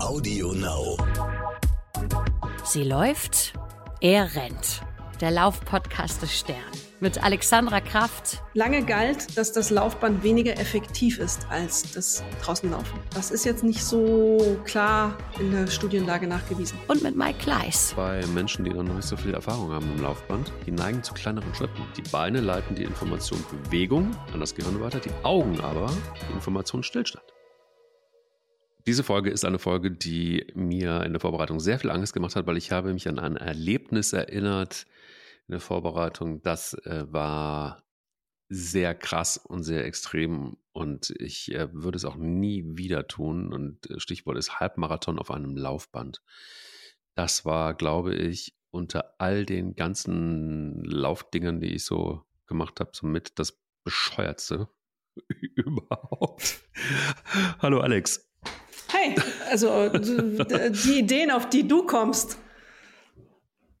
Audio 0.00 0.52
Now. 0.52 0.96
Sie 2.64 2.84
läuft, 2.84 3.52
er 4.00 4.34
rennt. 4.36 4.82
Der 5.20 5.32
Laufpodcast 5.32 6.22
des 6.22 6.38
Stern 6.38 6.56
mit 7.00 7.22
Alexandra 7.22 7.80
Kraft. 7.80 8.42
Lange 8.54 8.84
galt, 8.84 9.36
dass 9.36 9.52
das 9.52 9.70
Laufband 9.70 10.22
weniger 10.22 10.58
effektiv 10.58 11.18
ist 11.18 11.46
als 11.50 11.92
das 11.92 12.22
Draußenlaufen. 12.42 12.98
Das 13.14 13.30
ist 13.30 13.44
jetzt 13.44 13.64
nicht 13.64 13.82
so 13.82 14.60
klar 14.64 15.16
in 15.40 15.50
der 15.50 15.66
Studienlage 15.66 16.26
nachgewiesen. 16.26 16.78
Und 16.86 17.02
mit 17.02 17.16
Mike 17.16 17.38
Kleiss. 17.38 17.94
Bei 17.96 18.24
Menschen, 18.34 18.64
die 18.64 18.70
noch 18.70 18.82
nicht 18.82 19.08
so 19.08 19.16
viel 19.16 19.34
Erfahrung 19.34 19.72
haben 19.72 19.90
im 19.96 20.02
Laufband, 20.02 20.52
die 20.66 20.70
neigen 20.70 21.02
zu 21.02 21.14
kleineren 21.14 21.52
Schritten. 21.54 21.82
Die 21.96 22.02
Beine 22.02 22.40
leiten 22.40 22.76
die 22.76 22.84
Information 22.84 23.44
Bewegung 23.64 24.16
an 24.32 24.40
das 24.40 24.54
Gehirn 24.54 24.80
weiter, 24.80 25.00
die 25.00 25.12
Augen 25.24 25.60
aber 25.60 25.90
die 26.28 26.32
Information 26.32 26.82
Stillstand. 26.82 27.24
Diese 28.88 29.04
Folge 29.04 29.28
ist 29.28 29.44
eine 29.44 29.58
Folge, 29.58 29.90
die 29.90 30.46
mir 30.54 31.02
in 31.02 31.12
der 31.12 31.20
Vorbereitung 31.20 31.60
sehr 31.60 31.78
viel 31.78 31.90
Angst 31.90 32.14
gemacht 32.14 32.34
hat, 32.36 32.46
weil 32.46 32.56
ich 32.56 32.72
habe 32.72 32.94
mich 32.94 33.06
an 33.06 33.18
ein 33.18 33.36
Erlebnis 33.36 34.14
erinnert 34.14 34.86
in 35.46 35.52
der 35.52 35.60
Vorbereitung. 35.60 36.40
Das 36.40 36.72
äh, 36.72 37.04
war 37.06 37.84
sehr 38.48 38.94
krass 38.94 39.36
und 39.36 39.62
sehr 39.62 39.84
extrem 39.84 40.56
und 40.72 41.10
ich 41.18 41.54
äh, 41.54 41.68
würde 41.74 41.96
es 41.96 42.06
auch 42.06 42.16
nie 42.16 42.64
wieder 42.78 43.06
tun. 43.06 43.52
Und 43.52 43.90
äh, 43.90 44.00
Stichwort 44.00 44.38
ist 44.38 44.58
Halbmarathon 44.58 45.18
auf 45.18 45.30
einem 45.30 45.54
Laufband. 45.54 46.22
Das 47.14 47.44
war, 47.44 47.74
glaube 47.74 48.14
ich, 48.14 48.56
unter 48.70 49.16
all 49.18 49.44
den 49.44 49.74
ganzen 49.74 50.82
Laufdingern, 50.82 51.60
die 51.60 51.74
ich 51.74 51.84
so 51.84 52.22
gemacht 52.46 52.80
habe, 52.80 52.92
somit 52.94 53.38
das 53.38 53.60
bescheuertste 53.84 54.70
überhaupt. 55.56 56.64
Hallo 57.58 57.80
Alex. 57.80 58.27
Hey, 58.90 59.14
also 59.50 59.88
die 59.88 60.98
Ideen, 60.98 61.30
auf 61.30 61.48
die 61.48 61.66
du 61.66 61.84
kommst. 61.84 62.38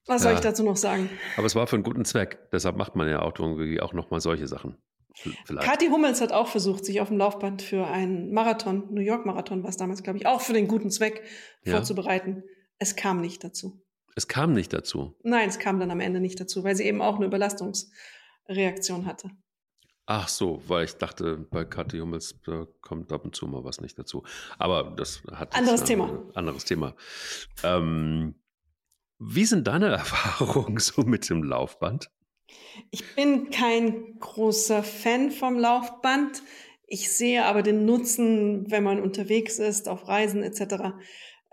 Was 0.06 0.22
soll 0.22 0.32
ja. 0.32 0.38
ich 0.38 0.42
dazu 0.42 0.62
noch 0.62 0.76
sagen? 0.76 1.10
Aber 1.36 1.46
es 1.46 1.54
war 1.54 1.66
für 1.66 1.76
einen 1.76 1.82
guten 1.82 2.04
Zweck. 2.04 2.38
Deshalb 2.50 2.76
macht 2.76 2.96
man 2.96 3.08
ja 3.08 3.20
auch 3.20 3.38
irgendwie 3.38 3.80
auch 3.80 3.92
nochmal 3.92 4.20
solche 4.20 4.46
Sachen. 4.46 4.78
Vielleicht. 5.44 5.66
Kathi 5.66 5.88
Hummels 5.88 6.20
hat 6.20 6.32
auch 6.32 6.48
versucht, 6.48 6.84
sich 6.84 7.00
auf 7.00 7.08
dem 7.08 7.18
Laufband 7.18 7.62
für 7.62 7.86
einen 7.86 8.32
Marathon, 8.32 8.86
New 8.90 9.00
York 9.00 9.26
Marathon 9.26 9.62
war 9.62 9.70
es 9.70 9.76
damals, 9.76 10.02
glaube 10.02 10.18
ich, 10.18 10.26
auch 10.26 10.40
für 10.40 10.52
den 10.52 10.68
guten 10.68 10.90
Zweck 10.90 11.22
ja. 11.64 11.72
vorzubereiten. 11.72 12.44
Es 12.78 12.94
kam 12.94 13.20
nicht 13.20 13.42
dazu. 13.42 13.82
Es 14.14 14.28
kam 14.28 14.52
nicht 14.52 14.72
dazu. 14.72 15.16
Nein, 15.22 15.48
es 15.48 15.58
kam 15.58 15.80
dann 15.80 15.90
am 15.90 16.00
Ende 16.00 16.20
nicht 16.20 16.40
dazu, 16.40 16.64
weil 16.64 16.76
sie 16.76 16.84
eben 16.84 17.02
auch 17.02 17.16
eine 17.16 17.26
Überlastungsreaktion 17.26 19.06
hatte. 19.06 19.30
Ach 20.10 20.26
so, 20.26 20.62
weil 20.66 20.86
ich 20.86 20.94
dachte, 20.94 21.36
bei 21.50 21.66
Kathi 21.66 21.98
Hummels 21.98 22.40
kommt 22.80 23.12
ab 23.12 23.26
und 23.26 23.36
zu 23.36 23.46
mal 23.46 23.62
was 23.62 23.82
nicht 23.82 23.98
dazu. 23.98 24.22
Aber 24.56 24.94
das 24.96 25.22
hat 25.30 25.54
anderes 25.54 25.84
Thema. 25.84 26.24
Anderes 26.32 26.64
Thema. 26.64 26.94
Ähm, 27.62 28.34
wie 29.18 29.44
sind 29.44 29.66
deine 29.66 29.88
Erfahrungen 29.90 30.78
so 30.78 31.02
mit 31.02 31.28
dem 31.28 31.42
Laufband? 31.42 32.10
Ich 32.90 33.16
bin 33.16 33.50
kein 33.50 34.18
großer 34.18 34.82
Fan 34.82 35.30
vom 35.30 35.58
Laufband. 35.58 36.42
Ich 36.86 37.12
sehe 37.12 37.44
aber 37.44 37.62
den 37.62 37.84
Nutzen, 37.84 38.70
wenn 38.70 38.84
man 38.84 39.02
unterwegs 39.02 39.58
ist, 39.58 39.90
auf 39.90 40.08
Reisen 40.08 40.42
etc., 40.42 40.62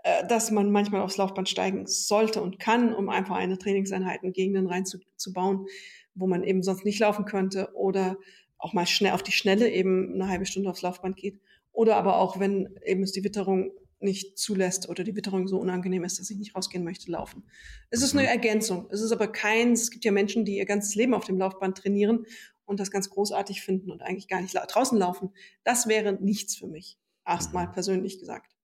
äh, 0.02 0.26
dass 0.28 0.50
man 0.50 0.70
manchmal 0.70 1.02
aufs 1.02 1.18
Laufband 1.18 1.50
steigen 1.50 1.86
sollte 1.86 2.40
und 2.40 2.58
kann, 2.58 2.94
um 2.94 3.10
einfach 3.10 3.36
eine 3.36 3.58
Trainingseinheit 3.58 4.22
in 4.22 4.32
Gegenden 4.32 4.66
reinzubauen, 4.66 5.66
wo 6.14 6.26
man 6.26 6.42
eben 6.42 6.62
sonst 6.62 6.86
nicht 6.86 7.00
laufen 7.00 7.26
könnte 7.26 7.68
oder 7.74 8.16
auch 8.58 8.72
mal 8.72 8.86
schnell 8.86 9.12
auf 9.12 9.22
die 9.22 9.32
Schnelle 9.32 9.70
eben 9.70 10.14
eine 10.14 10.28
halbe 10.28 10.46
Stunde 10.46 10.70
aufs 10.70 10.82
Laufband 10.82 11.16
geht. 11.16 11.40
Oder 11.72 11.96
aber 11.96 12.16
auch, 12.16 12.40
wenn 12.40 12.78
eben 12.84 13.02
es 13.02 13.12
die 13.12 13.24
Witterung 13.24 13.70
nicht 13.98 14.38
zulässt 14.38 14.88
oder 14.88 15.04
die 15.04 15.16
Witterung 15.16 15.48
so 15.48 15.58
unangenehm 15.58 16.04
ist, 16.04 16.18
dass 16.18 16.30
ich 16.30 16.36
nicht 16.36 16.54
rausgehen 16.54 16.84
möchte, 16.84 17.10
laufen. 17.10 17.44
Es 17.90 18.02
ist 18.02 18.12
eine 18.14 18.22
mhm. 18.22 18.28
Ergänzung. 18.28 18.86
Es 18.90 19.00
ist 19.00 19.12
aber 19.12 19.28
kein, 19.28 19.72
es 19.72 19.90
gibt 19.90 20.04
ja 20.04 20.12
Menschen, 20.12 20.44
die 20.44 20.56
ihr 20.56 20.66
ganzes 20.66 20.94
Leben 20.94 21.14
auf 21.14 21.24
dem 21.24 21.38
Laufband 21.38 21.78
trainieren 21.78 22.26
und 22.64 22.80
das 22.80 22.90
ganz 22.90 23.10
großartig 23.10 23.62
finden 23.62 23.90
und 23.90 24.02
eigentlich 24.02 24.28
gar 24.28 24.40
nicht 24.40 24.54
draußen 24.54 24.98
laufen. 24.98 25.30
Das 25.64 25.86
wäre 25.86 26.12
nichts 26.12 26.56
für 26.56 26.66
mich. 26.66 26.98
Erstmal 27.26 27.68
mhm. 27.68 27.72
persönlich 27.72 28.18
gesagt. 28.18 28.55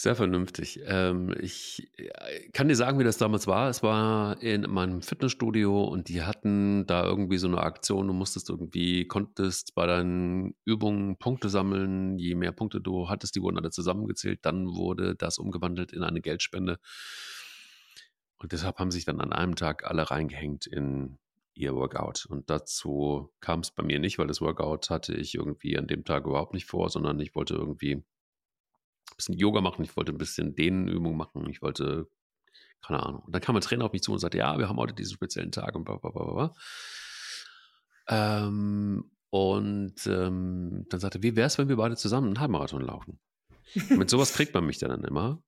Sehr 0.00 0.14
vernünftig. 0.14 0.80
Ähm, 0.84 1.34
ich 1.40 1.90
äh, 1.96 2.50
kann 2.52 2.68
dir 2.68 2.76
sagen, 2.76 3.00
wie 3.00 3.04
das 3.04 3.18
damals 3.18 3.48
war. 3.48 3.68
Es 3.68 3.82
war 3.82 4.40
in 4.40 4.60
meinem 4.70 5.02
Fitnessstudio 5.02 5.82
und 5.82 6.08
die 6.08 6.22
hatten 6.22 6.86
da 6.86 7.04
irgendwie 7.04 7.38
so 7.38 7.48
eine 7.48 7.58
Aktion. 7.58 8.06
Du 8.06 8.12
musstest 8.12 8.48
irgendwie, 8.48 9.08
konntest 9.08 9.74
bei 9.74 9.88
deinen 9.88 10.54
Übungen 10.64 11.16
Punkte 11.16 11.48
sammeln. 11.48 12.16
Je 12.16 12.36
mehr 12.36 12.52
Punkte 12.52 12.80
du 12.80 13.08
hattest, 13.08 13.34
die 13.34 13.42
wurden 13.42 13.58
alle 13.58 13.70
zusammengezählt. 13.70 14.38
Dann 14.42 14.68
wurde 14.68 15.16
das 15.16 15.36
umgewandelt 15.38 15.92
in 15.92 16.04
eine 16.04 16.20
Geldspende. 16.20 16.78
Und 18.36 18.52
deshalb 18.52 18.78
haben 18.78 18.92
sich 18.92 19.04
dann 19.04 19.20
an 19.20 19.32
einem 19.32 19.56
Tag 19.56 19.84
alle 19.84 20.08
reingehängt 20.12 20.68
in 20.68 21.18
ihr 21.54 21.74
Workout. 21.74 22.24
Und 22.26 22.50
dazu 22.50 23.32
kam 23.40 23.60
es 23.60 23.72
bei 23.72 23.82
mir 23.82 23.98
nicht, 23.98 24.20
weil 24.20 24.28
das 24.28 24.40
Workout 24.40 24.90
hatte 24.90 25.12
ich 25.14 25.34
irgendwie 25.34 25.76
an 25.76 25.88
dem 25.88 26.04
Tag 26.04 26.24
überhaupt 26.24 26.54
nicht 26.54 26.66
vor, 26.66 26.88
sondern 26.88 27.18
ich 27.18 27.34
wollte 27.34 27.54
irgendwie 27.54 28.04
bisschen 29.16 29.36
Yoga 29.36 29.60
machen, 29.60 29.84
ich 29.84 29.96
wollte 29.96 30.12
ein 30.12 30.18
bisschen 30.18 30.54
Dehnenübung 30.54 31.16
machen, 31.16 31.48
ich 31.48 31.62
wollte, 31.62 32.08
keine 32.84 33.02
Ahnung. 33.02 33.22
Und 33.22 33.34
dann 33.34 33.42
kam 33.42 33.56
ein 33.56 33.62
Trainer 33.62 33.84
auf 33.84 33.92
mich 33.92 34.02
zu 34.02 34.12
und 34.12 34.18
sagte, 34.18 34.38
ja, 34.38 34.58
wir 34.58 34.68
haben 34.68 34.78
heute 34.78 34.94
diesen 34.94 35.14
speziellen 35.14 35.52
Tag 35.52 35.74
und 35.74 35.84
bla 35.84 35.96
bla 35.96 36.10
bla 36.10 36.32
bla. 36.32 36.54
Ähm, 38.08 39.10
und 39.30 40.06
ähm, 40.06 40.86
dann 40.88 41.00
sagte, 41.00 41.22
wie 41.22 41.36
wäre 41.36 41.46
es, 41.46 41.58
wenn 41.58 41.68
wir 41.68 41.76
beide 41.76 41.96
zusammen 41.96 42.28
einen 42.28 42.40
Halbmarathon 42.40 42.82
laufen? 42.82 43.20
Und 43.74 43.98
mit 43.98 44.10
sowas 44.10 44.32
kriegt 44.32 44.54
man 44.54 44.64
mich 44.64 44.78
dann 44.78 45.04
immer, 45.04 45.42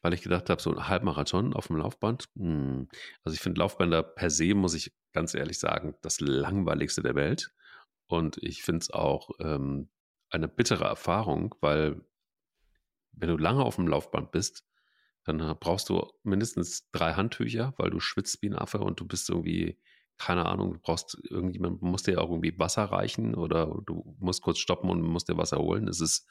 weil 0.00 0.14
ich 0.14 0.22
gedacht 0.22 0.48
habe, 0.48 0.62
so 0.62 0.70
ein 0.70 0.88
Halbmarathon 0.88 1.52
auf 1.52 1.66
dem 1.66 1.76
Laufband. 1.76 2.28
Hm. 2.36 2.88
Also 3.24 3.34
ich 3.34 3.40
finde 3.40 3.60
Laufbänder 3.60 4.02
per 4.02 4.30
se, 4.30 4.54
muss 4.54 4.74
ich 4.74 4.94
ganz 5.12 5.34
ehrlich 5.34 5.58
sagen, 5.58 5.94
das 6.02 6.20
langweiligste 6.20 7.02
der 7.02 7.14
Welt. 7.14 7.52
Und 8.06 8.38
ich 8.38 8.62
finde 8.62 8.80
es 8.80 8.90
auch 8.90 9.30
ähm, 9.40 9.90
eine 10.30 10.48
bittere 10.48 10.84
Erfahrung, 10.84 11.54
weil 11.60 12.00
wenn 13.16 13.28
du 13.28 13.36
lange 13.36 13.64
auf 13.64 13.76
dem 13.76 13.88
Laufband 13.88 14.30
bist, 14.30 14.64
dann 15.24 15.38
brauchst 15.58 15.88
du 15.88 16.08
mindestens 16.22 16.88
drei 16.92 17.14
Handtücher, 17.14 17.74
weil 17.78 17.90
du 17.90 17.98
schwitzt 17.98 18.42
wie 18.42 18.50
ein 18.50 18.56
Affe 18.56 18.78
und 18.78 19.00
du 19.00 19.06
bist 19.06 19.28
irgendwie, 19.28 19.78
keine 20.18 20.46
Ahnung, 20.46 20.74
du 20.74 20.78
brauchst 20.78 21.18
irgendjemand, 21.24 21.82
muss 21.82 22.04
dir 22.04 22.20
auch 22.20 22.30
irgendwie 22.30 22.56
Wasser 22.58 22.84
reichen 22.84 23.34
oder 23.34 23.66
du 23.86 24.16
musst 24.20 24.42
kurz 24.42 24.58
stoppen 24.58 24.88
und 24.88 25.02
musst 25.02 25.28
dir 25.28 25.36
Wasser 25.36 25.58
holen. 25.58 25.88
Es 25.88 26.00
ist, 26.00 26.28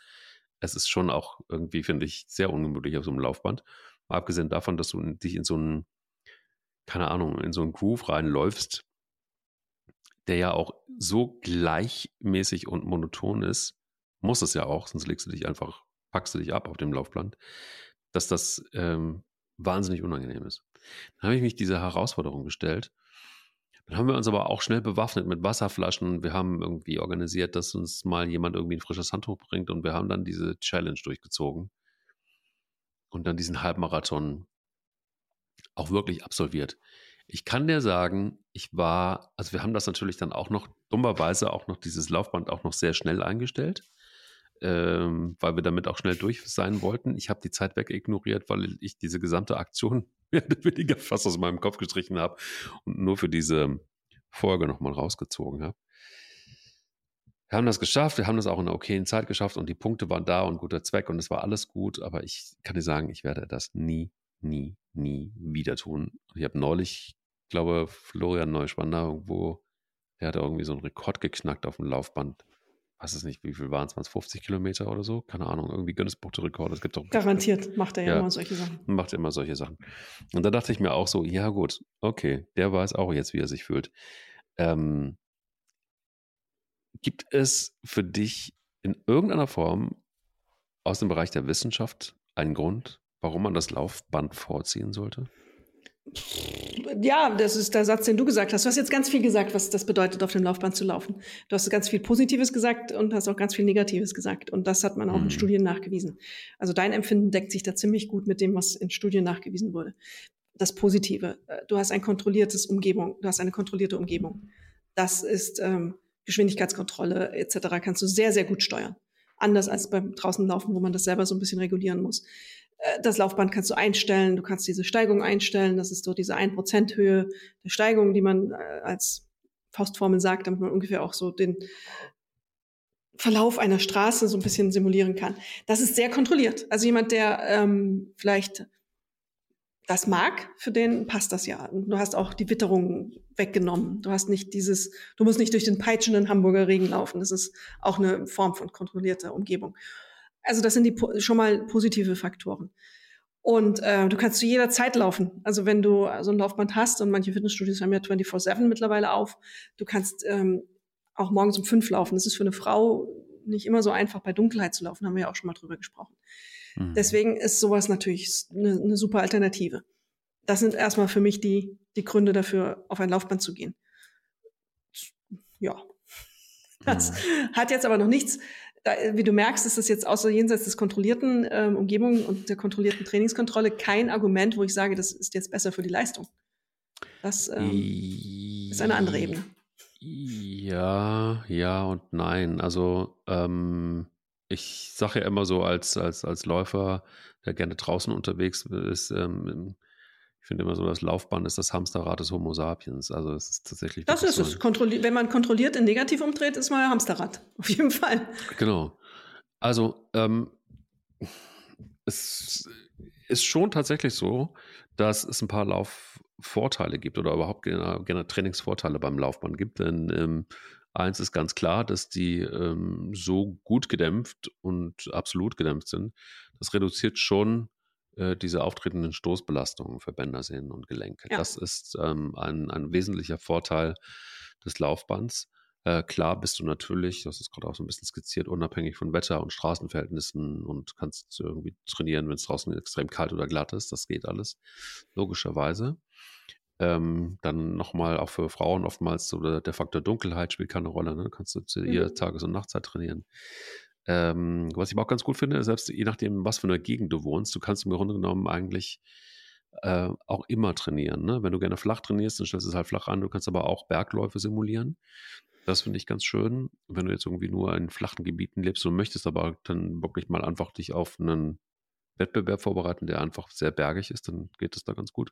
es 0.62 0.76
ist 0.76 0.88
schon 0.88 1.10
auch 1.10 1.42
irgendwie, 1.50 1.84
finde 1.84 2.06
ich, 2.06 2.26
sehr 2.28 2.52
ungemütlich 2.54 2.98
auf 2.98 3.04
so 3.04 3.12
einem 3.12 3.20
Laufband. 3.20 3.64
Mal 4.08 4.18
abgesehen 4.18 4.50
davon, 4.50 4.78
dass 4.78 4.90
du 4.90 5.02
dich 5.02 5.36
in 5.36 5.44
so 5.44 5.56
einen, 5.56 5.86
keine 6.86 7.12
Ahnung, 7.12 7.40
in 7.40 7.52
so 7.52 7.62
einen 7.62 7.74
Groove 7.74 8.08
reinläufst, 8.08 8.86
der 10.28 10.38
ja 10.38 10.54
auch 10.54 10.74
so 10.98 11.40
gleichmäßig 11.42 12.68
und 12.68 12.86
monoton 12.86 13.44
ist, 13.44 13.78
muss 14.22 14.42
es 14.42 14.54
ja 14.54 14.66
auch, 14.66 14.88
sonst 14.88 15.08
legst 15.08 15.28
du 15.28 15.32
dich 15.32 15.48
einfach 15.48 15.85
packst 16.16 16.34
du 16.34 16.40
dich 16.40 16.54
ab 16.54 16.70
auf 16.70 16.78
dem 16.78 16.94
Laufband, 16.94 17.38
dass 18.14 18.30
das 18.30 18.64
ähm, 18.72 19.26
wahnsinnig 19.58 20.02
unangenehm 20.02 20.46
ist. 20.46 20.64
Dann 21.20 21.28
habe 21.28 21.36
ich 21.36 21.42
mich 21.42 21.58
dieser 21.58 21.82
Herausforderung 21.82 22.46
gestellt. 22.46 22.94
Dann 23.86 23.98
haben 23.98 24.08
wir 24.08 24.16
uns 24.16 24.30
aber 24.30 24.50
auch 24.50 24.62
schnell 24.62 24.80
bewaffnet 24.80 25.28
mit 25.28 25.44
Wasserflaschen. 25.44 26.24
Wir 26.24 26.32
haben 26.32 26.62
irgendwie 26.62 27.00
organisiert, 27.00 27.58
dass 27.58 27.76
uns 27.76 28.06
mal 28.06 28.30
jemand 28.30 28.56
irgendwie 28.56 28.78
ein 28.78 28.82
frisches 28.82 29.12
Handtuch 29.12 29.38
bringt 29.40 29.70
und 29.70 29.84
wir 29.84 29.92
haben 29.92 30.08
dann 30.08 30.24
diese 30.24 30.58
Challenge 30.60 30.98
durchgezogen 31.04 31.70
und 33.10 33.28
dann 33.28 33.36
diesen 33.36 33.62
Halbmarathon 33.62 34.48
auch 35.74 35.90
wirklich 35.90 36.24
absolviert. 36.24 36.78
Ich 37.28 37.44
kann 37.44 37.68
dir 37.68 37.82
sagen, 37.82 38.40
ich 38.54 38.70
war, 38.72 39.34
also 39.36 39.52
wir 39.52 39.64
haben 39.64 39.74
das 39.74 39.86
natürlich 39.86 40.16
dann 40.16 40.32
auch 40.32 40.50
noch 40.50 40.70
dummerweise 40.88 41.52
auch 41.52 41.68
noch 41.68 41.76
dieses 41.76 42.10
Laufband 42.10 42.50
auch 42.50 42.64
noch 42.64 42.72
sehr 42.72 42.94
schnell 42.94 43.22
eingestellt 43.22 43.84
ähm, 44.62 45.38
weil 45.40 45.56
wir 45.56 45.64
damit 45.64 45.88
auch 45.88 45.98
schnell 45.98 46.16
durch 46.16 46.44
sein 46.46 46.82
wollten. 46.82 47.18
Ich 47.18 47.30
habe 47.30 47.42
die 47.42 47.52
Zeit 47.52 47.76
weg 47.76 47.90
ignoriert, 47.90 48.50
weil 48.50 48.78
ich 48.80 48.98
diese 48.98 49.20
gesamte 49.20 49.58
Aktion 49.58 50.10
weniger 50.32 50.98
fast 50.98 51.28
aus 51.28 51.38
meinem 51.38 51.60
Kopf 51.60 51.78
gestrichen 51.78 52.18
habe 52.20 52.38
und 52.86 52.98
nur 52.98 53.18
für 53.18 53.30
diese 53.30 53.80
Folge 54.30 54.68
nochmal 54.68 54.94
rausgezogen 54.94 55.64
habe. 55.64 55.78
Wir 57.50 57.58
haben 57.58 57.66
das 57.66 57.80
geschafft, 57.80 58.18
wir 58.18 58.28
haben 58.28 58.38
das 58.38 58.48
auch 58.48 58.60
in 58.60 58.68
einer 58.68 58.76
okayen 58.76 59.06
Zeit 59.06 59.28
geschafft 59.28 59.56
und 59.56 59.70
die 59.70 59.76
Punkte 59.76 60.10
waren 60.10 60.26
da 60.26 60.42
und 60.42 60.58
guter 60.58 60.84
Zweck 60.84 61.10
und 61.10 61.20
es 61.20 61.30
war 61.30 61.44
alles 61.44 61.68
gut, 61.68 62.02
aber 62.02 62.24
ich 62.24 62.56
kann 62.64 62.74
dir 62.74 62.82
sagen, 62.82 63.10
ich 63.10 63.24
werde 63.24 63.46
das 63.48 63.74
nie, 63.74 64.12
nie, 64.42 64.76
nie 64.94 65.32
wieder 65.38 65.76
tun. 65.76 66.12
Ich 66.34 66.44
habe 66.44 66.58
neulich, 66.58 67.16
glaube 67.50 67.86
Florian 67.88 68.52
Neuspanner 68.52 69.04
irgendwo, 69.04 69.64
der 70.20 70.30
hat 70.30 70.36
irgendwie 70.36 70.64
so 70.64 70.72
einen 70.72 70.82
Rekord 70.82 71.22
geknackt 71.22 71.68
auf 71.68 71.78
dem 71.78 71.86
Laufband 71.86 72.44
weiß 73.06 73.14
es 73.14 73.24
nicht, 73.24 73.44
wie 73.44 73.54
viel 73.54 73.70
waren 73.70 73.88
es, 73.88 74.08
50 74.08 74.42
Kilometer 74.42 74.88
oder 74.90 75.04
so? 75.04 75.22
Keine 75.22 75.46
Ahnung, 75.46 75.70
irgendwie 75.70 75.94
Guinness 75.94 76.16
Buch 76.16 76.32
der 76.32 76.46
Rekorde. 76.46 76.74
Es 76.74 76.82
gibt 76.82 76.98
doch 76.98 77.08
Garantiert 77.12 77.78
macht 77.78 77.98
er 77.98 78.04
ja, 78.04 78.14
ja, 78.14 78.20
immer 78.20 78.32
solche 78.32 78.56
Sachen. 78.56 78.80
Macht 78.88 79.14
immer 79.14 79.32
solche 79.32 79.56
Sachen. 79.56 79.78
Und 80.34 80.44
da 80.44 80.50
dachte 80.50 80.72
ich 80.72 80.80
mir 80.80 80.92
auch 80.92 81.08
so, 81.08 81.24
ja 81.24 81.50
gut, 81.50 81.84
okay, 82.02 82.48
der 82.56 82.74
weiß 82.74 82.96
auch 82.96 83.14
jetzt, 83.14 83.34
wie 83.34 83.38
er 83.38 83.48
sich 83.48 83.64
fühlt. 83.64 83.92
Ähm, 84.58 85.18
gibt 87.04 87.26
es 87.30 87.76
für 87.84 88.04
dich 88.04 88.56
in 88.82 88.96
irgendeiner 89.06 89.46
Form 89.46 90.02
aus 90.84 90.98
dem 90.98 91.08
Bereich 91.08 91.30
der 91.30 91.46
Wissenschaft 91.46 92.16
einen 92.34 92.56
Grund, 92.56 93.00
warum 93.22 93.44
man 93.44 93.54
das 93.54 93.70
Laufband 93.70 94.34
vorziehen 94.34 94.94
sollte? 94.94 95.30
Ja, 97.02 97.36
das 97.36 97.56
ist 97.56 97.74
der 97.74 97.84
Satz, 97.84 98.06
den 98.06 98.16
du 98.16 98.26
gesagt 98.26 98.54
hast. 98.54 98.64
Du 98.64 98.70
hast 98.70 98.76
jetzt 98.76 98.92
ganz 98.92 99.10
viel 99.10 99.22
gesagt, 99.22 99.54
was 99.54 99.70
das 99.70 99.86
bedeutet, 99.86 100.22
auf 100.22 100.32
dem 100.32 100.44
Laufband 100.44 100.76
zu 100.76 100.84
laufen. 100.84 101.16
Du 101.50 101.56
hast 101.56 101.70
ganz 101.70 101.90
viel 101.90 102.00
Positives 102.00 102.54
gesagt 102.54 102.92
und 102.92 103.14
hast 103.14 103.28
auch 103.28 103.36
ganz 103.36 103.56
viel 103.56 103.66
Negatives 103.66 104.14
gesagt. 104.14 104.52
Und 104.52 104.68
das 104.68 104.84
hat 104.84 104.98
man 104.98 105.10
auch 105.10 105.18
mhm. 105.18 105.26
in 105.26 105.30
Studien 105.32 105.64
nachgewiesen. 105.64 106.20
Also 106.60 106.74
dein 106.74 106.94
Empfinden 106.94 107.32
deckt 107.32 107.52
sich 107.52 107.64
da 107.64 107.76
ziemlich 107.76 108.08
gut 108.08 108.28
mit 108.28 108.40
dem, 108.40 108.54
was 108.54 108.76
in 108.76 108.92
Studien 108.92 109.24
nachgewiesen 109.24 109.74
wurde. 109.74 109.96
Das 110.54 110.76
Positive. 110.76 111.40
Äh, 111.48 111.62
du 111.68 111.78
hast 111.78 111.92
ein 111.92 112.02
kontrolliertes 112.02 112.68
Umgebung. 112.68 113.16
Du 113.22 113.28
hast 113.28 113.40
eine 113.40 113.52
kontrollierte 113.52 113.98
Umgebung. 113.98 114.50
Das 114.94 115.24
ist 115.24 115.60
ähm, 115.60 115.96
Geschwindigkeitskontrolle 116.26 117.32
etc. 117.34 117.68
Kannst 117.82 118.02
du 118.04 118.08
sehr, 118.08 118.32
sehr 118.32 118.46
gut 118.46 118.62
steuern. 118.62 118.96
Anders 119.38 119.68
als 119.68 119.90
beim 119.90 120.14
draußen 120.16 120.46
laufen, 120.48 120.74
wo 120.76 120.80
man 120.80 120.94
das 120.94 121.04
selber 121.04 121.26
so 121.26 121.36
ein 121.36 121.40
bisschen 121.40 121.60
regulieren 121.60 122.02
muss. 122.02 122.24
Äh, 122.78 123.02
das 123.02 123.18
Laufband 123.18 123.52
kannst 123.52 123.70
du 123.70 123.76
einstellen, 123.76 124.36
du 124.36 124.44
kannst 124.44 124.68
diese 124.68 124.84
Steigung 124.84 125.24
einstellen, 125.24 125.78
das 125.78 125.92
ist 125.92 126.04
so 126.04 126.14
diese 126.14 126.36
1% 126.36 126.96
Höhe 126.96 127.30
der 127.64 127.70
Steigung, 127.70 128.14
die 128.14 128.22
man 128.22 128.52
äh, 128.52 128.56
als 128.84 129.28
Faustformel 129.72 130.20
sagt, 130.20 130.48
damit 130.48 130.60
man 130.60 130.72
ungefähr 130.72 131.04
auch 131.04 131.14
so 131.14 131.32
den 131.32 131.58
Verlauf 133.18 133.60
einer 133.60 133.80
Straße 133.80 134.28
so 134.28 134.38
ein 134.38 134.44
bisschen 134.44 134.72
simulieren 134.72 135.16
kann. 135.16 135.36
Das 135.68 135.80
ist 135.80 135.96
sehr 135.96 136.10
kontrolliert. 136.10 136.66
Also 136.70 136.86
jemand, 136.86 137.12
der 137.12 137.40
ähm, 137.48 138.14
vielleicht 138.18 138.68
das 139.88 140.08
mag, 140.08 140.50
für 140.58 140.72
den 140.72 141.08
passt 141.08 141.32
das 141.32 141.46
ja. 141.46 141.70
Du 141.72 141.98
hast 141.98 142.16
auch 142.16 142.34
die 142.34 142.50
Witterung 142.50 143.14
weggenommen. 143.36 144.02
Du 144.02 144.10
hast 144.10 144.30
nicht 144.30 144.54
dieses, 144.54 144.92
du 145.16 145.24
musst 145.24 145.40
nicht 145.40 145.54
durch 145.54 145.64
den 145.64 145.78
peitschenden 145.78 146.28
Hamburger 146.28 146.68
Regen 146.68 146.90
laufen. 146.90 147.20
Das 147.20 147.32
ist 147.32 147.56
auch 147.82 148.00
eine 148.00 148.26
Form 148.26 148.56
von 148.56 148.72
kontrollierter 148.72 149.34
Umgebung. 149.34 149.76
Also 150.46 150.62
das 150.62 150.74
sind 150.74 150.84
die 150.84 150.96
schon 151.20 151.38
mal 151.38 151.66
positive 151.66 152.16
Faktoren. 152.16 152.72
Und 153.42 153.82
äh, 153.84 154.10
du 154.10 154.18
kannst 154.18 154.40
zu 154.40 154.46
jeder 154.46 154.70
Zeit 154.70 154.96
laufen. 154.96 155.42
Also 155.44 155.66
wenn 155.66 155.82
du 155.82 156.08
so 156.22 156.32
ein 156.32 156.38
Laufband 156.40 156.76
hast 156.76 157.02
und 157.02 157.12
manche 157.12 157.32
Fitnessstudios 157.32 157.82
haben 157.82 157.94
ja 157.94 158.00
24-7 158.00 158.62
mittlerweile 158.62 159.12
auf, 159.12 159.38
du 159.78 159.86
kannst 159.86 160.26
ähm, 160.26 160.64
auch 161.14 161.30
morgens 161.30 161.58
um 161.58 161.64
fünf 161.64 161.90
laufen. 161.90 162.16
Das 162.16 162.26
ist 162.26 162.36
für 162.36 162.44
eine 162.44 162.52
Frau 162.52 163.08
nicht 163.46 163.66
immer 163.66 163.84
so 163.84 163.92
einfach, 163.92 164.22
bei 164.22 164.34
Dunkelheit 164.34 164.74
zu 164.74 164.84
laufen, 164.84 165.06
haben 165.06 165.16
wir 165.16 165.22
ja 165.22 165.30
auch 165.30 165.36
schon 165.36 165.48
mal 165.48 165.54
drüber 165.54 165.78
gesprochen. 165.78 166.16
Mhm. 166.76 166.94
Deswegen 166.96 167.38
ist 167.38 167.60
sowas 167.60 167.88
natürlich 167.88 168.46
eine, 168.50 168.82
eine 168.82 168.98
super 168.98 169.20
Alternative. 169.22 169.84
Das 170.46 170.60
sind 170.60 170.74
erstmal 170.74 171.08
für 171.08 171.22
mich 171.22 171.40
die, 171.40 171.78
die 171.96 172.04
Gründe 172.04 172.34
dafür, 172.34 172.86
auf 172.90 173.00
ein 173.00 173.10
Laufband 173.10 173.42
zu 173.42 173.54
gehen. 173.54 173.76
Ja. 175.60 175.82
Das 176.86 177.12
mhm. 177.12 177.54
hat 177.54 177.72
jetzt 177.72 177.86
aber 177.86 177.98
noch 177.98 178.08
nichts 178.08 178.40
da, 178.86 178.92
wie 179.14 179.24
du 179.24 179.32
merkst, 179.32 179.66
ist 179.66 179.78
das 179.78 179.88
jetzt 179.88 180.06
außer 180.06 180.30
jenseits 180.30 180.64
des 180.64 180.78
kontrollierten 180.78 181.48
ähm, 181.50 181.76
Umgebung 181.76 182.24
und 182.26 182.50
der 182.50 182.56
kontrollierten 182.56 183.04
Trainingskontrolle 183.04 183.72
kein 183.72 184.12
Argument, 184.12 184.56
wo 184.58 184.64
ich 184.64 184.74
sage, 184.74 184.96
das 184.96 185.12
ist 185.12 185.34
jetzt 185.34 185.52
besser 185.52 185.72
für 185.72 185.82
die 185.82 185.90
Leistung. 185.90 186.28
Das 187.24 187.50
ähm, 187.50 188.70
ist 188.70 188.82
eine 188.82 188.96
andere 188.96 189.18
Ebene. 189.18 189.44
Ja, 190.00 191.44
ja 191.48 191.84
und 191.84 192.02
nein. 192.12 192.62
Also 192.62 193.18
ähm, 193.26 194.06
ich 194.50 194.92
sage 194.94 195.20
ja 195.20 195.26
immer 195.26 195.46
so 195.46 195.64
als, 195.64 195.98
als, 195.98 196.24
als 196.24 196.46
Läufer, 196.46 197.04
der 197.44 197.56
gerne 197.56 197.74
draußen 197.74 198.14
unterwegs 198.14 198.68
ist, 198.68 199.10
ähm, 199.10 199.76
ich 200.46 200.48
finde 200.48 200.64
immer 200.64 200.76
so, 200.76 200.86
das 200.86 201.02
Laufband 201.02 201.48
ist 201.48 201.58
das 201.58 201.74
Hamsterrad 201.74 202.20
des 202.20 202.30
Homo 202.30 202.54
sapiens. 202.54 203.10
Also 203.10 203.34
es 203.34 203.50
ist 203.50 203.68
tatsächlich. 203.68 204.06
Das 204.06 204.22
ist 204.22 204.38
es. 204.38 204.60
Kontrolli 204.60 205.02
wenn 205.02 205.16
man 205.16 205.28
kontrolliert 205.28 205.76
in 205.76 205.86
negativ 205.86 206.22
umdreht, 206.22 206.56
ist 206.56 206.70
man 206.70 206.82
ein 206.82 206.92
Hamsterrad. 206.92 207.42
Auf 207.58 207.68
jeden 207.68 207.90
Fall. 207.90 208.30
Genau. 208.60 208.96
Also 209.60 210.08
ähm, 210.14 210.52
es 212.06 212.70
ist 213.28 213.44
schon 213.44 213.72
tatsächlich 213.72 214.14
so, 214.14 214.54
dass 214.98 215.24
es 215.24 215.42
ein 215.42 215.48
paar 215.48 215.66
Laufvorteile 215.66 217.00
gibt 217.00 217.18
oder 217.18 217.34
überhaupt 217.34 217.64
gerne 217.64 218.28
Trainingsvorteile 218.28 219.00
beim 219.00 219.18
Laufband 219.18 219.58
gibt. 219.58 219.80
Denn 219.80 220.14
ähm, 220.16 220.46
eins 220.94 221.20
ist 221.20 221.32
ganz 221.32 221.56
klar, 221.56 221.84
dass 221.84 222.08
die 222.08 222.42
ähm, 222.42 223.14
so 223.16 223.58
gut 223.64 223.90
gedämpft 223.90 224.52
und 224.62 225.10
absolut 225.12 225.58
gedämpft 225.58 225.88
sind. 225.88 226.14
Das 226.60 226.72
reduziert 226.72 227.18
schon 227.18 227.70
äh, 228.16 228.36
diese 228.36 228.64
auftretenden 228.64 229.14
Stoßbelastungen 229.14 230.00
für 230.00 230.14
Bändersehnen 230.14 230.72
und 230.72 230.88
Gelenke. 230.88 231.28
Ja. 231.30 231.38
Das 231.38 231.58
ist 231.58 231.98
ähm, 232.02 232.36
ein, 232.36 232.72
ein 232.72 232.92
wesentlicher 232.92 233.38
Vorteil 233.38 233.96
des 234.64 234.80
Laufbands. 234.80 235.50
Äh, 235.86 236.02
klar 236.02 236.40
bist 236.40 236.60
du 236.60 236.66
natürlich, 236.66 237.24
das 237.24 237.40
ist 237.40 237.52
gerade 237.52 237.68
auch 237.68 237.76
so 237.76 237.84
ein 237.84 237.88
bisschen 237.88 238.08
skizziert, 238.08 238.48
unabhängig 238.48 238.98
von 238.98 239.14
Wetter 239.14 239.42
und 239.42 239.54
Straßenverhältnissen 239.54 240.66
und 240.66 240.98
kannst 240.98 241.40
irgendwie 241.40 241.76
trainieren, 241.86 242.28
wenn 242.28 242.36
es 242.36 242.46
draußen 242.46 242.76
extrem 242.76 243.08
kalt 243.08 243.34
oder 243.34 243.46
glatt 243.46 243.72
ist. 243.74 243.92
Das 243.92 244.08
geht 244.08 244.26
alles, 244.26 244.58
logischerweise. 245.14 245.98
Ähm, 246.80 247.38
dann 247.42 247.76
nochmal 247.76 248.18
auch 248.18 248.30
für 248.30 248.50
Frauen 248.50 248.84
oftmals 248.84 249.28
so 249.28 249.40
der, 249.40 249.62
der 249.62 249.74
Faktor 249.74 250.02
Dunkelheit 250.02 250.52
spielt 250.52 250.70
keine 250.70 250.90
Rolle. 250.90 251.16
Ne? 251.16 251.30
Kannst 251.30 251.56
du 251.56 251.62
zu 251.62 251.82
mhm. 251.82 251.92
jeder 251.92 252.14
Tages- 252.14 252.44
und 252.44 252.52
Nachtzeit 252.52 252.84
trainieren. 252.84 253.24
Ähm, 254.08 254.70
was 254.76 254.92
ich 254.92 254.98
auch 254.98 255.08
ganz 255.08 255.24
gut 255.24 255.38
finde, 255.38 255.64
selbst 255.64 255.90
je 255.90 256.04
nachdem, 256.04 256.46
was 256.46 256.60
für 256.60 256.68
eine 256.68 256.80
Gegend 256.80 257.12
du 257.12 257.24
wohnst, 257.24 257.56
du 257.56 257.60
kannst 257.60 257.86
im 257.86 257.92
Grunde 257.92 258.14
genommen 258.14 258.48
eigentlich 258.48 259.00
äh, 259.82 260.10
auch 260.28 260.46
immer 260.48 260.76
trainieren. 260.76 261.26
Ne? 261.26 261.44
Wenn 261.44 261.52
du 261.52 261.60
gerne 261.60 261.78
flach 261.78 262.02
trainierst, 262.02 262.40
dann 262.40 262.48
stellst 262.48 262.66
du 262.66 262.70
es 262.70 262.76
halt 262.76 262.88
flach 262.88 263.08
an. 263.08 263.22
Du 263.22 263.30
kannst 263.30 263.48
aber 263.48 263.66
auch 263.68 263.88
Bergläufe 263.88 264.40
simulieren. 264.40 264.98
Das 265.66 265.82
finde 265.82 265.98
ich 265.98 266.06
ganz 266.06 266.24
schön. 266.24 266.70
Wenn 266.88 267.08
du 267.08 267.12
jetzt 267.12 267.26
irgendwie 267.26 267.50
nur 267.50 267.76
in 267.76 267.90
flachen 267.90 268.24
Gebieten 268.24 268.62
lebst 268.62 268.86
und 268.86 268.96
möchtest 268.96 269.26
aber 269.26 269.58
dann 269.64 270.02
wirklich 270.02 270.30
mal 270.30 270.46
einfach 270.46 270.72
dich 270.72 270.94
auf 270.94 271.20
einen 271.20 271.60
Wettbewerb 272.18 272.62
vorbereiten, 272.62 273.08
der 273.08 273.22
einfach 273.22 273.50
sehr 273.50 273.72
bergig 273.72 274.12
ist, 274.12 274.28
dann 274.28 274.50
geht 274.60 274.76
es 274.76 274.84
da 274.84 274.94
ganz 274.94 275.12
gut. 275.12 275.32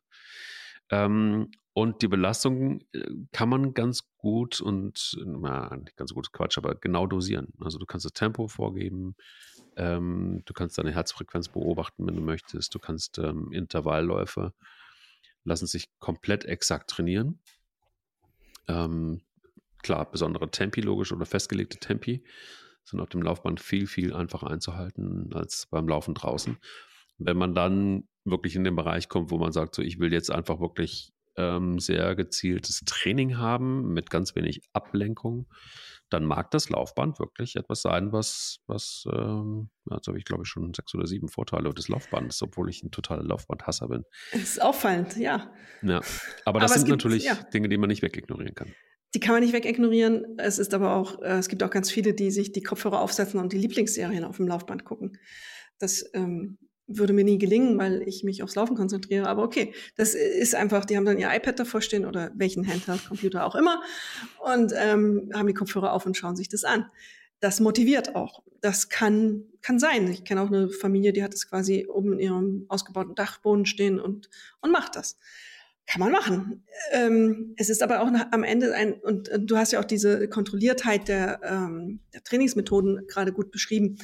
Ähm, 0.89 1.51
und 1.73 2.01
die 2.03 2.07
Belastung 2.07 2.81
äh, 2.93 3.03
kann 3.31 3.49
man 3.49 3.73
ganz 3.73 4.03
gut 4.17 4.61
und, 4.61 5.17
na, 5.25 5.75
nicht 5.75 5.97
ganz 5.97 6.13
gut 6.13 6.31
Quatsch, 6.31 6.57
aber 6.57 6.75
genau 6.75 7.07
dosieren. 7.07 7.53
Also 7.59 7.79
du 7.79 7.85
kannst 7.85 8.05
das 8.05 8.13
Tempo 8.13 8.47
vorgeben, 8.47 9.15
ähm, 9.75 10.43
du 10.45 10.53
kannst 10.53 10.77
deine 10.77 10.91
Herzfrequenz 10.91 11.49
beobachten, 11.49 12.05
wenn 12.05 12.15
du 12.15 12.21
möchtest, 12.21 12.75
du 12.75 12.79
kannst 12.79 13.17
ähm, 13.17 13.51
Intervallläufe 13.51 14.53
lassen 15.45 15.67
sich 15.67 15.89
komplett 15.99 16.45
exakt 16.45 16.89
trainieren. 16.89 17.39
Ähm, 18.67 19.21
klar, 19.81 20.09
besondere 20.09 20.49
Tempi 20.49 20.81
logisch 20.81 21.11
oder 21.11 21.25
festgelegte 21.25 21.79
Tempi 21.79 22.23
sind 22.83 22.99
auf 22.99 23.09
dem 23.09 23.21
Laufband 23.21 23.59
viel, 23.59 23.87
viel 23.87 24.13
einfacher 24.13 24.49
einzuhalten 24.49 25.33
als 25.33 25.67
beim 25.67 25.87
Laufen 25.87 26.13
draußen. 26.13 26.57
Wenn 27.17 27.37
man 27.37 27.55
dann 27.55 28.07
wirklich 28.25 28.55
in 28.55 28.63
den 28.63 28.75
Bereich 28.75 29.09
kommt, 29.09 29.31
wo 29.31 29.37
man 29.37 29.51
sagt, 29.51 29.75
so 29.75 29.81
ich 29.81 29.99
will 29.99 30.13
jetzt 30.13 30.31
einfach 30.31 30.59
wirklich 30.59 31.13
ähm, 31.35 31.79
sehr 31.79 32.15
gezieltes 32.15 32.81
Training 32.85 33.37
haben 33.37 33.93
mit 33.93 34.09
ganz 34.09 34.35
wenig 34.35 34.61
Ablenkung, 34.73 35.47
dann 36.09 36.25
mag 36.25 36.51
das 36.51 36.69
Laufband 36.69 37.19
wirklich 37.19 37.55
etwas 37.55 37.81
sein, 37.81 38.11
was, 38.11 38.59
was 38.67 39.05
ähm, 39.11 39.69
jetzt 39.89 40.07
habe 40.07 40.17
ich 40.17 40.25
glaube 40.25 40.43
ich 40.43 40.49
schon 40.49 40.73
sechs 40.73 40.93
oder 40.93 41.07
sieben 41.07 41.27
Vorteile 41.27 41.73
des 41.73 41.87
Laufbandes, 41.87 42.41
obwohl 42.43 42.69
ich 42.69 42.83
ein 42.83 42.91
totaler 42.91 43.23
Laufbandhasser 43.23 43.87
bin. 43.87 44.03
Das 44.31 44.41
ist 44.41 44.61
auffallend, 44.61 45.17
ja. 45.17 45.51
Ja, 45.81 46.01
aber 46.45 46.59
das 46.59 46.71
aber 46.71 46.79
sind 46.79 46.87
gibt, 46.87 47.03
natürlich 47.03 47.25
ja. 47.25 47.35
Dinge, 47.53 47.67
die 47.67 47.77
man 47.77 47.89
nicht 47.89 48.03
wegignorieren 48.03 48.53
kann. 48.53 48.73
Die 49.15 49.19
kann 49.19 49.33
man 49.33 49.43
nicht 49.43 49.53
wegignorieren. 49.53 50.37
Es 50.37 50.57
ist 50.57 50.73
aber 50.73 50.95
auch, 50.95 51.21
äh, 51.21 51.37
es 51.37 51.47
gibt 51.47 51.63
auch 51.63 51.69
ganz 51.69 51.91
viele, 51.91 52.13
die 52.13 52.31
sich 52.31 52.51
die 52.51 52.63
Kopfhörer 52.63 52.99
aufsetzen 52.99 53.39
und 53.39 53.53
die 53.53 53.57
Lieblingsserien 53.57 54.23
auf 54.23 54.37
dem 54.37 54.47
Laufband 54.47 54.85
gucken. 54.85 55.17
Das 55.79 56.03
ähm, 56.13 56.57
würde 56.87 57.13
mir 57.13 57.23
nie 57.23 57.37
gelingen, 57.37 57.77
weil 57.77 58.01
ich 58.07 58.23
mich 58.23 58.43
aufs 58.43 58.55
Laufen 58.55 58.75
konzentriere. 58.75 59.27
Aber 59.27 59.43
okay, 59.43 59.73
das 59.95 60.13
ist 60.13 60.55
einfach, 60.55 60.85
die 60.85 60.97
haben 60.97 61.05
dann 61.05 61.17
ihr 61.17 61.33
iPad 61.33 61.59
davor 61.59 61.81
stehen 61.81 62.05
oder 62.05 62.31
welchen 62.35 62.67
Handheld-Computer 62.67 63.45
auch 63.45 63.55
immer 63.55 63.81
und 64.53 64.73
ähm, 64.75 65.31
haben 65.33 65.47
die 65.47 65.53
Kopfhörer 65.53 65.93
auf 65.93 66.05
und 66.05 66.17
schauen 66.17 66.35
sich 66.35 66.49
das 66.49 66.63
an. 66.63 66.85
Das 67.39 67.59
motiviert 67.59 68.15
auch. 68.15 68.43
Das 68.61 68.89
kann, 68.89 69.43
kann 69.61 69.79
sein. 69.79 70.09
Ich 70.09 70.23
kenne 70.23 70.41
auch 70.41 70.47
eine 70.47 70.69
Familie, 70.69 71.11
die 71.11 71.23
hat 71.23 71.33
es 71.33 71.49
quasi 71.49 71.87
oben 71.89 72.13
in 72.13 72.19
ihrem 72.19 72.65
ausgebauten 72.69 73.15
Dachboden 73.15 73.65
stehen 73.65 73.99
und, 73.99 74.29
und 74.61 74.71
macht 74.71 74.95
das. 74.95 75.17
Kann 75.85 75.99
man 75.99 76.13
machen. 76.13 76.63
Ähm, 76.91 77.53
es 77.57 77.69
ist 77.69 77.83
aber 77.83 78.01
auch 78.01 78.09
am 78.31 78.43
Ende 78.43 78.73
ein, 78.73 78.93
und, 78.93 79.27
und 79.27 79.51
du 79.51 79.57
hast 79.57 79.73
ja 79.73 79.81
auch 79.81 79.85
diese 79.85 80.29
Kontrolliertheit 80.29 81.09
der, 81.09 81.41
ähm, 81.43 81.99
der 82.13 82.23
Trainingsmethoden 82.23 83.07
gerade 83.07 83.33
gut 83.33 83.51
beschrieben 83.51 83.97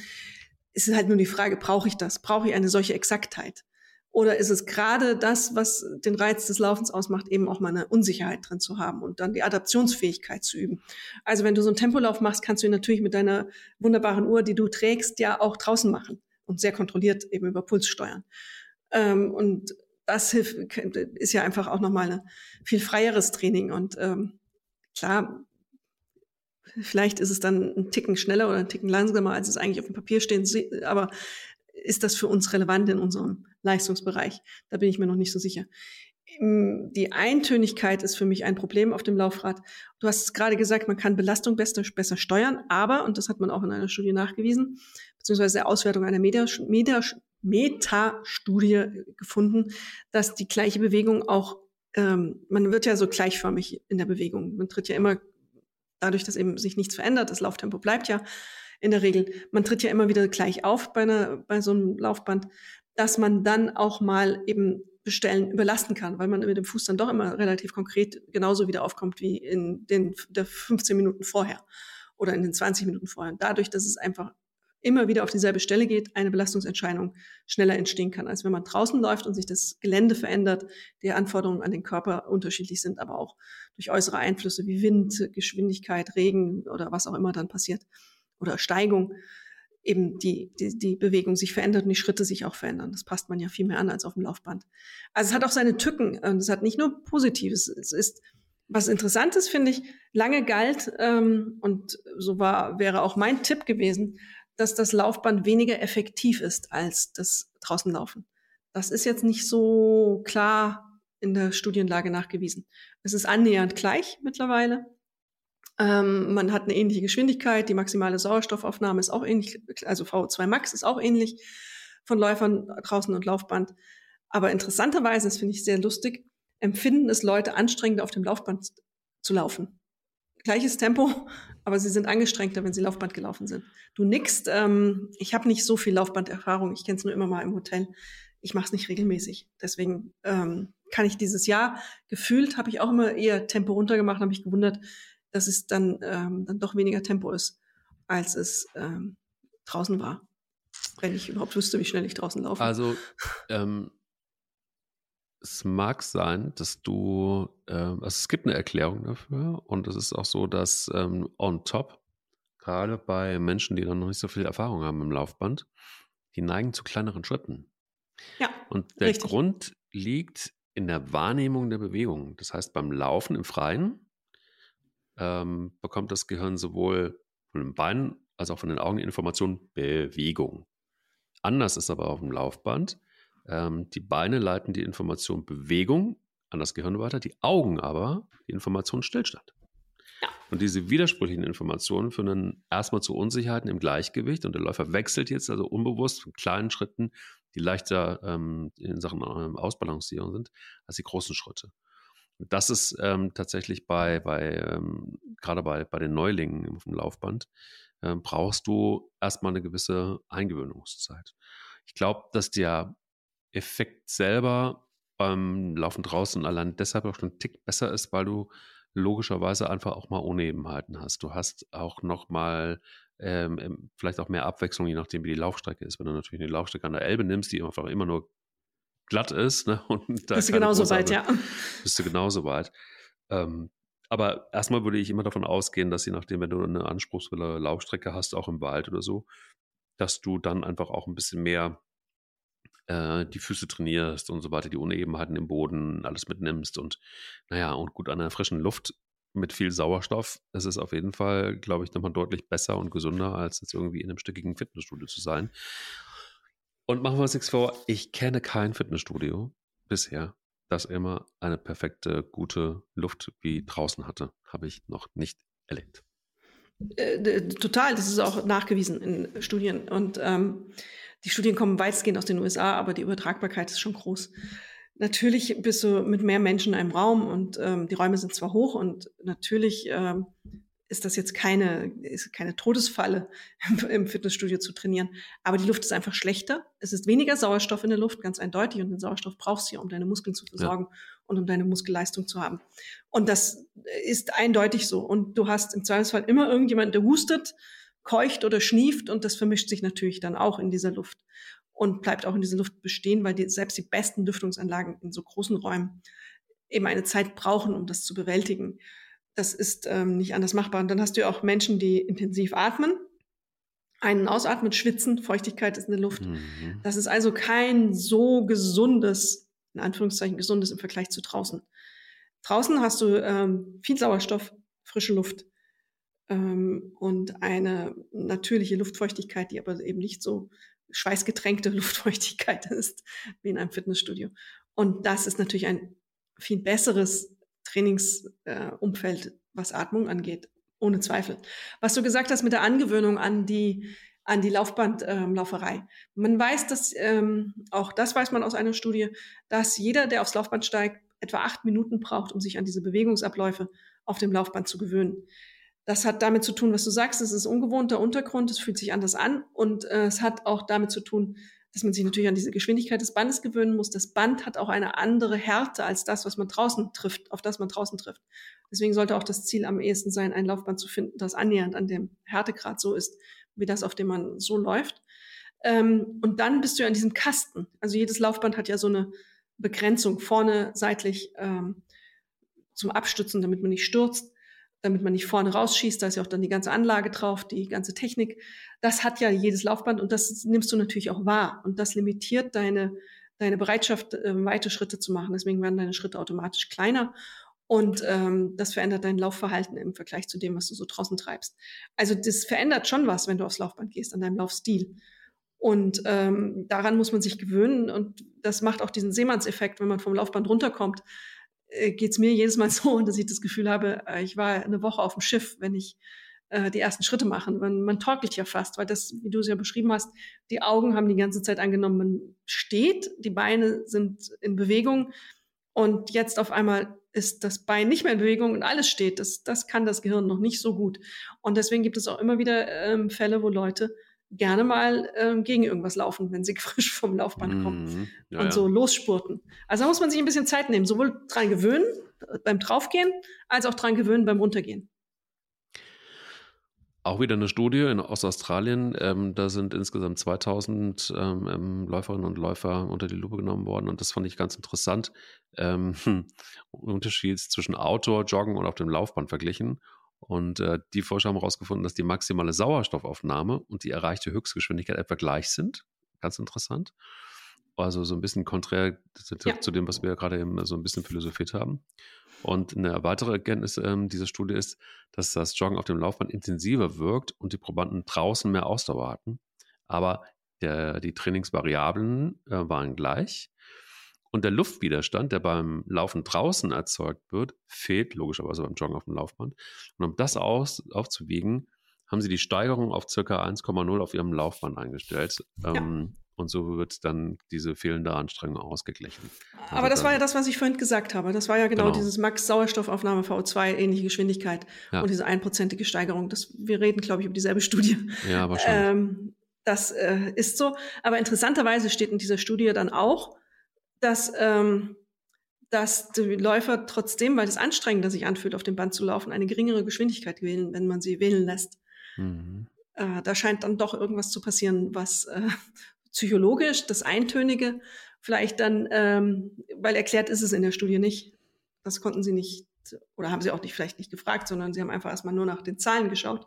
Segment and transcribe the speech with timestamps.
[0.72, 2.20] ist es halt nur die Frage, brauche ich das?
[2.20, 3.64] Brauche ich eine solche Exaktheit?
[4.12, 7.86] Oder ist es gerade das, was den Reiz des Laufens ausmacht, eben auch mal eine
[7.86, 10.82] Unsicherheit drin zu haben und dann die Adaptionsfähigkeit zu üben?
[11.24, 13.46] Also wenn du so einen Tempolauf machst, kannst du ihn natürlich mit deiner
[13.78, 17.86] wunderbaren Uhr, die du trägst, ja auch draußen machen und sehr kontrolliert eben über Puls
[17.86, 18.24] steuern.
[18.90, 22.20] Ähm, und das hilft, ist ja einfach auch nochmal ein
[22.64, 23.70] viel freieres Training.
[23.70, 24.40] Und ähm,
[24.96, 25.44] klar,
[26.80, 29.86] Vielleicht ist es dann ein Ticken schneller oder ein Ticken langsamer, als es eigentlich auf
[29.86, 30.84] dem Papier steht.
[30.84, 31.10] Aber
[31.72, 34.40] ist das für uns relevant in unserem Leistungsbereich?
[34.68, 35.64] Da bin ich mir noch nicht so sicher.
[36.38, 39.60] Die Eintönigkeit ist für mich ein Problem auf dem Laufrad.
[39.98, 43.40] Du hast es gerade gesagt, man kann Belastung besser, besser steuern, aber, und das hat
[43.40, 44.78] man auch in einer Studie nachgewiesen,
[45.18, 47.00] beziehungsweise der Auswertung einer Meta, Meta,
[47.42, 49.72] Meta-Studie gefunden,
[50.12, 51.58] dass die gleiche Bewegung auch,
[51.94, 54.56] ähm, man wird ja so gleichförmig in der Bewegung.
[54.56, 55.16] Man tritt ja immer
[56.00, 58.22] dadurch, dass eben sich nichts verändert, das Lauftempo bleibt ja
[58.80, 61.98] in der Regel, man tritt ja immer wieder gleich auf bei, einer, bei so einem
[61.98, 62.48] Laufband,
[62.94, 66.98] dass man dann auch mal eben Bestellen überlasten kann, weil man mit dem Fuß dann
[66.98, 71.64] doch immer relativ konkret genauso wieder aufkommt wie in den der 15 Minuten vorher
[72.16, 73.34] oder in den 20 Minuten vorher.
[73.38, 74.32] Dadurch, dass es einfach
[74.82, 77.14] immer wieder auf dieselbe Stelle geht, eine Belastungsentscheidung
[77.46, 80.66] schneller entstehen kann, als wenn man draußen läuft und sich das Gelände verändert,
[81.02, 83.36] die Anforderungen an den Körper unterschiedlich sind, aber auch
[83.76, 87.82] durch äußere Einflüsse wie Wind, Geschwindigkeit, Regen oder was auch immer dann passiert
[88.38, 89.14] oder Steigung
[89.82, 92.92] eben die, die, die Bewegung sich verändert und die Schritte sich auch verändern.
[92.92, 94.64] Das passt man ja viel mehr an als auf dem Laufband.
[95.14, 97.68] Also es hat auch seine Tücken und es hat nicht nur Positives.
[97.68, 98.20] Es ist
[98.70, 99.82] was Interessantes, finde ich,
[100.12, 104.18] lange galt, ähm, und so war, wäre auch mein Tipp gewesen,
[104.60, 108.26] dass das Laufband weniger effektiv ist als das Draußenlaufen.
[108.72, 112.66] Das ist jetzt nicht so klar in der Studienlage nachgewiesen.
[113.02, 114.86] Es ist annähernd gleich mittlerweile.
[115.78, 120.74] Ähm, man hat eine ähnliche Geschwindigkeit, die maximale Sauerstoffaufnahme ist auch ähnlich, also VO2 Max
[120.74, 121.42] ist auch ähnlich
[122.04, 123.74] von Läufern draußen und Laufband.
[124.28, 126.26] Aber interessanterweise, das finde ich sehr lustig,
[126.60, 128.68] empfinden es Leute anstrengender auf dem Laufband
[129.22, 129.79] zu laufen
[130.44, 131.10] gleiches Tempo,
[131.64, 133.64] aber sie sind angestrengter, wenn sie Laufband gelaufen sind.
[133.94, 134.48] Du nickst.
[134.50, 136.72] Ähm, ich habe nicht so viel Laufbanderfahrung.
[136.72, 137.88] Ich kenne es nur immer mal im Hotel.
[138.40, 139.48] Ich mache es nicht regelmäßig.
[139.60, 144.32] Deswegen ähm, kann ich dieses Jahr gefühlt habe ich auch immer eher Tempo runtergemacht, habe
[144.32, 144.80] ich gewundert,
[145.30, 147.60] dass es dann ähm, dann doch weniger Tempo ist,
[148.06, 149.16] als es ähm,
[149.66, 150.22] draußen war.
[151.00, 152.62] Wenn ich überhaupt wüsste, wie schnell ich draußen laufe.
[152.62, 152.96] Also
[153.48, 153.90] ähm,
[155.42, 160.12] es mag sein, dass du, äh, also es gibt eine Erklärung dafür und es ist
[160.12, 162.00] auch so, dass ähm, on top,
[162.58, 165.66] gerade bei Menschen, die dann noch nicht so viel Erfahrung haben im Laufband,
[166.36, 167.70] die neigen zu kleineren Schritten.
[168.38, 168.50] Ja.
[168.68, 169.30] Und der richtig.
[169.30, 172.36] Grund liegt in der Wahrnehmung der Bewegung.
[172.36, 174.06] Das heißt, beim Laufen im Freien
[175.16, 177.18] ähm, bekommt das Gehirn sowohl
[177.50, 180.66] von den Beinen als auch von den Augen die Information Bewegung.
[181.42, 182.98] Anders ist aber auf dem Laufband
[183.50, 186.16] ähm, die Beine leiten die Information Bewegung
[186.50, 189.54] an das Gehirn weiter, die Augen aber die Information Stillstand.
[190.22, 190.28] Ja.
[190.50, 195.30] Und diese widersprüchlichen Informationen führen dann erstmal zu Unsicherheiten im Gleichgewicht und der Läufer wechselt
[195.30, 197.12] jetzt also unbewusst von kleinen Schritten,
[197.54, 200.50] die leichter ähm, in Sachen ähm, Ausbalancierung sind,
[200.86, 201.70] als die großen Schritte.
[202.38, 206.94] Und das ist ähm, tatsächlich bei, bei ähm, gerade bei, bei den Neulingen auf dem
[206.94, 207.48] Laufband,
[208.02, 211.34] äh, brauchst du erstmal eine gewisse Eingewöhnungszeit.
[211.86, 212.94] Ich glaube, dass der
[213.52, 214.86] Effekt selber
[215.18, 218.50] beim Laufen draußen allein deshalb auch schon einen Tick besser ist, weil du
[218.94, 221.22] logischerweise einfach auch mal Unebenheiten hast.
[221.22, 222.80] Du hast auch noch mal
[223.18, 225.98] ähm, vielleicht auch mehr Abwechslung, je nachdem, wie die Laufstrecke ist.
[225.98, 228.30] Wenn du natürlich eine Laufstrecke an der Elbe nimmst, die einfach immer nur
[229.06, 229.82] glatt ist, ne?
[229.88, 231.26] Und da bist du genauso weit, ja.
[231.82, 232.72] Bist du genauso weit.
[233.28, 233.70] Ähm,
[234.08, 238.12] aber erstmal würde ich immer davon ausgehen, dass je nachdem, wenn du eine anspruchsvolle Laufstrecke
[238.12, 239.26] hast, auch im Wald oder so,
[239.98, 241.80] dass du dann einfach auch ein bisschen mehr
[242.90, 246.98] äh, die Füße trainierst und so weiter, die Unebenheiten im Boden, alles mitnimmst und
[247.48, 248.94] naja, und gut an der frischen Luft
[249.32, 253.36] mit viel Sauerstoff, das ist auf jeden Fall, glaube ich, nochmal deutlich besser und gesünder,
[253.36, 255.50] als jetzt irgendwie in einem stückigen Fitnessstudio zu sein.
[256.86, 259.54] Und machen wir uns nichts vor, ich kenne kein Fitnessstudio
[259.88, 260.34] bisher,
[260.68, 264.32] das immer eine perfekte, gute Luft wie draußen hatte.
[264.44, 266.02] Habe ich noch nicht erlebt.
[266.96, 269.88] Äh, total, das ist auch nachgewiesen in Studien.
[269.88, 270.66] Und ähm,
[271.24, 274.32] die Studien kommen weitestgehend aus den USA, aber die Übertragbarkeit ist schon groß.
[274.96, 278.52] Natürlich bist du mit mehr Menschen in einem Raum und ähm, die Räume sind zwar
[278.52, 280.26] hoch und natürlich ähm,
[280.88, 283.28] ist das jetzt keine, ist keine Todesfalle
[283.88, 285.10] im Fitnessstudio zu trainieren.
[285.42, 286.66] Aber die Luft ist einfach schlechter.
[286.80, 288.82] Es ist weniger Sauerstoff in der Luft, ganz eindeutig.
[288.82, 290.96] Und den Sauerstoff brauchst du ja, um deine Muskeln zu versorgen ja.
[291.30, 292.60] Und um deine Muskelleistung zu haben.
[293.08, 293.66] Und das
[294.04, 295.00] ist eindeutig so.
[295.00, 297.54] Und du hast im Zweifelsfall immer irgendjemanden, der hustet
[298.02, 301.18] keucht oder schnieft und das vermischt sich natürlich dann auch in dieser Luft
[301.72, 305.22] und bleibt auch in dieser Luft bestehen, weil die, selbst die besten Lüftungsanlagen in so
[305.22, 306.02] großen Räumen
[306.68, 308.78] eben eine Zeit brauchen, um das zu bewältigen.
[309.34, 310.80] Das ist ähm, nicht anders machbar.
[310.80, 312.92] Und dann hast du ja auch Menschen, die intensiv atmen,
[314.00, 316.24] einen ausatmen, schwitzen, Feuchtigkeit ist in der Luft.
[316.24, 316.38] Mhm.
[316.82, 321.62] Das ist also kein so gesundes, in Anführungszeichen gesundes im Vergleich zu draußen.
[322.42, 325.44] Draußen hast du ähm, viel Sauerstoff, frische Luft,
[326.30, 330.48] ähm, und eine natürliche Luftfeuchtigkeit, die aber eben nicht so
[330.90, 333.04] schweißgetränkte Luftfeuchtigkeit ist
[333.42, 334.30] wie in einem Fitnessstudio.
[334.74, 335.96] Und das ist natürlich ein
[336.38, 340.48] viel besseres Trainingsumfeld, äh, was Atmung angeht,
[340.78, 341.36] ohne Zweifel.
[341.80, 343.94] Was du gesagt hast mit der Angewöhnung an die
[344.30, 345.74] an die Laufbandlauferei.
[345.74, 349.08] Ähm, man weiß, dass ähm, auch das weiß man aus einer Studie,
[349.48, 353.68] dass jeder, der aufs Laufband steigt, etwa acht Minuten braucht, um sich an diese Bewegungsabläufe
[354.04, 355.26] auf dem Laufband zu gewöhnen.
[355.84, 358.92] Das hat damit zu tun, was du sagst, es ist ungewohnter Untergrund, es fühlt sich
[358.92, 361.36] anders an und äh, es hat auch damit zu tun,
[361.72, 363.90] dass man sich natürlich an diese Geschwindigkeit des Bandes gewöhnen muss.
[363.90, 367.58] Das Band hat auch eine andere Härte als das, was man draußen trifft, auf das
[367.58, 368.22] man draußen trifft.
[368.70, 371.88] Deswegen sollte auch das Ziel am ehesten sein, ein Laufband zu finden, das annähernd an
[371.88, 373.16] dem Härtegrad so ist,
[373.60, 375.02] wie das, auf dem man so läuft.
[375.62, 377.66] Ähm, und dann bist du ja an diesem Kasten.
[377.80, 379.12] Also jedes Laufband hat ja so eine
[379.58, 381.82] Begrenzung vorne seitlich ähm,
[382.74, 384.32] zum Abstützen, damit man nicht stürzt
[384.82, 386.00] damit man nicht vorne rausschießt.
[386.02, 388.42] Da ist ja auch dann die ganze Anlage drauf, die ganze Technik.
[388.80, 391.62] Das hat ja jedes Laufband und das nimmst du natürlich auch wahr.
[391.64, 392.94] Und das limitiert deine,
[393.38, 395.32] deine Bereitschaft, äh, weite Schritte zu machen.
[395.32, 397.14] Deswegen werden deine Schritte automatisch kleiner.
[397.70, 401.56] Und ähm, das verändert dein Laufverhalten im Vergleich zu dem, was du so draußen treibst.
[401.94, 404.96] Also das verändert schon was, wenn du aufs Laufband gehst, an deinem Laufstil.
[405.56, 407.88] Und ähm, daran muss man sich gewöhnen.
[407.88, 411.04] Und das macht auch diesen Seemannseffekt, wenn man vom Laufband runterkommt
[411.68, 414.64] äh, geht es mir jedes Mal so, dass ich das Gefühl habe, äh, ich war
[414.64, 415.96] eine Woche auf dem Schiff, wenn ich
[416.48, 417.52] äh, die ersten Schritte mache.
[417.52, 420.10] Man, man torkelt ja fast, weil das, wie du es ja beschrieben hast,
[420.50, 425.12] die Augen haben die ganze Zeit angenommen, man steht, die Beine sind in Bewegung
[425.72, 429.18] und jetzt auf einmal ist das Bein nicht mehr in Bewegung und alles steht.
[429.18, 431.00] Das, das kann das Gehirn noch nicht so gut.
[431.40, 433.94] Und deswegen gibt es auch immer wieder ähm, Fälle, wo Leute
[434.30, 438.08] gerne mal ähm, gegen irgendwas laufen, wenn sie frisch vom Laufband kommen mhm.
[438.30, 439.42] ja, und so losspurten.
[439.66, 441.84] Also da muss man sich ein bisschen Zeit nehmen, sowohl dran gewöhnen
[442.44, 443.10] beim Draufgehen,
[443.48, 444.88] als auch dran gewöhnen beim Runtergehen.
[447.02, 448.94] Auch wieder eine Studie in Ostaustralien.
[448.98, 453.88] Ähm, da sind insgesamt 2000 ähm, ähm, Läuferinnen und Läufer unter die Lupe genommen worden.
[453.88, 455.10] Und das fand ich ganz interessant.
[455.56, 455.94] Ähm,
[456.70, 459.80] Unterschied zwischen Outdoor, Joggen und auf dem Laufband verglichen.
[460.18, 465.14] Und äh, die Forscher haben herausgefunden, dass die maximale Sauerstoffaufnahme und die erreichte Höchstgeschwindigkeit etwa
[465.14, 465.86] gleich sind.
[466.20, 466.92] Ganz interessant.
[467.80, 469.60] Also so ein bisschen konträr zu, ja.
[469.60, 471.82] zu dem, was wir gerade eben so ein bisschen philosophiert haben.
[472.42, 474.78] Und eine weitere Erkenntnis ähm, dieser Studie ist,
[475.12, 479.40] dass das Joggen auf dem Laufband intensiver wirkt und die Probanden draußen mehr Ausdauer hatten.
[479.88, 480.22] Aber
[480.62, 483.50] der, die Trainingsvariablen äh, waren gleich.
[484.30, 489.14] Und der Luftwiderstand, der beim Laufen draußen erzeugt wird, fehlt logischerweise beim Joggen auf dem
[489.14, 489.54] Laufband.
[489.98, 491.66] Und um das aus, aufzuwiegen,
[492.06, 495.44] haben sie die Steigerung auf circa 1,0 auf ihrem Laufband eingestellt.
[495.62, 495.74] Ja.
[495.74, 499.30] Ähm, und so wird dann diese fehlende Anstrengung ausgeglichen.
[499.62, 501.32] Also Aber das war ja das, was ich vorhin gesagt habe.
[501.32, 501.94] Das war ja genau, genau.
[501.94, 505.02] dieses Max-Sauerstoffaufnahme VO2, ähnliche Geschwindigkeit ja.
[505.02, 506.28] und diese einprozentige Steigerung.
[506.28, 507.96] Das, wir reden, glaube ich, über dieselbe Studie.
[508.28, 508.90] Ja, wahrscheinlich.
[508.90, 510.74] Ähm, das äh, ist so.
[511.02, 513.36] Aber interessanterweise steht in dieser Studie dann auch,
[514.00, 514.96] dass, ähm,
[515.68, 519.46] dass die Läufer trotzdem, weil es anstrengender sich anfühlt, auf dem Band zu laufen, eine
[519.46, 521.78] geringere Geschwindigkeit wählen, wenn man sie wählen lässt.
[522.16, 522.66] Mhm.
[522.94, 525.42] Äh, da scheint dann doch irgendwas zu passieren, was äh,
[526.12, 527.80] psychologisch, das Eintönige,
[528.20, 531.34] vielleicht dann, ähm, weil erklärt ist es in der Studie nicht.
[531.82, 532.66] Das konnten sie nicht,
[533.16, 535.62] oder haben sie auch nicht vielleicht nicht gefragt, sondern sie haben einfach erstmal nur nach
[535.62, 536.46] den Zahlen geschaut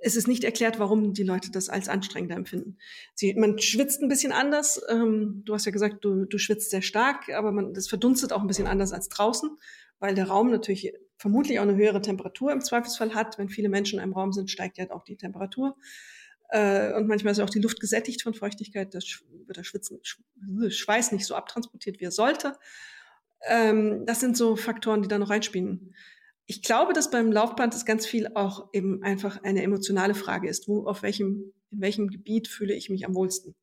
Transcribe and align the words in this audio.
es 0.00 0.16
ist 0.16 0.28
nicht 0.28 0.44
erklärt, 0.44 0.78
warum 0.78 1.12
die 1.12 1.22
Leute 1.22 1.50
das 1.50 1.68
als 1.68 1.88
anstrengender 1.88 2.36
empfinden. 2.36 2.78
Sie, 3.14 3.34
man 3.34 3.58
schwitzt 3.58 4.00
ein 4.02 4.08
bisschen 4.08 4.32
anders. 4.32 4.80
Ähm, 4.88 5.42
du 5.44 5.54
hast 5.54 5.66
ja 5.66 5.72
gesagt, 5.72 6.04
du, 6.04 6.24
du 6.24 6.38
schwitzt 6.38 6.70
sehr 6.70 6.82
stark, 6.82 7.28
aber 7.30 7.52
man, 7.52 7.74
das 7.74 7.88
verdunstet 7.88 8.32
auch 8.32 8.40
ein 8.40 8.46
bisschen 8.46 8.66
anders 8.66 8.92
als 8.92 9.08
draußen, 9.08 9.50
weil 9.98 10.14
der 10.14 10.28
Raum 10.28 10.50
natürlich 10.50 10.92
vermutlich 11.16 11.58
auch 11.58 11.64
eine 11.64 11.76
höhere 11.76 12.00
Temperatur 12.00 12.52
im 12.52 12.60
Zweifelsfall 12.60 13.14
hat. 13.14 13.38
Wenn 13.38 13.48
viele 13.48 13.68
Menschen 13.68 13.98
in 13.98 14.02
einem 14.02 14.12
Raum 14.12 14.32
sind, 14.32 14.50
steigt 14.50 14.78
ja 14.78 14.90
auch 14.90 15.04
die 15.04 15.16
Temperatur. 15.16 15.76
Äh, 16.48 16.94
und 16.94 17.06
manchmal 17.06 17.32
ist 17.32 17.40
auch 17.40 17.50
die 17.50 17.60
Luft 17.60 17.80
gesättigt 17.80 18.22
von 18.22 18.34
Feuchtigkeit. 18.34 18.94
Das 18.94 19.04
wird 19.46 19.56
der 19.56 19.64
Schwitzen, 19.64 20.00
Schweiß 20.02 21.12
nicht 21.12 21.26
so 21.26 21.34
abtransportiert, 21.34 22.00
wie 22.00 22.04
er 22.04 22.10
sollte. 22.10 22.54
Ähm, 23.46 24.04
das 24.06 24.20
sind 24.20 24.36
so 24.36 24.56
Faktoren, 24.56 25.02
die 25.02 25.08
da 25.08 25.18
noch 25.18 25.30
reinspielen 25.30 25.94
ich 26.50 26.62
glaube, 26.62 26.94
dass 26.94 27.10
beim 27.10 27.30
Laufband 27.30 27.74
es 27.74 27.84
ganz 27.84 28.06
viel 28.06 28.28
auch 28.34 28.70
eben 28.72 29.02
einfach 29.02 29.42
eine 29.44 29.62
emotionale 29.62 30.14
Frage 30.14 30.48
ist. 30.48 30.66
Wo, 30.66 30.86
auf 30.86 31.02
welchem, 31.02 31.52
in 31.70 31.82
welchem 31.82 32.08
Gebiet 32.08 32.48
fühle 32.48 32.72
ich 32.72 32.88
mich 32.88 33.04
am 33.04 33.14
wohlsten? 33.14 33.54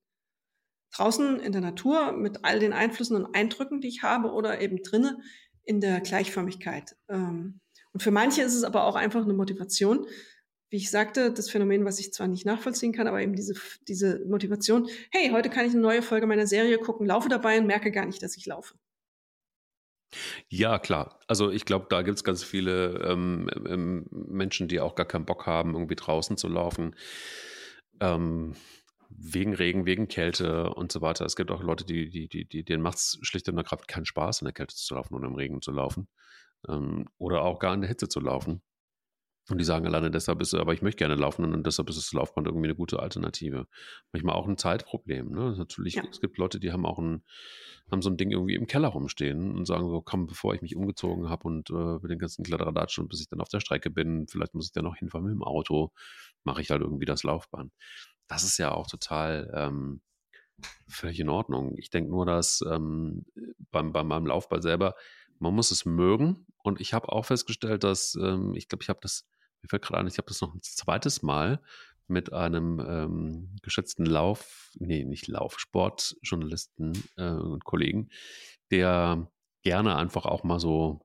Draußen 0.94 1.40
in 1.40 1.52
der 1.52 1.62
Natur 1.62 2.12
mit 2.12 2.46
all 2.46 2.60
den 2.60 2.74
Einflüssen 2.74 3.18
und 3.18 3.36
Eindrücken, 3.36 3.82
die 3.82 3.88
ich 3.88 4.04
habe, 4.04 4.32
oder 4.32 4.62
eben 4.62 4.84
drinnen 4.84 5.24
in 5.64 5.82
der 5.82 6.00
Gleichförmigkeit. 6.00 6.96
Ähm, 7.10 7.60
und 7.92 8.04
für 8.04 8.12
manche 8.12 8.44
ist 8.44 8.54
es 8.54 8.64
aber 8.64 8.84
auch 8.84 8.96
einfach 8.96 9.24
eine 9.24 9.34
Motivation. 9.34 10.06
Wie 10.70 10.78
ich 10.78 10.90
sagte, 10.90 11.32
das 11.32 11.50
Phänomen, 11.50 11.86
was 11.86 12.00
ich 12.00 12.12
zwar 12.12 12.28
nicht 12.28 12.46
nachvollziehen 12.46 12.92
kann, 12.92 13.08
aber 13.08 13.22
eben 13.22 13.36
diese, 13.36 13.54
diese 13.88 14.26
Motivation, 14.26 14.90
hey, 15.12 15.30
heute 15.32 15.50
kann 15.50 15.66
ich 15.66 15.74
eine 15.74 15.82
neue 15.82 16.02
Folge 16.02 16.28
meiner 16.28 16.48
Serie 16.48 16.78
gucken, 16.80 17.06
laufe 17.06 17.30
dabei 17.30 17.60
und 17.60 17.68
merke 17.68 17.92
gar 17.92 18.06
nicht, 18.06 18.22
dass 18.24 18.36
ich 18.36 18.46
laufe. 18.46 18.76
Ja, 20.50 20.80
klar. 20.80 21.20
Also 21.28 21.52
ich 21.52 21.66
glaube, 21.66 21.88
da 21.90 22.02
gibt 22.02 22.18
es 22.18 22.24
ganz 22.24 22.44
viele 22.44 23.00
ähm, 23.06 23.50
ähm, 23.68 24.06
Menschen, 24.12 24.68
die 24.68 24.80
auch 24.80 24.96
gar 24.96 25.06
keinen 25.06 25.26
Bock 25.26 25.46
haben, 25.46 25.74
irgendwie 25.74 25.96
draußen 25.96 26.38
zu 26.38 26.48
laufen. 26.48 26.96
Ähm, 28.00 28.56
wegen 29.10 29.54
Regen, 29.54 29.86
wegen 29.86 30.08
Kälte 30.08 30.74
und 30.74 30.92
so 30.92 31.02
weiter. 31.02 31.26
Es 31.26 31.36
gibt 31.36 31.52
auch 31.52 31.62
Leute, 31.62 31.86
die, 31.86 32.10
die, 32.10 32.28
die, 32.28 32.46
die 32.46 32.64
denen 32.64 32.84
macht 32.84 32.98
es 32.98 33.20
schlicht 33.22 33.48
und 33.50 33.58
ergreifend 33.58 33.88
keinen 33.88 34.06
Spaß, 34.06 34.42
in 34.42 34.46
der 34.46 34.54
Kälte 34.54 34.76
zu 34.76 34.96
laufen 34.96 35.16
oder 35.16 35.28
im 35.28 35.36
Regen 35.36 35.62
zu 35.62 35.72
laufen. 35.72 36.08
Ähm, 36.68 37.08
oder 37.18 37.44
auch 37.44 37.60
gar 37.60 37.74
in 37.74 37.82
der 37.82 37.90
Hitze 37.90 38.10
zu 38.10 38.20
laufen. 38.20 38.62
Und 39.48 39.60
die 39.60 39.64
sagen 39.64 39.86
alleine 39.86 40.10
deshalb 40.10 40.42
ist, 40.42 40.56
aber 40.56 40.74
ich 40.74 40.82
möchte 40.82 40.98
gerne 40.98 41.16
laufen 41.16 41.46
und 41.54 41.68
deshalb 41.68 41.88
ist 41.90 41.98
das 41.98 42.12
Laufband 42.14 42.48
irgendwie 42.48 42.66
eine 42.66 42.76
gute 42.76 43.00
Alternative. 43.00 43.68
Manchmal 44.12 44.36
auch 44.36 44.48
ein 44.48 44.58
Zeitproblem. 44.58 45.30
Ne? 45.30 45.56
Natürlich, 45.56 45.96
ja. 45.96 46.04
es 46.10 46.20
gibt 46.20 46.40
Leute, 46.40 46.60
die 46.60 46.72
haben 46.72 46.86
auch 46.86 46.98
ein, 46.98 47.24
haben 47.92 48.02
so 48.02 48.10
ein 48.10 48.18
Ding 48.18 48.32
irgendwie 48.32 48.56
im 48.56 48.66
Keller 48.66 48.88
rumstehen 48.88 49.56
und 49.56 49.66
sagen 49.66 49.88
so, 49.88 50.02
komm, 50.02 50.26
bevor 50.26 50.56
ich 50.56 50.64
mich 50.64 50.76
umgezogen 50.76 51.30
habe 51.30 51.48
und 51.48 51.70
äh, 51.70 52.00
mit 52.02 52.10
den 52.10 52.18
ganzen 52.18 52.44
Kladderadatschen 52.44 53.04
und 53.04 53.10
bis 53.10 53.22
ich 53.22 53.28
dann 53.28 53.40
auf 53.40 53.50
der 53.50 53.60
Strecke 53.60 53.92
bin, 53.92 54.26
vielleicht 54.28 54.56
muss 54.56 54.66
ich 54.66 54.72
dann 54.72 54.86
noch 54.86 54.96
hinfahren 54.96 55.28
mit 55.28 55.36
dem 55.36 55.44
Auto, 55.44 55.92
mache 56.44 56.62
ich 56.62 56.72
halt 56.72 56.82
irgendwie 56.82 57.06
das 57.06 57.22
Laufband. 57.22 57.72
Das 58.28 58.44
ist 58.44 58.58
ja 58.58 58.72
auch 58.72 58.88
total 58.88 59.52
ähm, 59.54 60.02
völlig 60.88 61.20
in 61.20 61.30
Ordnung. 61.30 61.76
Ich 61.78 61.92
denke 61.92 62.10
nur, 62.10 62.26
dass 62.26 62.64
ähm, 62.68 63.26
beim, 63.70 63.92
beim, 63.92 64.10
beim 64.10 64.26
Laufball 64.26 64.64
selber, 64.64 64.96
man 65.38 65.54
muss 65.54 65.70
es 65.70 65.86
mögen. 65.86 66.48
Und 66.64 66.82
ich 66.82 66.94
habe 66.94 67.10
auch 67.10 67.26
festgestellt, 67.26 67.84
dass, 67.84 68.16
ähm, 68.16 68.56
ich 68.56 68.68
glaube, 68.68 68.82
ich 68.82 68.90
habe 68.90 69.00
das 69.02 69.28
mir 69.66 69.70
fällt 69.70 69.84
gerade 69.84 70.00
an, 70.00 70.08
ich 70.08 70.18
habe 70.18 70.28
das 70.28 70.42
noch 70.42 70.54
ein 70.54 70.62
zweites 70.62 71.24
Mal 71.24 71.60
mit 72.08 72.32
einem 72.32 72.80
ähm, 72.88 73.56
geschätzten 73.64 74.06
Lauf, 74.06 74.72
nee, 74.78 75.04
nicht 75.04 75.28
Lauf, 75.28 75.60
Sportjournalisten 75.60 77.04
äh, 77.18 77.30
und 77.30 77.66
Kollegen, 77.66 78.10
der 78.70 79.28
gerne 79.64 79.96
einfach 79.96 80.26
auch 80.26 80.44
mal 80.44 80.60
so 80.60 81.02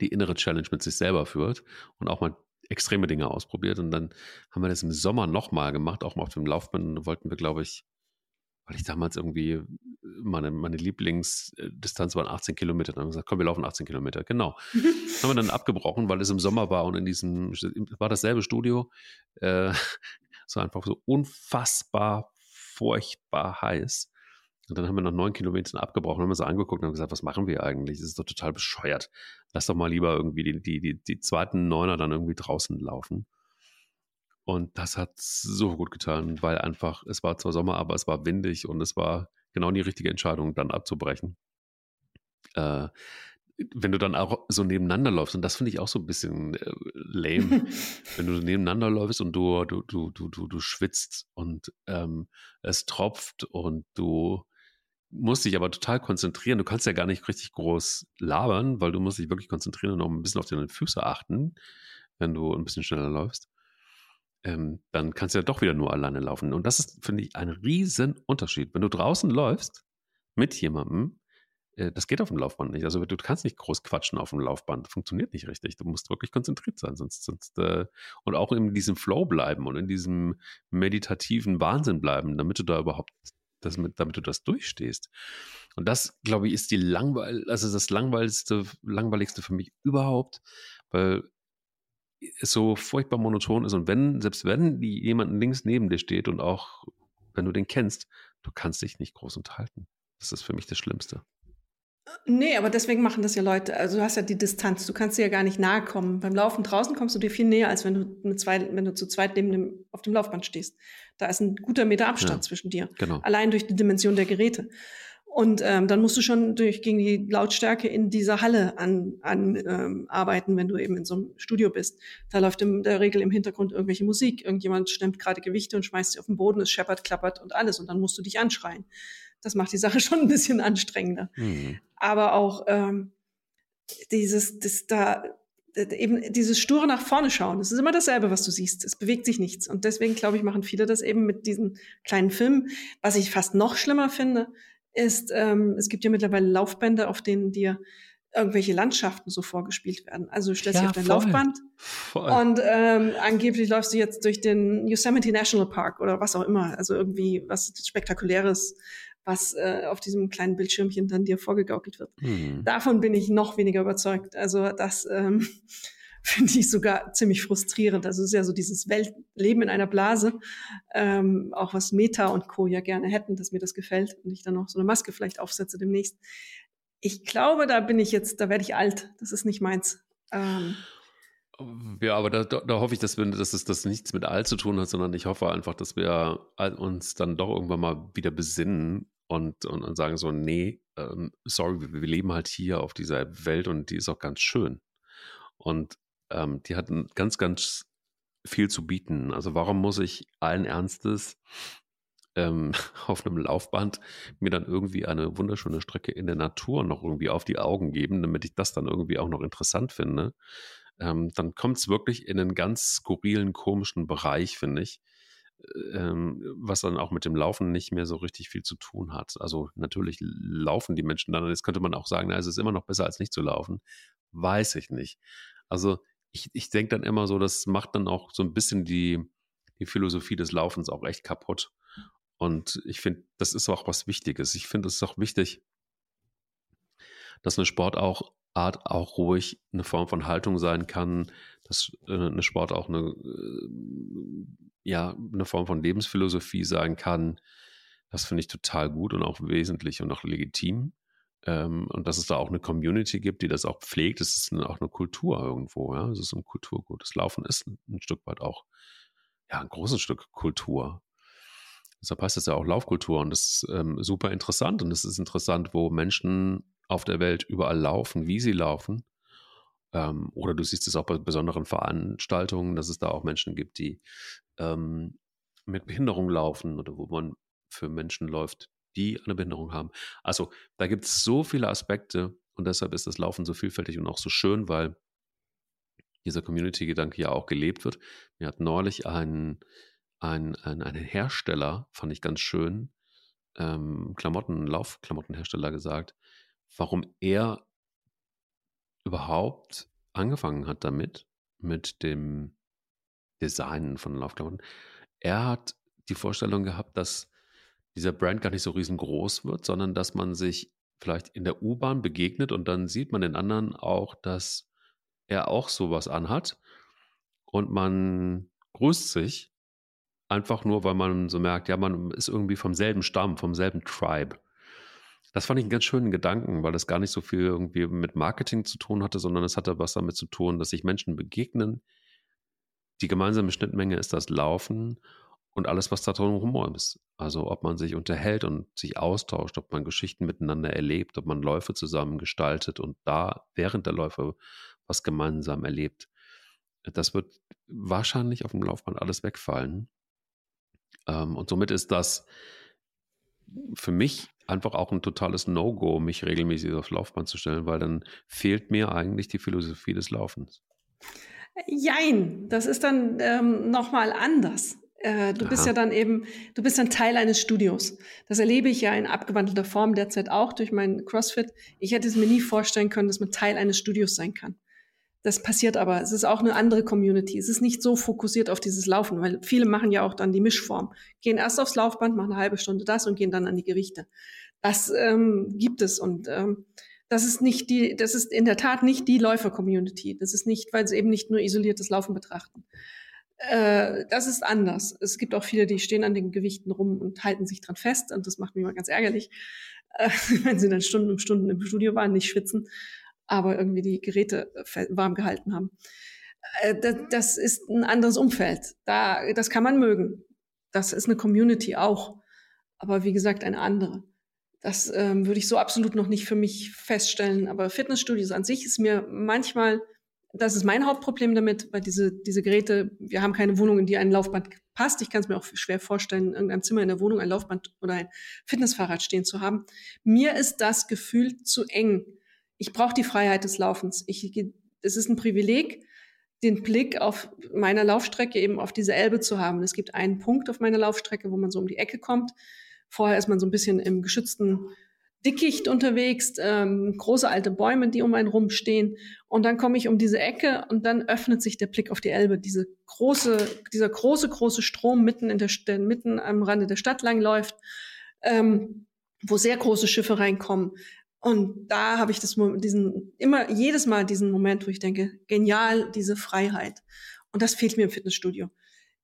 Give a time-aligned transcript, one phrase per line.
[0.00, 1.62] die innere Challenge mit sich selber führt
[1.98, 2.36] und auch mal
[2.68, 3.78] extreme Dinge ausprobiert.
[3.78, 4.10] Und dann
[4.50, 7.06] haben wir das im Sommer nochmal gemacht, auch mal auf dem Laufband.
[7.06, 7.84] Wollten wir, glaube ich,
[8.70, 9.60] weil ich damals irgendwie
[10.22, 12.92] meine, meine Lieblingsdistanz waren 18 Kilometer.
[12.92, 14.22] Dann haben wir gesagt, komm, wir laufen 18 Kilometer.
[14.22, 14.56] Genau.
[15.22, 17.50] haben wir dann abgebrochen, weil es im Sommer war und in diesem,
[17.98, 18.88] war dasselbe Studio.
[19.40, 19.72] Äh,
[20.54, 24.12] war einfach so unfassbar furchtbar heiß.
[24.68, 27.10] Und dann haben wir nach neun Kilometern abgebrochen, haben wir so angeguckt und haben gesagt,
[27.10, 27.98] was machen wir eigentlich?
[27.98, 29.10] Das ist doch total bescheuert.
[29.52, 33.26] Lass doch mal lieber irgendwie die, die, die, die zweiten Neuner dann irgendwie draußen laufen.
[34.50, 38.26] Und das hat so gut getan, weil einfach, es war zwar Sommer, aber es war
[38.26, 41.36] windig und es war genau die richtige Entscheidung, dann abzubrechen.
[42.54, 42.88] Äh,
[43.76, 46.54] wenn du dann auch so nebeneinander läufst, und das finde ich auch so ein bisschen
[46.54, 47.64] äh, lame,
[48.16, 52.26] wenn du nebeneinander läufst und du, du, du, du, du, du schwitzt und ähm,
[52.62, 54.42] es tropft und du
[55.10, 56.58] musst dich aber total konzentrieren.
[56.58, 60.02] Du kannst ja gar nicht richtig groß labern, weil du musst dich wirklich konzentrieren und
[60.02, 61.54] auch ein bisschen auf deine Füße achten,
[62.18, 63.49] wenn du ein bisschen schneller läufst
[64.44, 66.52] ähm, dann kannst du ja doch wieder nur alleine laufen.
[66.52, 68.74] Und das ist, finde ich, ein riesen Unterschied.
[68.74, 69.84] Wenn du draußen läufst
[70.34, 71.20] mit jemandem,
[71.76, 72.84] äh, das geht auf dem Laufband nicht.
[72.84, 74.88] Also du kannst nicht groß quatschen auf dem Laufband.
[74.88, 75.76] Funktioniert nicht richtig.
[75.76, 77.86] Du musst wirklich konzentriert sein, sonst, sonst äh,
[78.24, 82.78] und auch in diesem Flow bleiben und in diesem meditativen Wahnsinn bleiben, damit du da
[82.78, 83.10] überhaupt
[83.60, 85.10] das mit, damit du das durchstehst.
[85.76, 90.40] Und das, glaube ich, ist die langweil, also das langweiligste, langweiligste für mich überhaupt,
[90.90, 91.24] weil
[92.40, 96.40] so furchtbar monoton ist und wenn, selbst wenn die jemanden links neben dir steht und
[96.40, 96.84] auch
[97.34, 98.06] wenn du den kennst,
[98.42, 99.86] du kannst dich nicht groß unterhalten.
[100.18, 101.22] Das ist für mich das Schlimmste.
[102.26, 103.76] Nee, aber deswegen machen das ja Leute.
[103.76, 106.20] Also du hast ja die Distanz, du kannst dir ja gar nicht nahe kommen.
[106.20, 108.94] Beim Laufen draußen kommst du dir viel näher, als wenn du, mit zwei, wenn du
[108.94, 110.76] zu zweit neben dem, auf dem Laufband stehst.
[111.18, 112.90] Da ist ein guter Meter Abstand ja, zwischen dir.
[112.98, 113.20] Genau.
[113.22, 114.68] Allein durch die Dimension der Geräte.
[115.32, 119.54] Und ähm, dann musst du schon durch gegen die Lautstärke in dieser Halle an, an
[119.54, 122.00] ähm, arbeiten, wenn du eben in so einem Studio bist.
[122.30, 124.44] Da läuft in der Regel im Hintergrund irgendwelche Musik.
[124.44, 127.78] Irgendjemand stemmt gerade Gewichte und schmeißt sie auf den Boden, es scheppert, klappert und alles.
[127.78, 128.84] Und dann musst du dich anschreien.
[129.40, 131.30] Das macht die Sache schon ein bisschen anstrengender.
[131.36, 131.78] Mhm.
[131.94, 133.12] Aber auch ähm,
[134.10, 135.22] dieses, das da
[135.76, 137.58] eben dieses sture nach vorne schauen.
[137.58, 138.84] Das ist immer dasselbe, was du siehst.
[138.84, 139.68] Es bewegt sich nichts.
[139.68, 142.70] Und deswegen, glaube ich, machen viele das eben mit diesen kleinen Filmen.
[143.00, 144.48] Was ich fast noch schlimmer finde,
[144.94, 147.78] ist, ähm, es gibt ja mittlerweile Laufbänder, auf denen dir
[148.34, 150.28] irgendwelche Landschaften so vorgespielt werden.
[150.30, 151.14] Also du stellst ja, dich auf dein voll.
[151.16, 152.30] Laufband voll.
[152.30, 156.76] und ähm, angeblich läufst du jetzt durch den Yosemite National Park oder was auch immer.
[156.78, 158.76] Also irgendwie was Spektakuläres,
[159.24, 162.10] was äh, auf diesem kleinen Bildschirmchen dann dir vorgegaukelt wird.
[162.20, 162.64] Hm.
[162.64, 164.36] Davon bin ich noch weniger überzeugt.
[164.36, 165.46] Also das ähm,
[166.22, 168.06] finde ich sogar ziemlich frustrierend.
[168.06, 170.38] Also es ist ja so dieses Weltleben in einer Blase,
[170.94, 172.66] ähm, auch was Meta und Co.
[172.66, 175.40] ja gerne hätten, dass mir das gefällt und ich dann noch so eine Maske vielleicht
[175.40, 176.18] aufsetze demnächst.
[177.00, 179.10] Ich glaube, da bin ich jetzt, da werde ich alt.
[179.18, 180.04] Das ist nicht meins.
[180.32, 180.76] Ähm,
[182.00, 184.56] ja, aber da, da, hoffe ich, dass, wir, dass es das nichts mit alt zu
[184.56, 189.10] tun hat, sondern ich hoffe einfach, dass wir uns dann doch irgendwann mal wieder besinnen
[189.26, 193.44] und, und, und sagen so, nee, ähm, sorry, wir, wir leben halt hier auf dieser
[193.44, 194.80] Welt und die ist auch ganz schön.
[195.56, 195.96] Und
[196.30, 197.86] ähm, die hatten ganz, ganz
[198.46, 199.32] viel zu bieten.
[199.32, 201.38] Also warum muss ich allen Ernstes
[202.36, 202.72] ähm,
[203.06, 204.00] auf einem Laufband
[204.38, 208.22] mir dann irgendwie eine wunderschöne Strecke in der Natur noch irgendwie auf die Augen geben,
[208.22, 210.34] damit ich das dann irgendwie auch noch interessant finde?
[210.98, 215.00] Ähm, dann kommt es wirklich in einen ganz skurrilen, komischen Bereich, finde ich.
[215.92, 219.34] Ähm, was dann auch mit dem Laufen nicht mehr so richtig viel zu tun hat.
[219.40, 221.46] Also natürlich laufen die Menschen dann.
[221.48, 223.82] Jetzt könnte man auch sagen, na, es ist immer noch besser als nicht zu laufen.
[224.32, 225.18] Weiß ich nicht.
[225.68, 225.98] Also
[226.32, 229.18] ich, ich denke dann immer so, das macht dann auch so ein bisschen die,
[229.78, 231.72] die Philosophie des Laufens auch echt kaputt.
[232.38, 234.54] Und ich finde, das ist auch was Wichtiges.
[234.54, 235.62] Ich finde, es ist auch wichtig,
[237.42, 241.30] dass eine Sportart auch ruhig eine Form von Haltung sein kann,
[241.64, 243.68] dass äh, eine Sport auch eine, äh,
[244.84, 247.40] ja, eine Form von Lebensphilosophie sein kann.
[248.10, 250.92] Das finde ich total gut und auch wesentlich und auch legitim.
[251.46, 254.20] Ähm, und dass es da auch eine Community gibt, die das auch pflegt.
[254.20, 256.08] Es ist auch eine Kultur irgendwo, ja.
[256.10, 257.02] Es ist ein Kulturgut.
[257.02, 258.64] Das Laufen ist ein, ein Stück weit auch,
[259.50, 261.02] ja, ein großes Stück Kultur.
[262.02, 265.18] Deshalb heißt es ja auch Laufkultur und das ist ähm, super interessant und es ist
[265.18, 269.04] interessant, wo Menschen auf der Welt überall laufen, wie sie laufen.
[269.92, 273.78] Ähm, oder du siehst es auch bei besonderen Veranstaltungen, dass es da auch Menschen gibt,
[273.78, 274.00] die
[274.58, 275.18] ähm,
[275.66, 277.34] mit Behinderung laufen oder wo man
[277.68, 279.90] für Menschen läuft, die eine Behinderung haben.
[280.22, 284.06] Also da gibt es so viele Aspekte und deshalb ist das Laufen so vielfältig und
[284.06, 284.96] auch so schön, weil
[286.24, 287.98] dieser Community-Gedanke ja auch gelebt wird.
[288.38, 289.60] Mir hat neulich ein,
[290.18, 292.92] ein, ein, ein Hersteller, fand ich ganz schön,
[293.56, 296.14] ähm, Klamotten, Laufklamottenhersteller gesagt,
[296.76, 297.66] warum er
[299.04, 301.26] überhaupt angefangen hat damit,
[301.58, 302.56] mit dem
[303.40, 304.62] Designen von Laufklamotten.
[305.20, 305.74] Er hat
[306.08, 307.30] die Vorstellung gehabt, dass
[307.94, 312.02] dieser Brand gar nicht so riesengroß wird, sondern dass man sich vielleicht in der U-Bahn
[312.02, 314.70] begegnet und dann sieht man den anderen auch, dass
[315.26, 316.58] er auch sowas anhat
[317.46, 319.52] und man grüßt sich
[320.28, 323.82] einfach nur, weil man so merkt, ja, man ist irgendwie vom selben Stamm, vom selben
[323.84, 324.38] Tribe.
[325.32, 328.16] Das fand ich einen ganz schönen Gedanken, weil das gar nicht so viel irgendwie mit
[328.16, 331.82] Marketing zu tun hatte, sondern es hatte was damit zu tun, dass sich Menschen begegnen.
[333.00, 335.00] Die gemeinsame Schnittmenge ist das Laufen
[335.52, 337.00] und alles, was da drumherum ist.
[337.16, 341.42] Also ob man sich unterhält und sich austauscht, ob man Geschichten miteinander erlebt, ob man
[341.42, 344.36] Läufe zusammen gestaltet und da während der Läufe
[344.86, 346.08] was gemeinsam erlebt.
[346.82, 349.88] Das wird wahrscheinlich auf dem Laufband alles wegfallen.
[351.06, 352.26] Ähm, und somit ist das
[353.74, 358.04] für mich einfach auch ein totales No-Go, mich regelmäßig aufs Laufband zu stellen, weil dann
[358.26, 360.62] fehlt mir eigentlich die Philosophie des Laufens.
[361.66, 364.78] Jein, das ist dann ähm, nochmal anders.
[365.00, 365.50] Äh, du Aha.
[365.50, 367.96] bist ja dann eben, du bist dann Teil eines Studios.
[368.28, 371.52] Das erlebe ich ja in abgewandelter Form derzeit auch durch mein CrossFit.
[371.78, 374.56] Ich hätte es mir nie vorstellen können, dass man Teil eines Studios sein kann.
[375.22, 376.00] Das passiert aber.
[376.02, 377.38] Es ist auch eine andere Community.
[377.38, 380.40] Es ist nicht so fokussiert auf dieses Laufen, weil viele machen ja auch dann die
[380.40, 380.92] Mischform.
[381.22, 384.06] Gehen erst aufs Laufband, machen eine halbe Stunde das und gehen dann an die Gewichte.
[384.62, 386.66] Das ähm, gibt es und ähm,
[387.08, 390.16] das ist nicht die, das ist in der Tat nicht die Läufer-Community.
[390.18, 392.64] Das ist nicht, weil sie eben nicht nur isoliertes Laufen betrachten.
[393.48, 394.96] Äh, das ist anders.
[395.00, 398.12] Es gibt auch viele, die stehen an den Gewichten rum und halten sich dran fest
[398.12, 399.30] und das macht mich mal ganz ärgerlich,
[399.94, 400.08] äh,
[400.44, 402.68] wenn sie dann Stunden um Stunden im Studio waren, nicht schwitzen
[403.30, 404.52] aber irgendwie die Geräte
[404.90, 405.70] warm gehalten haben.
[406.62, 406.74] Äh,
[407.10, 408.74] das ist ein anderes Umfeld.
[408.84, 410.24] Da, das kann man mögen.
[410.72, 412.20] Das ist eine Community auch.
[412.78, 414.02] Aber wie gesagt, eine andere.
[414.62, 417.46] Das ähm, würde ich so absolut noch nicht für mich feststellen.
[417.46, 419.80] Aber Fitnessstudios an sich ist mir manchmal,
[420.32, 423.96] das ist mein Hauptproblem damit, weil diese, diese Geräte, wir haben keine Wohnung, in die
[423.96, 425.02] ein Laufband passt.
[425.02, 427.74] Ich kann es mir auch schwer vorstellen, in irgendeinem Zimmer in der Wohnung ein Laufband
[427.80, 428.08] oder ein
[428.46, 429.66] Fitnessfahrrad stehen zu haben.
[430.04, 432.04] Mir ist das Gefühl zu eng
[432.60, 434.04] ich brauche die Freiheit des Laufens.
[434.06, 434.38] Ich,
[434.82, 435.82] es ist ein Privileg,
[436.42, 439.62] den Blick auf meiner Laufstrecke eben auf diese Elbe zu haben.
[439.62, 442.32] Es gibt einen Punkt auf meiner Laufstrecke, wo man so um die Ecke kommt.
[442.90, 444.68] Vorher ist man so ein bisschen im geschützten
[445.24, 448.96] Dickicht unterwegs, ähm, große alte Bäume, die um einen rumstehen.
[449.28, 452.08] Und dann komme ich um diese Ecke und dann öffnet sich der Blick auf die
[452.08, 452.38] Elbe.
[452.38, 453.36] Diese große,
[453.72, 457.54] dieser große, große Strom mitten in der, mitten am Rande der Stadt langläuft,
[458.22, 458.86] ähm,
[459.22, 460.72] wo sehr große Schiffe reinkommen,
[461.20, 465.90] und da habe ich das, diesen, immer, jedes Mal diesen Moment, wo ich denke, genial,
[465.92, 466.80] diese Freiheit.
[467.30, 468.48] Und das fehlt mir im Fitnessstudio.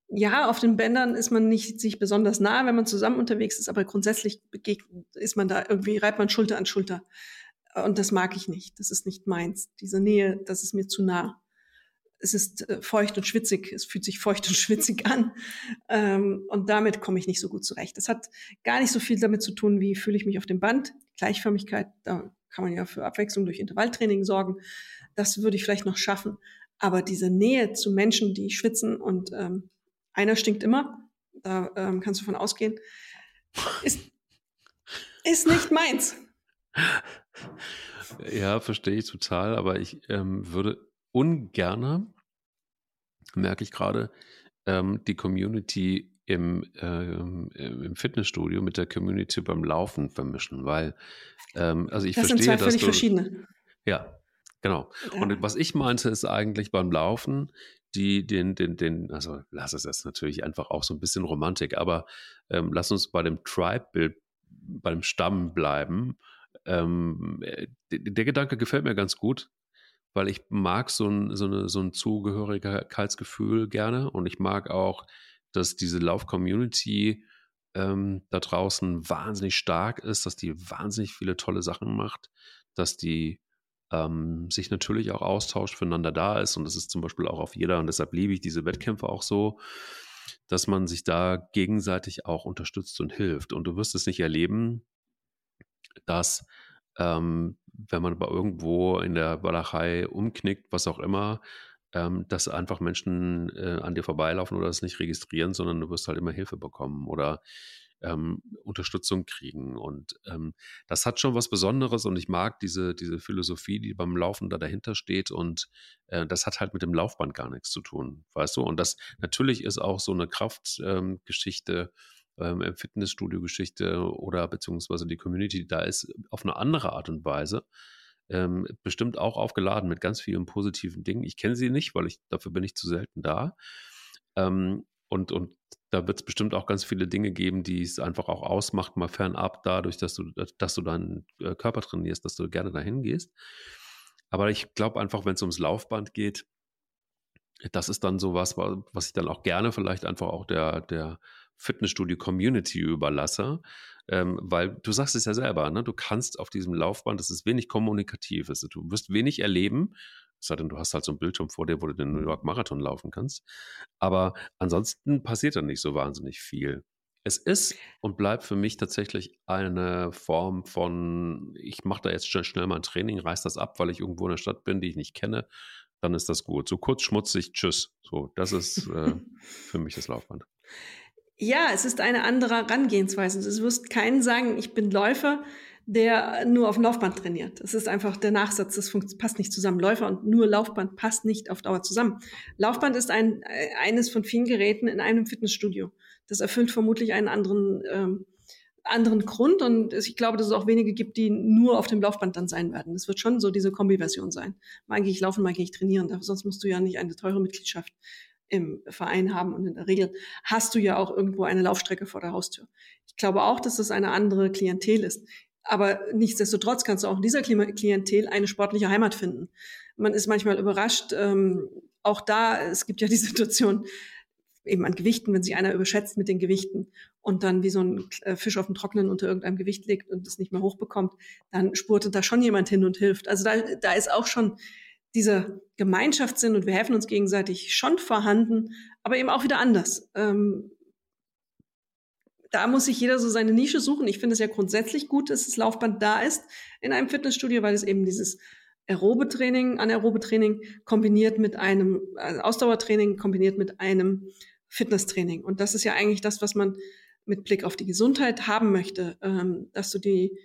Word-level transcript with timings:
Ja, 0.09 0.49
auf 0.49 0.61
den 0.61 0.77
Bändern 0.77 1.15
ist 1.17 1.31
man 1.31 1.49
nicht 1.49 1.81
sich 1.81 1.99
besonders 1.99 2.39
nah, 2.39 2.65
wenn 2.65 2.77
man 2.77 2.87
zusammen 2.87 3.19
unterwegs 3.19 3.59
ist, 3.59 3.69
aber 3.69 3.85
grundsätzlich 3.85 4.41
ist 5.15 5.37
man 5.37 5.49
da 5.49 5.65
irgendwie, 5.69 5.99
reibt 5.99 6.19
man 6.19 6.29
Schulter 6.29 6.57
an 6.57 6.67
Schulter. 6.67 7.03
Und 7.85 7.99
das 7.99 8.13
mag 8.13 8.37
ich 8.37 8.49
nicht. 8.49 8.79
Das 8.79 8.91
ist 8.91 9.05
nicht 9.05 9.27
meins. 9.27 9.69
Diese 9.81 10.01
Nähe, 10.01 10.41
das 10.47 10.63
ist 10.63 10.75
mir 10.75 10.87
zu 10.87 11.03
nah. 11.03 11.43
Es 12.19 12.33
ist 12.33 12.67
äh, 12.69 12.81
feucht 12.81 13.19
und 13.19 13.27
schwitzig. 13.27 13.71
Es 13.73 13.85
fühlt 13.85 14.05
sich 14.05 14.19
feucht 14.19 14.49
und 14.49 14.55
schwitzig 14.57 15.07
an. 15.07 15.33
Ähm, 15.89 16.45
und 16.49 16.71
damit 16.71 17.01
komme 17.01 17.19
ich 17.19 17.27
nicht 17.27 17.41
so 17.41 17.49
gut 17.49 17.65
zurecht. 17.65 17.97
Das 17.97 18.09
hat 18.09 18.29
gar 18.65 18.81
nicht 18.81 18.93
so 18.93 19.01
viel 19.01 19.21
damit 19.21 19.43
zu 19.43 19.53
tun, 19.53 19.81
wie 19.81 19.95
fühle 19.95 20.17
ich 20.17 20.25
mich 20.25 20.39
auf 20.39 20.47
dem 20.47 20.61
Band. 20.61 20.95
Gleichförmigkeit, 21.19 21.89
da 22.05 22.33
kann 22.49 22.65
man 22.65 22.73
ja 22.73 22.87
für 22.87 23.05
Abwechslung 23.05 23.45
durch 23.45 23.59
Intervalltraining 23.59 24.25
sorgen. 24.25 24.57
Das 25.15 25.43
würde 25.43 25.57
ich 25.57 25.65
vielleicht 25.65 25.85
noch 25.85 25.99
schaffen. 25.99 26.39
Aber 26.79 27.03
diese 27.03 27.29
Nähe 27.29 27.75
zu 27.75 27.93
Menschen, 27.93 28.33
die 28.33 28.51
schwitzen 28.51 28.97
und 28.97 29.31
ähm, 29.35 29.71
einer 30.17 30.37
stinkt 30.37 30.63
immer, 30.63 30.99
da 31.43 31.71
ähm, 31.77 32.01
kannst 32.01 32.21
du 32.21 32.25
von 32.25 32.35
ausgehen, 32.35 32.79
ist, 33.83 34.11
ist 35.25 35.47
nicht 35.47 35.71
meins. 35.71 36.17
Ja, 38.31 38.61
verstehe 38.61 38.97
ich 38.97 39.11
total, 39.11 39.57
aber 39.57 39.79
ich 39.79 40.01
ähm, 40.09 40.53
würde 40.53 40.79
ungerne, 41.13 42.07
merke 43.35 43.63
ich 43.63 43.71
gerade, 43.71 44.11
ähm, 44.67 45.03
die 45.07 45.15
Community 45.15 46.13
im, 46.27 46.65
äh, 46.75 47.05
im 47.05 47.95
Fitnessstudio 47.95 48.61
mit 48.63 48.77
der 48.77 48.87
Community 48.87 49.41
beim 49.41 49.63
Laufen 49.63 50.11
vermischen, 50.11 50.65
weil 50.65 50.95
ähm, 51.55 51.89
also 51.91 52.07
ich 52.07 52.17
das 52.17 52.29
verstehe, 52.29 52.45
sind 52.45 52.45
zwei 52.45 52.53
dass 52.57 52.65
völlig 52.65 52.81
du, 52.81 52.87
verschiedene. 52.87 53.47
Ja, 53.85 54.19
genau. 54.61 54.91
Ja. 55.13 55.23
Und 55.23 55.41
was 55.43 55.55
ich 55.55 55.75
meinte, 55.75 56.09
ist 56.09 56.25
eigentlich 56.25 56.73
beim 56.73 56.91
Laufen, 56.91 57.53
die 57.95 58.27
den, 58.27 58.55
den, 58.55 58.77
den, 58.77 59.11
also 59.13 59.41
lass 59.51 59.73
es 59.73 59.85
jetzt 59.85 60.05
natürlich 60.05 60.45
einfach 60.45 60.71
auch 60.71 60.83
so 60.83 60.95
ein 60.95 61.01
bisschen 61.01 61.25
Romantik, 61.25 61.77
aber 61.77 62.07
ähm, 62.51 62.73
lass 62.73 62.91
uns 62.91 63.11
bei 63.11 63.23
dem 63.23 63.43
Tribe-Bild, 63.45 64.17
beim 64.49 65.03
Stamm 65.03 65.55
bleiben. 65.55 66.19
Ähm, 66.65 67.39
äh, 67.43 67.69
der, 67.91 67.99
der 68.01 68.25
Gedanke 68.25 68.57
gefällt 68.57 68.85
mir 68.85 68.95
ganz 68.95 69.17
gut, 69.17 69.51
weil 70.13 70.29
ich 70.29 70.43
mag 70.49 70.91
so 70.91 71.09
ein, 71.09 71.37
so, 71.37 71.47
eine, 71.47 71.69
so 71.69 71.81
ein 71.81 71.93
Zugehörigkeitsgefühl 71.93 73.69
gerne 73.69 74.11
und 74.11 74.27
ich 74.27 74.39
mag 74.39 74.71
auch 74.71 75.07
dass 75.57 75.77
diese 75.77 75.99
Lauf-Community 75.99 77.25
ähm, 77.75 78.23
da 78.31 78.41
draußen 78.41 79.09
wahnsinnig 79.09 79.57
stark 79.57 79.99
ist, 80.01 80.27
dass 80.27 80.37
die 80.37 80.55
wahnsinnig 80.71 81.15
viele 81.15 81.37
tolle 81.37 81.63
Sachen 81.63 81.97
macht, 81.97 82.31
dass 82.75 82.97
die 82.97 83.41
ähm, 83.93 84.51
sich 84.51 84.71
natürlich 84.71 85.11
auch 85.13 85.23
austauscht, 85.23 85.77
füreinander 85.77 86.13
da 86.13 86.41
ist. 86.41 86.57
Und 86.57 86.65
das 86.65 86.77
ist 86.77 86.91
zum 86.91 87.01
Beispiel 87.01 87.29
auch 87.29 87.39
auf 87.39 87.57
jeder, 87.57 87.79
und 87.79 87.87
deshalb 87.87 88.13
liebe 88.13 88.33
ich 88.33 88.41
diese 88.41 88.65
Wettkämpfe 88.65 89.09
auch 89.09 89.23
so, 89.23 89.59
dass 90.49 90.67
man 90.67 90.87
sich 90.87 91.05
da 91.05 91.49
gegenseitig 91.53 92.27
auch 92.27 92.45
unterstützt 92.45 93.01
und 93.01 93.13
hilft. 93.13 93.53
Und 93.53 93.65
du 93.65 93.77
wirst 93.77 93.95
es 93.95 94.07
nicht 94.07 94.21
erleben, 94.21 94.85
dass 96.05 96.47
ähm, 96.99 97.59
wenn 97.91 98.03
man 98.03 98.13
aber 98.13 98.31
irgendwo 98.31 98.99
in 99.01 99.15
der 99.15 99.43
Walachei 99.43 100.09
umknickt, 100.09 100.73
was 100.73 100.87
auch 100.87 100.99
immer, 100.99 101.41
ähm, 101.93 102.27
dass 102.29 102.49
einfach 102.49 102.81
Menschen 102.81 103.51
äh, 103.57 103.81
an 103.83 103.95
dir 103.95 104.03
vorbeilaufen 104.03 104.57
oder 104.57 104.69
es 104.69 104.83
nicht 104.83 104.99
registrieren, 104.99 105.55
sondern 105.55 105.81
du 105.81 105.91
wirst 105.91 106.09
halt 106.09 106.19
immer 106.19 106.33
Hilfe 106.33 106.57
bekommen 106.57 107.07
oder 107.07 107.43
ähm, 108.07 108.43
Unterstützung 108.65 109.27
kriegen. 109.27 109.77
Und 109.77 110.15
ähm, 110.27 110.55
das 110.87 111.07
hat 111.07 111.21
schon 111.21 111.35
was 111.35 111.51
Besonderes 111.51 112.05
und 112.05 112.17
ich 112.17 112.29
mag 112.29 112.61
diese, 112.61 112.95
diese 112.95 113.19
Philosophie, 113.19 113.81
die 113.81 113.95
beim 113.95 114.17
Laufen 114.17 114.49
da 114.49 114.59
dahinter 114.59 114.95
steht. 114.95 115.31
Und 115.31 115.69
äh, 116.07 116.27
das 116.27 116.47
hat 116.47 116.61
halt 116.61 116.73
mit 116.73 116.83
dem 116.83 116.95
Laufband 116.95 117.35
gar 117.35 117.51
nichts 117.51 117.71
zu 117.71 117.81
tun, 117.81 118.25
weißt 118.35 118.57
du? 118.57 118.63
Und 118.63 118.79
das 118.79 118.97
natürlich 119.19 119.65
ist 119.65 119.79
auch 119.79 120.01
so 120.01 120.13
eine 120.13 120.29
Kraftgeschichte. 120.29 121.81
Ähm, 121.81 121.91
ähm, 122.39 122.77
Fitnessstudio-Geschichte 122.77 123.99
oder 123.99 124.47
beziehungsweise 124.47 125.07
die 125.07 125.17
Community 125.17 125.67
da 125.67 125.81
ist 125.81 126.13
auf 126.29 126.45
eine 126.45 126.55
andere 126.57 126.93
Art 126.93 127.09
und 127.09 127.25
Weise 127.25 127.65
ähm, 128.29 128.67
bestimmt 128.83 129.19
auch 129.19 129.37
aufgeladen 129.37 129.89
mit 129.89 130.01
ganz 130.01 130.21
vielen 130.21 130.47
positiven 130.47 131.05
Dingen. 131.05 131.25
Ich 131.25 131.37
kenne 131.37 131.57
sie 131.57 131.71
nicht, 131.71 131.95
weil 131.95 132.07
ich 132.07 132.19
dafür 132.29 132.53
bin 132.53 132.65
ich 132.65 132.75
zu 132.75 132.89
selten 132.89 133.23
da. 133.23 133.57
Ähm, 134.37 134.85
und, 135.09 135.33
und 135.33 135.57
da 135.97 136.07
wird 136.07 136.19
es 136.19 136.25
bestimmt 136.25 136.55
auch 136.55 136.67
ganz 136.67 136.85
viele 136.85 137.09
Dinge 137.09 137.33
geben, 137.33 137.63
die 137.63 137.81
es 137.81 137.99
einfach 137.99 138.29
auch 138.29 138.43
ausmacht, 138.43 138.99
mal 138.99 139.09
fernab 139.09 139.63
dadurch, 139.63 139.97
dass 139.97 140.15
du, 140.15 140.31
dass 140.59 140.75
du 140.75 140.83
deinen 140.83 141.27
äh, 141.41 141.55
Körper 141.55 141.81
trainierst, 141.81 142.23
dass 142.25 142.37
du 142.37 142.51
gerne 142.51 142.71
dahin 142.71 143.03
gehst. 143.03 143.33
Aber 144.29 144.51
ich 144.51 144.75
glaube 144.75 145.01
einfach, 145.01 145.25
wenn 145.25 145.35
es 145.35 145.43
ums 145.43 145.59
Laufband 145.59 146.13
geht, 146.13 146.45
das 147.73 147.89
ist 147.89 148.05
dann 148.05 148.19
so 148.19 148.35
was, 148.35 148.59
was 148.59 149.07
ich 149.07 149.13
dann 149.15 149.29
auch 149.29 149.43
gerne 149.43 149.73
vielleicht 149.73 150.05
einfach 150.05 150.27
auch 150.27 150.45
der, 150.45 150.83
der 150.83 151.19
Fitnessstudio-Community 151.57 152.81
überlasse. 152.81 153.63
Ähm, 154.09 154.39
weil 154.43 154.77
du 154.83 154.93
sagst 154.93 155.17
es 155.17 155.25
ja 155.25 155.33
selber, 155.33 155.71
ne? 155.71 155.83
du 155.83 155.95
kannst 155.95 156.39
auf 156.39 156.51
diesem 156.51 156.75
Laufband, 156.75 157.19
das 157.19 157.31
ist 157.31 157.47
wenig 157.47 157.69
kommunikativ, 157.69 158.51
also 158.51 158.69
du 158.69 158.89
wirst 158.91 159.11
wenig 159.11 159.41
erleben, 159.41 159.95
es 160.41 160.49
sei 160.49 160.57
denn, 160.57 160.69
du 160.69 160.79
hast 160.79 160.95
halt 160.95 161.05
so 161.05 161.13
ein 161.13 161.19
Bildschirm 161.19 161.49
vor 161.49 161.67
dir, 161.67 161.81
wo 161.81 161.87
du 161.87 161.95
den 161.95 162.13
New 162.13 162.23
York 162.23 162.45
Marathon 162.45 162.81
laufen 162.81 163.11
kannst. 163.11 163.45
Aber 163.99 164.35
ansonsten 164.59 165.23
passiert 165.23 165.57
dann 165.57 165.67
nicht 165.67 165.81
so 165.81 165.95
wahnsinnig 165.95 166.41
viel. 166.41 166.85
Es 167.25 167.39
ist 167.39 167.75
und 168.01 168.17
bleibt 168.17 168.45
für 168.45 168.55
mich 168.55 168.77
tatsächlich 168.77 169.37
eine 169.47 170.13
Form 170.13 170.65
von, 170.65 171.55
ich 171.59 171.85
mache 171.85 172.03
da 172.03 172.11
jetzt 172.11 172.29
schnell, 172.29 172.45
schnell 172.45 172.69
mal 172.69 172.77
ein 172.77 172.83
Training, 172.83 173.19
reiß 173.19 173.43
das 173.43 173.59
ab, 173.59 173.81
weil 173.81 173.91
ich 173.91 173.99
irgendwo 173.99 174.27
in 174.27 174.31
der 174.31 174.37
Stadt 174.37 174.63
bin, 174.63 174.81
die 174.81 174.89
ich 174.89 174.97
nicht 174.97 175.15
kenne, 175.15 175.49
dann 176.01 176.15
ist 176.15 176.29
das 176.29 176.45
gut. 176.45 176.69
So 176.69 176.79
kurz 176.79 177.03
schmutzig, 177.03 177.53
tschüss. 177.53 177.93
So, 178.03 178.33
das 178.37 178.53
ist 178.53 178.87
äh, 178.89 179.15
für 179.41 179.79
mich 179.79 179.97
das 179.97 180.07
Laufband. 180.07 180.45
Ja, 181.39 181.71
es 181.75 181.85
ist 181.85 182.01
eine 182.01 182.23
andere 182.25 182.55
Herangehensweise. 182.55 183.41
Du 183.41 183.65
wirst 183.65 183.91
keinen 183.91 184.23
sagen, 184.23 184.57
ich 184.57 184.73
bin 184.73 184.91
Läufer, 184.91 185.43
der 185.87 186.45
nur 186.45 186.69
auf 186.69 186.75
dem 186.75 186.83
Laufband 186.83 187.17
trainiert. 187.17 187.61
Es 187.61 187.73
ist 187.73 187.87
einfach 187.87 188.17
der 188.17 188.33
Nachsatz, 188.33 188.75
das 188.75 188.93
passt 189.19 189.39
nicht 189.39 189.53
zusammen. 189.53 189.79
Läufer 189.79 190.09
und 190.09 190.27
nur 190.27 190.47
Laufband 190.47 190.97
passt 190.97 191.25
nicht 191.25 191.49
auf 191.49 191.63
Dauer 191.63 191.83
zusammen. 191.83 192.19
Laufband 192.59 192.97
ist 192.97 193.11
ein, 193.11 193.43
äh, 193.43 193.69
eines 193.81 194.11
von 194.11 194.25
vielen 194.25 194.47
Geräten 194.47 194.89
in 194.89 194.99
einem 195.01 195.27
Fitnessstudio. 195.27 195.93
Das 196.27 196.41
erfüllt 196.41 196.73
vermutlich 196.73 197.13
einen 197.13 197.29
anderen, 197.29 197.85
ähm, 197.89 198.27
anderen 198.83 199.25
Grund 199.25 199.63
und 199.63 199.95
ich 199.95 200.17
glaube, 200.17 200.37
dass 200.37 200.49
es 200.49 200.53
auch 200.53 200.67
wenige 200.67 200.93
gibt, 200.93 201.17
die 201.17 201.31
nur 201.31 201.79
auf 201.79 201.87
dem 201.87 202.01
Laufband 202.01 202.37
dann 202.37 202.49
sein 202.49 202.73
werden. 202.73 202.95
Es 202.95 203.09
wird 203.09 203.21
schon 203.21 203.41
so 203.41 203.51
diese 203.51 203.73
Kombi-Version 203.73 204.31
sein. 204.31 204.55
Mal 204.87 205.03
gehe 205.03 205.11
ich 205.11 205.21
laufen, 205.21 205.43
mal 205.43 205.53
gehe 205.53 205.65
ich 205.65 205.73
trainieren. 205.73 206.21
Sonst 206.21 206.45
musst 206.45 206.63
du 206.63 206.69
ja 206.69 206.81
nicht 206.81 206.99
eine 206.99 207.15
teure 207.15 207.41
Mitgliedschaft 207.41 207.93
im 208.49 208.83
Verein 208.89 209.35
haben 209.35 209.55
und 209.55 209.67
in 209.67 209.75
der 209.75 209.89
Regel 209.89 210.13
hast 210.45 210.75
du 210.75 210.79
ja 210.79 210.97
auch 210.97 211.17
irgendwo 211.17 211.45
eine 211.45 211.63
Laufstrecke 211.63 212.07
vor 212.07 212.21
der 212.21 212.33
Haustür. 212.33 212.69
Ich 213.07 213.17
glaube 213.17 213.43
auch, 213.43 213.61
dass 213.61 213.79
es 213.79 213.91
eine 213.91 214.11
andere 214.11 214.53
Klientel 214.53 215.03
ist. 215.03 215.27
Aber 215.69 216.01
nichtsdestotrotz 216.13 216.85
kannst 216.85 217.05
du 217.05 217.09
auch 217.09 217.17
in 217.17 217.23
dieser 217.23 217.43
Klientel 217.43 218.29
eine 218.29 218.47
sportliche 218.47 218.89
Heimat 218.89 219.15
finden. 219.15 219.49
Man 219.97 220.15
ist 220.15 220.27
manchmal 220.27 220.59
überrascht, 220.59 221.13
ähm, 221.13 221.69
auch 222.03 222.21
da, 222.21 222.61
es 222.61 222.87
gibt 222.87 223.01
ja 223.01 223.09
die 223.09 223.17
Situation, 223.17 223.87
eben 224.65 224.85
an 224.85 224.95
Gewichten, 224.95 225.33
wenn 225.33 225.43
sich 225.43 225.57
einer 225.57 225.73
überschätzt 225.73 226.17
mit 226.17 226.29
den 226.29 226.39
Gewichten 226.39 226.89
und 227.21 227.43
dann 227.43 227.63
wie 227.63 227.71
so 227.71 227.81
ein 227.81 228.09
äh, 228.23 228.37
Fisch 228.37 228.59
auf 228.59 228.67
dem 228.67 228.75
Trocknen 228.75 229.09
unter 229.09 229.27
irgendeinem 229.27 229.57
Gewicht 229.57 229.87
liegt 229.87 230.11
und 230.11 230.27
es 230.27 230.39
nicht 230.39 230.53
mehr 230.53 230.63
hochbekommt, 230.63 231.13
dann 231.53 231.75
spurtet 231.75 232.15
da 232.15 232.23
schon 232.23 232.43
jemand 232.43 232.69
hin 232.69 232.85
und 232.85 232.97
hilft. 232.97 233.29
Also 233.29 233.45
da, 233.45 233.57
da 233.81 233.93
ist 233.93 234.11
auch 234.11 234.27
schon 234.27 234.57
dieser 235.15 235.61
Gemeinschaftssinn 235.77 236.57
und 236.57 236.67
wir 236.67 236.75
helfen 236.75 236.95
uns 236.95 237.07
gegenseitig 237.07 237.75
schon 237.75 237.99
vorhanden, 237.99 238.75
aber 239.03 239.17
eben 239.17 239.31
auch 239.31 239.45
wieder 239.45 239.59
anders. 239.59 240.11
Ähm, 240.15 240.73
da 242.51 242.67
muss 242.67 242.87
sich 242.87 243.01
jeder 243.01 243.19
so 243.19 243.29
seine 243.29 243.53
Nische 243.53 243.81
suchen. 243.81 244.07
Ich 244.07 244.19
finde 244.19 244.35
es 244.35 244.39
ja 244.39 244.47
grundsätzlich 244.47 245.09
gut, 245.09 245.31
dass 245.31 245.47
das 245.47 245.57
Laufband 245.57 246.03
da 246.03 246.21
ist 246.21 246.45
in 246.81 246.93
einem 246.93 247.09
Fitnessstudio, 247.09 247.63
weil 247.63 247.75
es 247.75 247.83
eben 247.83 248.05
dieses 248.05 248.39
aerobe 248.87 249.29
Training, 249.29 249.79
anaerobe 249.79 250.21
Training 250.21 250.61
kombiniert 250.85 251.39
mit 251.39 251.57
einem 251.57 252.03
also 252.17 252.41
Ausdauertraining 252.41 253.17
kombiniert 253.17 253.59
mit 253.59 253.81
einem 253.81 254.29
Fitnesstraining. 254.69 255.45
Und 255.45 255.61
das 255.61 255.75
ist 255.75 255.85
ja 255.85 255.95
eigentlich 255.95 256.21
das, 256.21 256.41
was 256.41 256.55
man 256.55 256.77
mit 257.25 257.45
Blick 257.45 257.65
auf 257.65 257.77
die 257.77 257.87
Gesundheit 257.87 258.47
haben 258.47 258.71
möchte, 258.73 259.17
ähm, 259.23 259.69
dass 259.73 259.91
du 259.91 259.99
die 259.99 260.39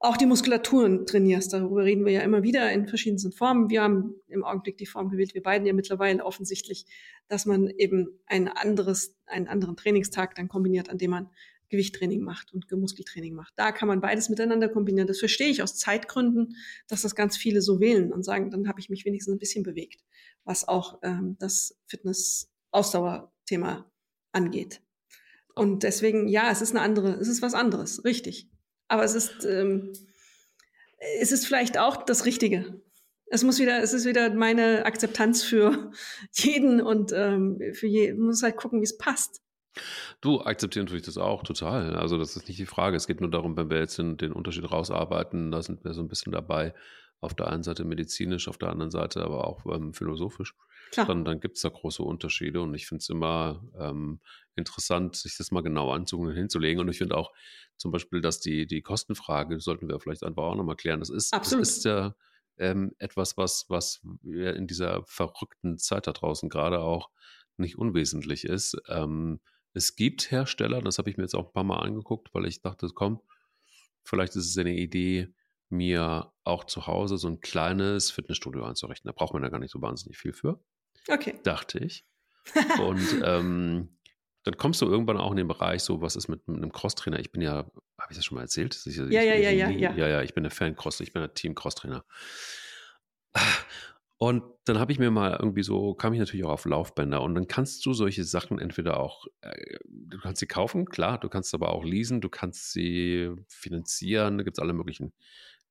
auch 0.00 0.16
die 0.16 0.26
Muskulaturen 0.26 1.06
trainierst. 1.06 1.52
Darüber 1.52 1.84
reden 1.84 2.04
wir 2.04 2.12
ja 2.12 2.20
immer 2.20 2.42
wieder 2.42 2.70
in 2.72 2.86
verschiedensten 2.86 3.32
Formen. 3.32 3.70
Wir 3.70 3.82
haben 3.82 4.14
im 4.28 4.44
Augenblick 4.44 4.78
die 4.78 4.86
Form 4.86 5.08
gewählt, 5.08 5.34
wir 5.34 5.42
beiden 5.42 5.66
ja 5.66 5.72
mittlerweile 5.72 6.24
offensichtlich, 6.24 6.86
dass 7.28 7.46
man 7.46 7.68
eben 7.68 8.20
ein 8.26 8.48
anderes, 8.48 9.16
einen 9.26 9.48
anderen 9.48 9.76
Trainingstag 9.76 10.34
dann 10.34 10.48
kombiniert, 10.48 10.90
an 10.90 10.98
dem 10.98 11.10
man 11.10 11.30
Gewichttraining 11.68 12.22
macht 12.22 12.52
und 12.52 12.70
Muskeltraining 12.70 13.34
macht. 13.34 13.52
Da 13.56 13.72
kann 13.72 13.88
man 13.88 14.00
beides 14.00 14.28
miteinander 14.28 14.68
kombinieren. 14.68 15.08
Das 15.08 15.18
verstehe 15.18 15.48
ich 15.48 15.62
aus 15.62 15.76
Zeitgründen, 15.76 16.56
dass 16.88 17.02
das 17.02 17.14
ganz 17.14 17.36
viele 17.36 17.60
so 17.60 17.80
wählen 17.80 18.12
und 18.12 18.24
sagen, 18.24 18.50
dann 18.50 18.68
habe 18.68 18.80
ich 18.80 18.88
mich 18.88 19.04
wenigstens 19.04 19.34
ein 19.34 19.38
bisschen 19.38 19.64
bewegt, 19.64 20.02
was 20.44 20.68
auch 20.68 20.98
ähm, 21.02 21.36
das 21.38 21.78
Fitness-Ausdauer-Thema 21.86 23.90
angeht. 24.32 24.80
Und 25.54 25.82
deswegen, 25.82 26.28
ja, 26.28 26.50
es 26.50 26.60
ist 26.60 26.72
eine 26.72 26.82
andere, 26.82 27.14
es 27.14 27.28
ist 27.28 27.42
was 27.42 27.54
anderes, 27.54 28.04
richtig. 28.04 28.48
Aber 28.88 29.04
es 29.04 29.14
ist, 29.14 29.44
ähm, 29.44 29.92
es 31.20 31.32
ist 31.32 31.46
vielleicht 31.46 31.78
auch 31.78 32.04
das 32.04 32.24
Richtige. 32.24 32.80
Es 33.28 33.42
muss 33.42 33.58
wieder, 33.58 33.82
es 33.82 33.92
ist 33.92 34.06
wieder 34.06 34.32
meine 34.32 34.86
Akzeptanz 34.86 35.42
für 35.42 35.90
jeden 36.32 36.80
und 36.80 37.12
ähm, 37.12 37.60
für 37.72 37.86
jeden. 37.86 38.20
muss 38.20 38.42
halt 38.42 38.56
gucken, 38.56 38.80
wie 38.80 38.84
es 38.84 38.96
passt. 38.96 39.42
Du 40.20 40.40
akzeptieren 40.40 40.86
natürlich 40.86 41.04
das 41.04 41.18
auch 41.18 41.42
total. 41.42 41.96
Also 41.96 42.18
das 42.18 42.36
ist 42.36 42.48
nicht 42.48 42.58
die 42.58 42.66
Frage. 42.66 42.96
Es 42.96 43.06
geht 43.06 43.20
nur 43.20 43.30
darum, 43.30 43.56
wenn 43.56 43.68
wir 43.68 43.78
jetzt 43.78 43.98
den, 43.98 44.16
den 44.16 44.32
Unterschied 44.32 44.70
rausarbeiten, 44.70 45.50
da 45.50 45.60
sind 45.60 45.84
wir 45.84 45.92
so 45.92 46.00
ein 46.00 46.08
bisschen 46.08 46.32
dabei. 46.32 46.72
Auf 47.20 47.34
der 47.34 47.48
einen 47.48 47.62
Seite 47.62 47.84
medizinisch, 47.84 48.48
auf 48.48 48.58
der 48.58 48.70
anderen 48.70 48.90
Seite 48.90 49.22
aber 49.22 49.46
auch 49.46 49.66
ähm, 49.66 49.92
philosophisch. 49.92 50.54
Klar. 50.90 51.06
Dann, 51.06 51.24
dann 51.24 51.40
gibt 51.40 51.56
es 51.56 51.62
da 51.62 51.68
große 51.68 52.02
Unterschiede 52.02 52.60
und 52.60 52.74
ich 52.74 52.86
finde 52.86 53.02
es 53.02 53.08
immer 53.08 53.62
ähm, 53.78 54.20
interessant, 54.54 55.16
sich 55.16 55.36
das 55.36 55.50
mal 55.50 55.62
genau 55.62 55.90
anzugucken 55.90 56.30
und 56.30 56.36
hinzulegen. 56.36 56.80
Und 56.80 56.88
ich 56.88 56.98
finde 56.98 57.16
auch 57.16 57.32
zum 57.76 57.90
Beispiel, 57.90 58.20
dass 58.20 58.40
die, 58.40 58.66
die 58.66 58.82
Kostenfrage, 58.82 59.60
sollten 59.60 59.88
wir 59.88 60.00
vielleicht 60.00 60.22
einfach 60.22 60.44
auch 60.44 60.54
nochmal 60.54 60.76
klären, 60.76 61.00
das 61.00 61.10
ist, 61.10 61.32
Absolut. 61.32 61.62
Das 61.62 61.76
ist 61.78 61.84
ja 61.84 62.14
ähm, 62.58 62.94
etwas, 62.98 63.36
was, 63.36 63.66
was 63.68 64.00
in 64.22 64.66
dieser 64.66 65.04
verrückten 65.04 65.78
Zeit 65.78 66.06
da 66.06 66.12
draußen 66.12 66.48
gerade 66.48 66.80
auch 66.80 67.10
nicht 67.56 67.78
unwesentlich 67.78 68.44
ist. 68.44 68.76
Ähm, 68.88 69.40
es 69.72 69.96
gibt 69.96 70.30
Hersteller, 70.30 70.80
das 70.80 70.98
habe 70.98 71.10
ich 71.10 71.16
mir 71.16 71.24
jetzt 71.24 71.34
auch 71.34 71.48
ein 71.48 71.52
paar 71.52 71.64
Mal 71.64 71.80
angeguckt, 71.80 72.32
weil 72.32 72.46
ich 72.46 72.62
dachte, 72.62 72.88
komm, 72.94 73.20
vielleicht 74.04 74.36
ist 74.36 74.46
es 74.46 74.56
eine 74.56 74.74
Idee, 74.74 75.34
mir 75.68 76.32
auch 76.44 76.64
zu 76.64 76.86
Hause 76.86 77.18
so 77.18 77.28
ein 77.28 77.40
kleines 77.40 78.10
Fitnessstudio 78.10 78.64
einzurichten. 78.64 79.08
Da 79.08 79.12
braucht 79.12 79.34
man 79.34 79.42
ja 79.42 79.48
gar 79.48 79.58
nicht 79.58 79.72
so 79.72 79.82
wahnsinnig 79.82 80.16
viel 80.16 80.32
für. 80.32 80.60
Okay. 81.08 81.38
Dachte 81.42 81.78
ich. 81.78 82.04
Und 82.80 83.20
ähm, 83.24 83.96
dann 84.44 84.56
kommst 84.56 84.80
du 84.80 84.86
irgendwann 84.86 85.16
auch 85.18 85.32
in 85.32 85.36
den 85.36 85.48
Bereich, 85.48 85.82
so 85.82 86.00
was 86.00 86.14
ist 86.14 86.28
mit, 86.28 86.46
mit 86.46 86.58
einem 86.58 86.72
Crosstrainer. 86.72 87.18
Ich 87.18 87.32
bin 87.32 87.42
ja, 87.42 87.70
habe 87.98 88.10
ich 88.10 88.16
das 88.16 88.24
schon 88.24 88.36
mal 88.36 88.42
erzählt? 88.42 88.80
Ich, 88.86 88.96
ja, 88.96 89.04
ja, 89.04 89.22
ja, 89.22 89.50
ja, 89.50 89.68
ja. 89.68 89.92
Ja, 89.94 90.08
ja, 90.08 90.22
ich 90.22 90.34
bin 90.34 90.44
ein 90.44 90.50
Fan 90.50 90.76
Cross, 90.76 91.00
ich 91.00 91.12
bin 91.12 91.22
ein 91.22 91.34
Team 91.34 91.54
Crosstrainer. 91.54 92.04
Und 94.18 94.44
dann 94.64 94.78
habe 94.78 94.92
ich 94.92 94.98
mir 94.98 95.10
mal 95.10 95.32
irgendwie 95.38 95.62
so, 95.62 95.94
kam 95.94 96.14
ich 96.14 96.18
natürlich 96.18 96.46
auch 96.46 96.52
auf 96.52 96.64
Laufbänder 96.64 97.20
und 97.22 97.34
dann 97.34 97.48
kannst 97.48 97.84
du 97.84 97.92
solche 97.92 98.24
Sachen 98.24 98.58
entweder 98.58 98.98
auch, 98.98 99.26
äh, 99.42 99.78
du 99.84 100.18
kannst 100.18 100.40
sie 100.40 100.46
kaufen, 100.46 100.86
klar, 100.86 101.20
du 101.20 101.28
kannst 101.28 101.52
aber 101.52 101.70
auch 101.70 101.84
leasen, 101.84 102.22
du 102.22 102.30
kannst 102.30 102.72
sie 102.72 103.30
finanzieren, 103.48 104.38
da 104.38 104.44
gibt 104.44 104.56
es 104.56 104.62
alle 104.62 104.72
möglichen 104.72 105.12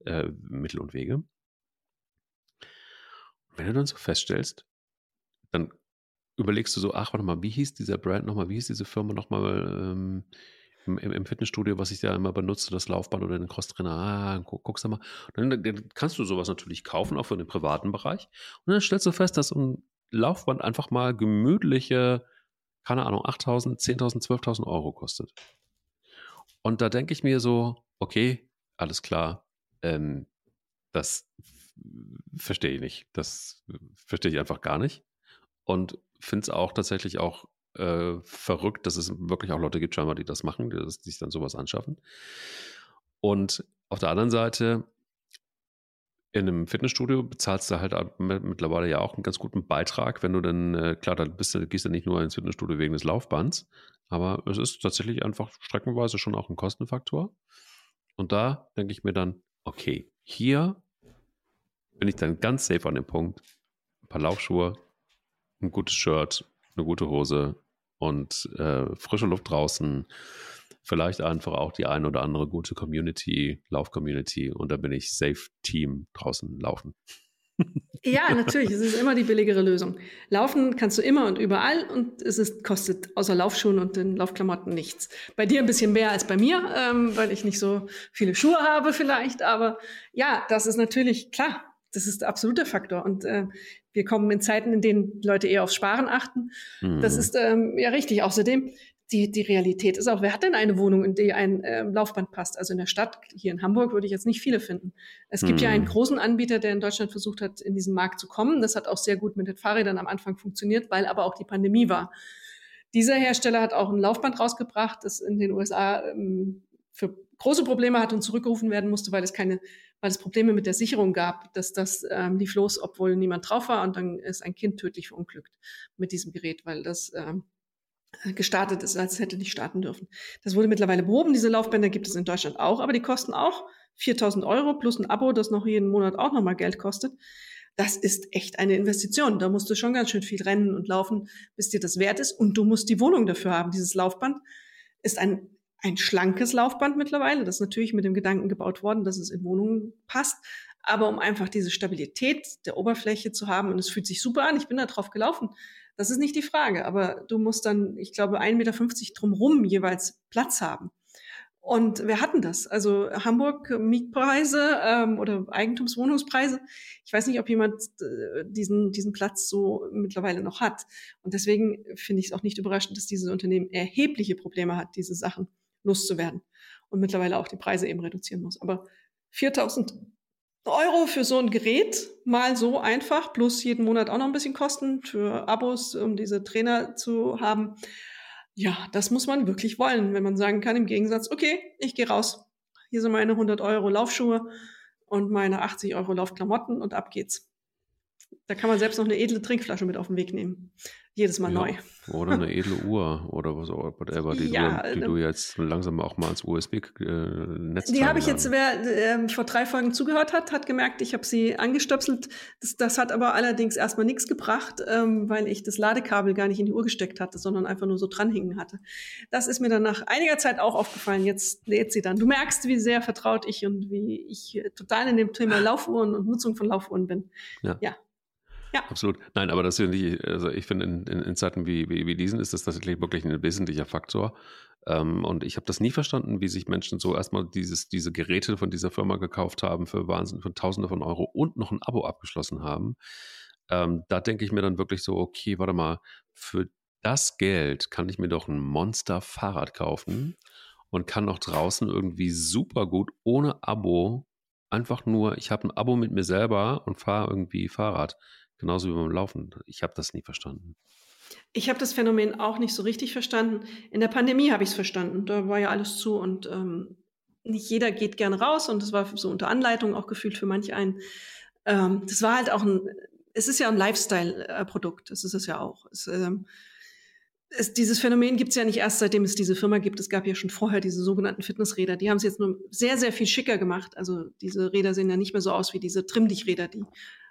äh, 0.06 0.28
Mittel 0.42 0.80
und 0.80 0.94
Wege. 0.94 1.16
Und 1.16 1.26
wenn 3.58 3.66
du 3.66 3.74
dann 3.74 3.88
so 3.88 3.96
feststellst, 3.96 4.66
dann 5.56 5.72
überlegst 6.38 6.76
du 6.76 6.82
so, 6.82 6.94
ach, 6.94 7.14
warte 7.14 7.26
mal, 7.26 7.42
wie 7.42 7.50
hieß 7.50 7.74
dieser 7.74 7.98
Brand 7.98 8.26
nochmal, 8.26 8.50
wie 8.50 8.56
hieß 8.56 8.68
diese 8.68 8.86
Firma 8.86 9.14
nochmal? 9.14 9.68
Ähm, 9.68 10.24
im, 10.88 10.98
im, 11.00 11.26
Fitnessstudio, 11.26 11.80
was 11.80 11.90
ich 11.90 12.00
da 12.00 12.14
immer 12.14 12.32
benutze, 12.32 12.70
das 12.70 12.88
Laufband 12.88 13.24
oder 13.24 13.40
den 13.40 13.48
Crosstrainer, 13.48 13.90
ah, 13.90 14.40
guck, 14.46 14.64
guckst 14.64 14.84
du 14.84 14.90
mal. 14.90 15.00
Dann, 15.34 15.50
dann, 15.50 15.90
kannst 15.96 16.20
du 16.20 16.26
sowas 16.26 16.48
natürlich 16.48 16.84
kaufen, 16.84 17.18
auch 17.18 17.26
für 17.26 17.38
den 17.38 17.48
privaten 17.48 17.92
Bereich. 17.92 18.30
Und 18.66 18.74
dann 18.74 18.82
stellst 18.82 19.06
du 19.08 19.12
fest, 19.12 19.36
dass 19.38 19.52
ein 19.52 19.84
Laufband 20.12 20.62
einfach 20.62 20.92
mal 20.92 21.16
gemütliche, 21.16 22.26
keine 22.84 23.06
Ahnung, 23.06 23.22
8.000, 23.22 23.80
10.000, 23.80 24.28
12.000 24.28 24.68
Euro 24.68 24.92
kostet. 24.92 25.34
Und 26.62 26.82
da 26.82 26.90
denke 26.90 27.14
ich 27.14 27.24
mir 27.24 27.40
so, 27.40 27.84
okay, 28.00 28.48
alles 28.78 29.02
klar, 29.02 29.48
ähm, 29.82 30.28
das 30.92 31.28
verstehe 32.38 32.76
ich 32.76 32.82
nicht. 32.82 33.08
Das 33.14 33.64
verstehe 34.08 34.32
ich 34.32 34.40
einfach 34.40 34.62
gar 34.62 34.78
nicht. 34.78 35.04
Und 35.66 35.98
finde 36.20 36.44
es 36.44 36.50
auch 36.50 36.72
tatsächlich 36.72 37.20
auch 37.20 37.46
äh, 37.76 38.16
verrückt, 38.24 38.86
dass 38.86 38.96
es 38.96 39.12
wirklich 39.18 39.52
auch 39.52 39.60
Leute 39.60 39.80
gibt, 39.80 39.96
scheinbar, 39.96 40.16
die 40.16 40.24
das 40.24 40.44
machen, 40.44 40.70
die, 40.70 40.78
die 40.78 40.90
sich 40.90 41.20
dann 41.20 41.32
sowas 41.32 41.56
anschaffen. 41.56 41.98
Und 43.20 43.66
auf 43.90 44.00
der 44.00 44.10
anderen 44.10 44.30
Seite, 44.30 44.86
in 46.32 46.48
einem 46.48 46.68
Fitnessstudio 46.68 47.24
bezahlst 47.24 47.72
du 47.72 47.80
halt 47.80 47.94
mittlerweile 48.20 48.90
ja 48.90 49.00
auch 49.00 49.14
einen 49.14 49.24
ganz 49.24 49.40
guten 49.40 49.68
Beitrag, 49.68 50.22
wenn 50.22 50.34
du 50.34 50.42
dann, 50.42 50.76
äh, 50.76 50.96
klar, 50.96 51.16
dann 51.16 51.36
bist 51.38 51.56
du, 51.56 51.66
gehst 51.66 51.86
du 51.86 51.90
nicht 51.90 52.06
nur 52.06 52.22
ins 52.22 52.36
Fitnessstudio 52.36 52.78
wegen 52.78 52.94
des 52.94 53.06
Laufbands, 53.06 53.70
aber 54.10 54.44
es 54.46 54.58
ist 54.58 54.82
tatsächlich 54.82 55.24
einfach 55.24 55.52
streckenweise 55.62 56.18
schon 56.18 56.36
auch 56.36 56.50
ein 56.50 56.56
Kostenfaktor. 56.56 57.34
Und 58.18 58.32
da 58.32 58.70
denke 58.76 58.92
ich 58.92 59.04
mir 59.04 59.14
dann, 59.14 59.42
okay, 59.64 60.12
hier 60.24 60.82
bin 61.94 62.10
ich 62.10 62.16
dann 62.16 62.40
ganz 62.40 62.68
safe 62.68 62.88
an 62.88 62.96
dem 62.96 63.06
Punkt. 63.06 63.42
Ein 64.04 64.08
paar 64.08 64.22
Laufschuhe, 64.22 64.74
ein 65.62 65.72
gutes 65.72 65.96
Shirt, 65.96 66.46
eine 66.76 66.86
gute 66.86 67.08
Hose 67.08 67.56
und 67.98 68.50
äh, 68.58 68.96
frische 68.96 69.26
Luft 69.26 69.50
draußen. 69.50 70.06
Vielleicht 70.84 71.22
einfach 71.22 71.54
auch 71.54 71.72
die 71.72 71.88
ein 71.88 72.06
oder 72.06 72.22
andere 72.22 72.48
gute 72.48 72.76
Community, 72.76 73.62
Lauf-Community 73.70 74.52
und 74.52 74.72
da 74.72 74.78
bin 74.78 74.92
ich 74.92 75.12
safe 75.14 75.50
Team 75.64 76.08
draußen 76.14 76.60
laufen. 76.60 76.94
Ja, 78.08 78.32
natürlich. 78.36 78.70
Es 78.70 78.82
ist 78.82 79.00
immer 79.00 79.16
die 79.16 79.24
billigere 79.24 79.64
Lösung. 79.64 79.98
Laufen 80.30 80.76
kannst 80.76 81.00
du 81.00 81.02
immer 81.02 81.26
und 81.26 81.40
überall 81.40 81.88
und 81.90 82.22
es 82.22 82.38
ist, 82.38 82.64
kostet 82.64 83.10
außer 83.18 83.34
Laufschuhen 83.34 83.80
und 83.80 83.96
den 83.96 84.16
Laufklamotten 84.16 84.72
nichts. 84.72 85.10
Bei 85.36 85.48
dir 85.48 85.60
ein 85.60 85.66
bisschen 85.66 85.92
mehr 85.92 86.12
als 86.12 86.28
bei 86.28 86.38
mir, 86.38 86.72
ähm, 86.76 87.18
weil 87.18 87.32
ich 87.32 87.44
nicht 87.44 87.58
so 87.58 87.88
viele 88.12 88.36
Schuhe 88.36 88.58
habe 88.58 88.94
vielleicht. 88.94 89.42
Aber 89.42 89.80
ja, 90.14 90.46
das 90.50 90.68
ist 90.68 90.78
natürlich 90.78 91.32
klar. 91.32 91.66
Das 91.94 92.06
ist 92.06 92.22
der 92.22 92.30
absolute 92.30 92.68
Faktor. 92.68 93.04
Und 93.04 93.26
äh, 93.26 93.48
wir 93.96 94.06
kommen 94.06 94.30
in 94.30 94.42
Zeiten, 94.42 94.74
in 94.74 94.82
denen 94.82 95.22
Leute 95.24 95.48
eher 95.48 95.64
aufs 95.64 95.74
Sparen 95.74 96.08
achten. 96.08 96.52
Mhm. 96.82 97.02
Das 97.02 97.18
ist 97.18 97.36
ähm, 97.36 97.78
ja 97.78 97.90
richtig. 97.90 98.22
Außerdem, 98.24 98.72
die, 99.12 99.32
die 99.32 99.42
Realität 99.42 99.98
ist 99.98 100.08
auch, 100.08 100.22
wer 100.22 100.34
hat 100.34 100.44
denn 100.44 100.56
eine 100.56 100.78
Wohnung, 100.78 101.06
in 101.06 101.16
die 101.16 101.32
ein 101.32 101.64
äh, 101.64 101.84
Laufband 101.84 102.32
passt? 102.32 102.58
Also 102.58 102.74
in 102.74 102.80
der 102.80 102.88
Stadt, 102.88 103.20
hier 103.34 103.52
in 103.52 103.62
Hamburg, 103.62 103.94
würde 103.94 104.06
ich 104.06 104.12
jetzt 104.12 104.26
nicht 104.26 104.42
viele 104.42 104.60
finden. 104.60 104.94
Es 105.30 105.42
gibt 105.42 105.60
mhm. 105.60 105.64
ja 105.64 105.70
einen 105.70 105.86
großen 105.86 106.20
Anbieter, 106.20 106.60
der 106.60 106.72
in 106.72 106.82
Deutschland 106.82 107.12
versucht 107.12 107.42
hat, 107.42 107.62
in 107.62 107.74
diesen 107.74 107.94
Markt 107.94 108.20
zu 108.20 108.28
kommen. 108.28 108.62
Das 108.62 108.76
hat 108.76 108.88
auch 108.88 108.98
sehr 108.98 109.16
gut 109.16 109.38
mit 109.38 109.48
den 109.48 109.58
Fahrrädern 109.58 109.98
am 109.98 110.08
Anfang 110.08 110.38
funktioniert, 110.38 110.92
weil 110.92 111.06
aber 111.06 111.24
auch 111.24 111.36
die 111.36 111.46
Pandemie 111.46 111.88
war. 111.88 112.12
Dieser 112.94 113.16
Hersteller 113.16 113.62
hat 113.62 113.74
auch 113.74 113.92
ein 113.92 114.00
Laufband 114.00 114.40
rausgebracht, 114.40 115.00
das 115.04 115.20
in 115.22 115.40
den 115.40 115.52
USA 115.52 116.04
ähm, 116.10 116.64
für 116.92 117.16
große 117.38 117.64
Probleme 117.64 118.00
hat 118.00 118.12
und 118.12 118.22
zurückgerufen 118.22 118.72
werden 118.72 118.90
musste, 118.90 119.12
weil 119.12 119.24
es 119.24 119.34
keine 119.34 119.60
weil 120.06 120.12
es 120.12 120.20
Probleme 120.20 120.54
mit 120.54 120.68
der 120.68 120.76
Sicherung 120.76 121.14
gab, 121.14 121.52
dass 121.56 121.74
das 121.74 122.06
ähm, 122.12 122.38
lief 122.38 122.54
los, 122.54 122.80
obwohl 122.80 123.16
niemand 123.16 123.50
drauf 123.50 123.70
war 123.70 123.82
und 123.82 123.96
dann 123.96 124.20
ist 124.20 124.44
ein 124.44 124.54
Kind 124.54 124.80
tödlich 124.80 125.08
verunglückt 125.08 125.52
mit 125.98 126.12
diesem 126.12 126.32
Gerät, 126.32 126.64
weil 126.64 126.84
das 126.84 127.12
ähm, 127.16 127.44
gestartet 128.36 128.84
ist, 128.84 128.98
als 128.98 129.18
hätte 129.18 129.36
nicht 129.36 129.52
starten 129.52 129.82
dürfen. 129.82 130.08
Das 130.44 130.56
wurde 130.56 130.68
mittlerweile 130.68 131.02
behoben. 131.02 131.34
Diese 131.34 131.50
Laufbänder 131.50 131.90
gibt 131.90 132.08
es 132.08 132.14
in 132.14 132.24
Deutschland 132.24 132.60
auch, 132.60 132.82
aber 132.82 132.94
die 132.94 133.02
kosten 133.02 133.34
auch 133.34 133.66
4000 133.96 134.46
Euro 134.46 134.78
plus 134.78 135.00
ein 135.00 135.10
Abo, 135.10 135.32
das 135.32 135.50
noch 135.50 135.66
jeden 135.66 135.90
Monat 135.90 136.20
auch 136.20 136.34
nochmal 136.34 136.56
Geld 136.56 136.78
kostet. 136.78 137.12
Das 137.76 137.98
ist 137.98 138.28
echt 138.32 138.60
eine 138.60 138.76
Investition. 138.76 139.40
Da 139.40 139.50
musst 139.50 139.68
du 139.72 139.74
schon 139.74 139.96
ganz 139.96 140.12
schön 140.12 140.22
viel 140.22 140.44
rennen 140.44 140.76
und 140.76 140.88
laufen, 140.88 141.30
bis 141.56 141.70
dir 141.70 141.80
das 141.80 141.98
wert 141.98 142.20
ist. 142.20 142.32
Und 142.32 142.60
du 142.60 142.64
musst 142.64 142.90
die 142.90 143.00
Wohnung 143.00 143.26
dafür 143.26 143.58
haben. 143.58 143.72
Dieses 143.72 143.96
Laufband 143.96 144.38
ist 145.02 145.18
ein 145.18 145.50
ein 145.86 145.98
schlankes 145.98 146.52
Laufband 146.52 146.98
mittlerweile. 146.98 147.44
Das 147.44 147.58
ist 147.58 147.62
natürlich 147.62 147.94
mit 147.94 148.06
dem 148.06 148.16
Gedanken 148.16 148.50
gebaut 148.50 148.82
worden, 148.82 149.04
dass 149.04 149.18
es 149.18 149.30
in 149.30 149.44
Wohnungen 149.44 149.94
passt. 150.08 150.44
Aber 150.82 151.08
um 151.08 151.20
einfach 151.20 151.48
diese 151.48 151.70
Stabilität 151.70 152.48
der 152.66 152.78
Oberfläche 152.78 153.32
zu 153.32 153.48
haben, 153.48 153.72
und 153.72 153.78
es 153.78 153.90
fühlt 153.90 154.08
sich 154.08 154.22
super 154.22 154.48
an, 154.48 154.58
ich 154.58 154.68
bin 154.68 154.78
da 154.78 154.88
drauf 154.88 155.12
gelaufen, 155.12 155.50
das 155.96 156.10
ist 156.10 156.18
nicht 156.18 156.36
die 156.36 156.42
Frage. 156.42 156.86
Aber 156.86 157.24
du 157.28 157.38
musst 157.38 157.68
dann, 157.68 157.98
ich 157.98 158.14
glaube, 158.14 158.42
1,50 158.42 158.56
Meter 158.56 158.74
drumrum 159.16 159.64
jeweils 159.64 160.20
Platz 160.32 160.60
haben. 160.60 160.90
Und 161.60 162.06
wir 162.08 162.20
hatten 162.20 162.42
das. 162.42 162.66
Also 162.68 163.10
Hamburg 163.12 163.72
Mietpreise 163.80 164.80
ähm, 164.84 165.20
oder 165.20 165.46
Eigentumswohnungspreise. 165.50 166.60
Ich 167.06 167.14
weiß 167.14 167.28
nicht, 167.28 167.40
ob 167.40 167.50
jemand 167.50 167.76
äh, 168.02 168.44
diesen, 168.48 168.92
diesen 168.92 169.14
Platz 169.14 169.50
so 169.50 169.88
mittlerweile 169.92 170.42
noch 170.42 170.62
hat. 170.62 170.84
Und 171.22 171.34
deswegen 171.34 171.84
finde 171.96 172.20
ich 172.20 172.28
es 172.28 172.32
auch 172.34 172.44
nicht 172.44 172.58
überraschend, 172.58 172.98
dass 172.98 173.08
dieses 173.08 173.32
Unternehmen 173.32 173.72
erhebliche 173.72 174.36
Probleme 174.36 174.78
hat, 174.78 174.96
diese 174.96 175.16
Sachen 175.16 175.48
loszuwerden 175.86 176.42
und 176.90 177.00
mittlerweile 177.00 177.38
auch 177.38 177.48
die 177.48 177.58
Preise 177.58 177.88
eben 177.88 178.02
reduzieren 178.02 178.42
muss. 178.42 178.62
Aber 178.62 178.86
4000 179.32 179.94
Euro 180.66 181.06
für 181.06 181.24
so 181.24 181.38
ein 181.38 181.52
Gerät, 181.52 182.10
mal 182.26 182.56
so 182.56 182.80
einfach, 182.80 183.34
plus 183.34 183.64
jeden 183.64 183.86
Monat 183.86 184.10
auch 184.10 184.18
noch 184.18 184.26
ein 184.26 184.32
bisschen 184.32 184.54
Kosten 184.54 185.04
für 185.04 185.48
Abos, 185.48 185.94
um 185.96 186.16
diese 186.16 186.44
Trainer 186.44 186.96
zu 186.96 187.40
haben. 187.40 187.76
Ja, 188.56 188.76
das 188.92 189.12
muss 189.12 189.28
man 189.28 189.48
wirklich 189.48 189.78
wollen, 189.78 190.14
wenn 190.14 190.24
man 190.24 190.38
sagen 190.38 190.62
kann, 190.62 190.76
im 190.76 190.88
Gegensatz, 190.88 191.30
okay, 191.30 191.60
ich 191.78 191.94
gehe 191.94 192.08
raus. 192.08 192.46
Hier 192.90 193.02
sind 193.02 193.12
meine 193.12 193.34
100 193.34 193.62
Euro 193.62 193.90
Laufschuhe 193.90 194.50
und 195.06 195.30
meine 195.30 195.62
80 195.62 195.96
Euro 195.96 196.14
Laufklamotten 196.14 196.82
und 196.82 196.94
ab 196.94 197.12
geht's. 197.12 197.52
Da 198.48 198.56
kann 198.56 198.70
man 198.70 198.80
selbst 198.80 198.98
noch 198.98 199.06
eine 199.06 199.18
edle 199.18 199.42
Trinkflasche 199.42 199.86
mit 199.86 199.98
auf 199.98 200.08
den 200.08 200.18
Weg 200.18 200.34
nehmen 200.34 200.72
jedes 201.16 201.40
Mal 201.40 201.54
ja, 201.54 201.60
neu. 201.60 201.74
Oder 202.10 202.34
eine 202.34 202.54
edle 202.54 202.76
Uhr 202.84 203.30
oder 203.32 203.56
was 203.56 203.70
auch 203.70 203.98
whatever, 204.00 204.36
die, 204.36 204.50
ja, 204.50 204.84
du, 204.84 204.96
die 204.96 205.00
du 205.00 205.18
jetzt 205.18 205.58
langsam 205.58 206.02
auch 206.02 206.18
mal 206.18 206.28
als 206.28 206.44
USB-Netz 206.44 207.92
Die 207.92 208.06
habe 208.06 208.20
ich 208.20 208.28
jetzt, 208.28 208.52
wer 208.52 208.82
äh, 208.82 209.30
vor 209.30 209.46
drei 209.46 209.66
Folgen 209.66 209.94
zugehört 209.94 210.34
hat, 210.34 210.52
hat 210.52 210.66
gemerkt, 210.66 211.02
ich 211.02 211.14
habe 211.14 211.26
sie 211.26 211.58
angestöpselt. 211.58 212.28
Das, 212.60 212.76
das 212.76 212.98
hat 212.98 213.14
aber 213.14 213.34
allerdings 213.34 213.78
erstmal 213.78 214.06
nichts 214.06 214.28
gebracht, 214.28 214.82
ähm, 214.88 215.30
weil 215.30 215.48
ich 215.48 215.64
das 215.64 215.78
Ladekabel 215.78 216.34
gar 216.34 216.50
nicht 216.50 216.60
in 216.60 216.66
die 216.66 216.74
Uhr 216.74 216.84
gesteckt 216.84 217.22
hatte, 217.22 217.40
sondern 217.40 217.66
einfach 217.66 217.88
nur 217.88 217.98
so 217.98 218.08
dranhängen 218.08 218.60
hatte. 218.60 218.80
Das 219.32 219.48
ist 219.48 219.62
mir 219.62 219.70
dann 219.70 219.84
nach 219.84 220.04
einiger 220.08 220.38
Zeit 220.38 220.60
auch 220.60 220.76
aufgefallen. 220.76 221.24
Jetzt 221.24 221.66
lädt 221.66 221.94
sie 221.94 222.02
dann. 222.02 222.18
Du 222.18 222.26
merkst, 222.26 222.68
wie 222.68 222.78
sehr 222.78 223.02
vertraut 223.02 223.48
ich 223.48 223.66
und 223.66 223.90
wie 223.90 224.28
ich 224.30 224.62
total 224.76 225.08
in 225.08 225.16
dem 225.16 225.32
Thema 225.32 225.60
Laufuhren 225.62 226.14
und 226.14 226.28
Nutzung 226.28 226.58
von 226.58 226.68
Laufuhren 226.68 227.08
bin. 227.08 227.30
Ja. 227.62 227.78
ja. 227.80 227.96
Ja. 228.76 228.84
Absolut. 228.90 229.18
Nein, 229.34 229.50
aber 229.52 229.64
das 229.64 229.78
finde 229.78 229.98
ich, 229.98 230.28
also 230.28 230.50
ich 230.50 230.66
finde, 230.66 230.84
in, 230.84 231.04
in, 231.04 231.22
in, 231.22 231.36
Zeiten 231.38 231.66
wie, 231.66 231.88
wie, 231.88 232.06
wie, 232.06 232.16
diesen 232.16 232.42
ist 232.42 232.52
das 232.52 232.64
tatsächlich 232.64 233.00
wirklich 233.00 233.24
ein 233.24 233.42
wesentlicher 233.42 233.86
Faktor. 233.86 234.38
Ähm, 234.86 235.24
und 235.24 235.46
ich 235.46 235.56
habe 235.56 235.66
das 235.66 235.80
nie 235.80 235.92
verstanden, 235.92 236.42
wie 236.42 236.50
sich 236.50 236.68
Menschen 236.68 237.00
so 237.00 237.16
erstmal 237.16 237.48
dieses, 237.48 237.88
diese 237.88 238.12
Geräte 238.12 238.58
von 238.58 238.70
dieser 238.70 238.92
Firma 238.92 239.16
gekauft 239.16 239.64
haben 239.64 239.88
für 239.88 240.10
Wahnsinn, 240.10 240.42
für 240.42 240.54
Tausende 240.54 240.90
von 240.90 241.04
Euro 241.04 241.24
und 241.24 241.56
noch 241.56 241.72
ein 241.72 241.80
Abo 241.84 242.06
abgeschlossen 242.06 242.64
haben. 242.64 242.98
Ähm, 243.70 244.04
da 244.10 244.20
denke 244.20 244.44
ich 244.44 244.52
mir 244.52 244.62
dann 244.62 244.78
wirklich 244.78 245.04
so, 245.04 245.16
okay, 245.16 245.58
warte 245.58 245.72
mal, 245.72 246.00
für 246.34 246.68
das 247.02 247.38
Geld 247.38 247.92
kann 247.92 248.10
ich 248.10 248.20
mir 248.20 248.28
doch 248.28 248.50
ein 248.50 248.60
Monster-Fahrrad 248.60 249.74
kaufen 249.74 250.36
und 250.90 251.08
kann 251.08 251.24
noch 251.24 251.40
draußen 251.40 251.88
irgendwie 251.88 252.30
super 252.30 252.88
gut 252.88 253.12
ohne 253.24 253.64
Abo 253.64 254.28
einfach 254.76 255.06
nur, 255.06 255.38
ich 255.38 255.52
habe 255.52 255.68
ein 255.68 255.72
Abo 255.72 255.96
mit 255.96 256.12
mir 256.12 256.24
selber 256.24 256.86
und 256.86 257.00
fahre 257.00 257.30
irgendwie 257.30 257.68
Fahrrad. 257.70 258.18
Genauso 258.58 258.90
wie 258.90 258.94
beim 258.94 259.12
Laufen. 259.12 259.50
Ich 259.66 259.84
habe 259.84 259.94
das 259.96 260.14
nie 260.14 260.22
verstanden. 260.22 260.76
Ich 261.54 261.70
habe 261.70 261.80
das 261.80 261.94
Phänomen 261.94 262.40
auch 262.40 262.60
nicht 262.60 262.74
so 262.74 262.84
richtig 262.84 263.14
verstanden. 263.14 263.66
In 263.92 264.00
der 264.00 264.08
Pandemie 264.08 264.52
habe 264.52 264.64
ich 264.64 264.70
es 264.70 264.76
verstanden. 264.76 265.26
Da 265.26 265.48
war 265.48 265.60
ja 265.60 265.70
alles 265.70 265.98
zu 265.98 266.16
und 266.16 266.48
ähm, 266.48 266.98
nicht 267.44 267.70
jeder 267.70 267.92
geht 267.92 268.18
gerne 268.18 268.40
raus 268.40 268.70
und 268.70 268.82
das 268.82 268.92
war 268.92 269.16
so 269.16 269.30
unter 269.30 269.48
Anleitung 269.48 269.96
auch 269.96 270.08
gefühlt 270.08 270.38
für 270.38 270.46
manch 270.46 270.74
einen. 270.74 271.00
Ähm, 271.66 272.04
das 272.08 272.22
war 272.22 272.38
halt 272.38 272.52
auch 272.52 272.64
ein, 272.64 272.82
es 273.34 273.48
ist 273.48 273.60
ja 273.60 273.68
ein 273.68 273.78
Lifestyle-Produkt, 273.78 275.12
das 275.12 275.24
ist 275.24 275.34
es 275.34 275.46
ja 275.46 275.60
auch. 275.60 275.86
Es, 275.92 276.08
ähm, 276.08 276.48
es, 277.50 277.74
dieses 277.74 278.00
Phänomen 278.00 278.38
gibt 278.38 278.50
es 278.50 278.56
ja 278.56 278.66
nicht 278.66 278.78
erst, 278.78 279.00
seitdem 279.00 279.24
es 279.24 279.36
diese 279.36 279.56
Firma 279.56 279.78
gibt. 279.78 280.00
Es 280.00 280.10
gab 280.10 280.26
ja 280.26 280.36
schon 280.36 280.50
vorher 280.50 280.82
diese 280.82 281.04
sogenannten 281.04 281.44
Fitnessräder. 281.44 281.96
Die 281.96 282.10
haben 282.10 282.18
es 282.18 282.24
jetzt 282.24 282.40
nur 282.40 282.60
sehr, 282.72 282.98
sehr 282.98 283.14
viel 283.14 283.28
schicker 283.28 283.58
gemacht. 283.58 283.98
Also 283.98 284.26
diese 284.42 284.74
Räder 284.74 284.94
sehen 284.94 285.10
ja 285.10 285.18
nicht 285.18 285.34
mehr 285.34 285.42
so 285.42 285.52
aus 285.52 285.74
wie 285.74 285.80
diese 285.80 286.06
Trimm-Dich-Räder, 286.06 286.68
die 286.68 286.84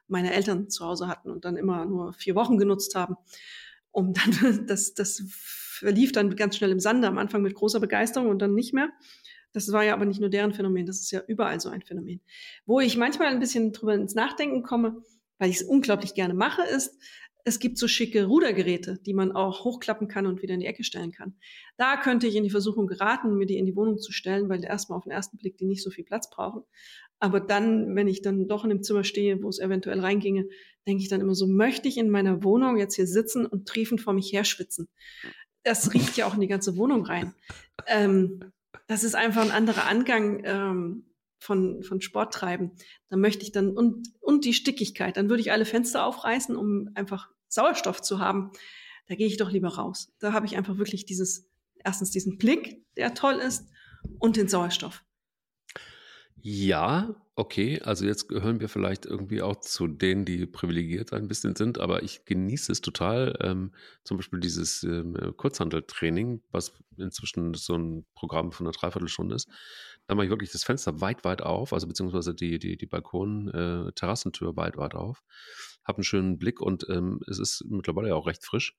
meine 0.09 0.32
Eltern 0.32 0.68
zu 0.68 0.84
Hause 0.84 1.09
hatten 1.09 1.30
und 1.30 1.44
dann 1.44 1.57
immer 1.57 1.84
nur 1.84 2.12
vier 2.12 2.34
Wochen 2.34 2.59
genutzt 2.59 2.94
haben. 2.94 3.16
Um 3.90 4.12
dann, 4.12 4.66
das, 4.66 4.94
das 4.94 5.22
verlief 5.28 6.12
dann 6.12 6.36
ganz 6.36 6.57
schnell 6.57 6.70
im 6.70 6.80
Sande, 6.80 7.09
am 7.09 7.18
Anfang 7.18 7.42
mit 7.42 7.55
großer 7.55 7.80
Begeisterung 7.80 8.28
und 8.28 8.40
dann 8.40 8.55
nicht 8.55 8.74
mehr. 8.74 8.90
Das 9.52 9.70
war 9.70 9.84
ja 9.84 9.94
aber 9.94 10.05
nicht 10.05 10.20
nur 10.20 10.30
deren 10.30 10.52
Phänomen, 10.52 10.84
das 10.84 11.00
ist 11.00 11.12
ja 11.12 11.22
überall 11.28 11.61
so 11.61 11.68
ein 11.68 11.82
Phänomen. 11.82 12.20
Wo 12.66 12.80
ich 12.80 12.96
manchmal 12.96 13.28
ein 13.28 13.38
bisschen 13.38 13.72
drüber 13.72 13.94
ins 13.94 14.14
Nachdenken 14.14 14.62
komme, 14.62 15.02
weil 15.38 15.50
ich 15.50 15.57
es 15.57 15.62
unglaublich 15.62 16.14
gerne 16.14 16.34
mache, 16.34 16.62
ist, 16.62 16.98
es 17.47 17.59
gibt 17.59 17.76
so 17.76 17.86
schicke 17.88 18.24
Rudergeräte, 18.24 18.99
die 19.05 19.12
man 19.12 19.32
auch 19.32 19.64
hochklappen 19.64 20.09
kann 20.09 20.26
und 20.26 20.40
wieder 20.40 20.55
in 20.55 20.61
die 20.61 20.66
Ecke 20.66 20.82
stellen 20.82 21.12
kann. 21.12 21.36
Da 21.76 21.99
könnte 21.99 22.26
ich 22.26 22.36
in 22.36 22.42
die 22.42 22.51
Versuchung 22.51 22.86
geraten, 22.86 23.36
mir 23.36 23.47
die 23.47 23.59
in 23.59 23.66
die 23.66 23.76
Wohnung 23.76 23.99
zu 23.99 24.12
stellen, 24.12 24.49
weil 24.49 24.64
erstmal 24.64 24.97
auf 24.97 25.05
den 25.05 25.12
ersten 25.12 25.36
Blick 25.36 25.59
die 25.59 25.66
nicht 25.66 25.82
so 25.82 25.90
viel 25.90 26.05
Platz 26.05 26.30
brauchen. 26.30 26.62
Aber 27.18 27.40
dann, 27.40 27.95
wenn 27.95 28.09
ich 28.09 28.22
dann 28.22 28.49
doch 28.49 28.64
in 28.64 28.70
dem 28.70 28.82
Zimmer 28.82 29.05
stehe, 29.05 29.42
wo 29.42 29.49
es 29.49 29.59
eventuell 29.59 30.01
reinginge, 30.01 30.49
denke 30.86 31.03
ich 31.03 31.09
dann 31.11 31.20
immer 31.20 31.34
so, 31.34 31.47
möchte 31.47 31.86
ich 31.86 31.99
in 31.99 32.11
meiner 32.11 32.42
Wohnung 32.42 32.78
jetzt 32.78 32.97
hier 32.97 33.07
sitzen 33.07 33.45
und 33.45 33.68
triefend 33.68 34.01
vor 34.01 34.14
mich 34.14 34.32
her 34.32 34.45
schwitzen? 34.45 34.88
Das 35.64 35.92
riecht 35.92 36.16
ja 36.16 36.26
auch 36.26 36.34
in 36.34 36.40
die 36.40 36.49
ganze 36.49 36.76
Wohnung 36.76 37.05
rein. 37.05 37.34
Ähm, 37.86 38.40
das 38.86 39.05
ist 39.05 39.14
einfach 39.14 39.42
ein 39.42 39.51
anderer 39.51 39.86
Angang 39.86 40.42
ähm, 40.45 41.14
von, 41.38 41.82
von 41.82 42.01
Sport 42.01 42.32
treiben. 42.32 42.72
Da 43.11 43.16
möchte 43.16 43.45
ich 43.45 43.53
dann, 43.53 43.70
und, 43.70 44.09
und 44.20 44.45
die 44.45 44.55
Stickigkeit, 44.55 45.16
dann 45.16 45.28
würde 45.28 45.42
ich 45.42 45.53
alle 45.53 45.66
Fenster 45.66 46.07
aufreißen, 46.07 46.57
um 46.57 46.90
einfach 46.95 47.34
Sauerstoff 47.55 48.02
zu 48.02 48.18
haben. 48.18 48.52
Da 49.07 49.14
gehe 49.14 49.26
ich 49.26 49.36
doch 49.36 49.50
lieber 49.50 49.68
raus. 49.68 50.12
Da 50.18 50.32
habe 50.32 50.46
ich 50.46 50.57
einfach 50.57 50.78
wirklich 50.78 51.05
dieses, 51.05 51.48
erstens 51.76 52.11
diesen 52.11 52.38
Blick, 52.38 52.84
der 52.96 53.14
toll 53.14 53.34
ist, 53.34 53.68
und 54.18 54.36
den 54.36 54.48
Sauerstoff. 54.48 55.02
Ja, 56.46 57.16
okay. 57.36 57.80
Also 57.80 58.05
jetzt 58.05 58.28
gehören 58.28 58.61
wir 58.61 58.68
vielleicht 58.68 59.07
irgendwie 59.07 59.40
auch 59.40 59.57
zu 59.61 59.86
denen, 59.86 60.26
die 60.26 60.44
privilegiert 60.44 61.14
ein 61.14 61.26
bisschen 61.26 61.57
sind, 61.57 61.78
aber 61.78 62.02
ich 62.02 62.26
genieße 62.26 62.70
es 62.70 62.82
total. 62.82 63.34
Ähm, 63.40 63.72
zum 64.05 64.18
Beispiel 64.18 64.40
dieses 64.40 64.82
ähm, 64.82 65.16
Kurzhandeltraining, 65.38 66.42
was 66.50 66.74
inzwischen 66.98 67.55
so 67.55 67.76
ein 67.76 68.05
Programm 68.14 68.52
von 68.52 68.66
einer 68.66 68.72
Dreiviertelstunde 68.72 69.36
ist. 69.36 69.48
Da 70.07 70.14
mache 70.14 70.26
ich 70.26 70.30
wirklich 70.30 70.52
das 70.52 70.64
Fenster 70.64 71.00
weit, 71.00 71.24
weit 71.24 71.42
auf, 71.42 71.72
also 71.72 71.86
beziehungsweise 71.86 72.34
die, 72.34 72.59
die, 72.59 72.76
die 72.76 72.86
Balkon-Terrassentür 72.86 74.50
äh, 74.50 74.57
weit, 74.57 74.76
weit 74.76 74.94
auf. 74.94 75.22
Habe 75.84 75.98
einen 75.98 76.05
schönen 76.05 76.38
Blick 76.38 76.61
und 76.61 76.86
ähm, 76.88 77.20
es 77.28 77.38
ist 77.38 77.64
mittlerweile 77.68 78.09
ja 78.09 78.14
auch 78.14 78.26
recht 78.26 78.44
frisch 78.44 78.76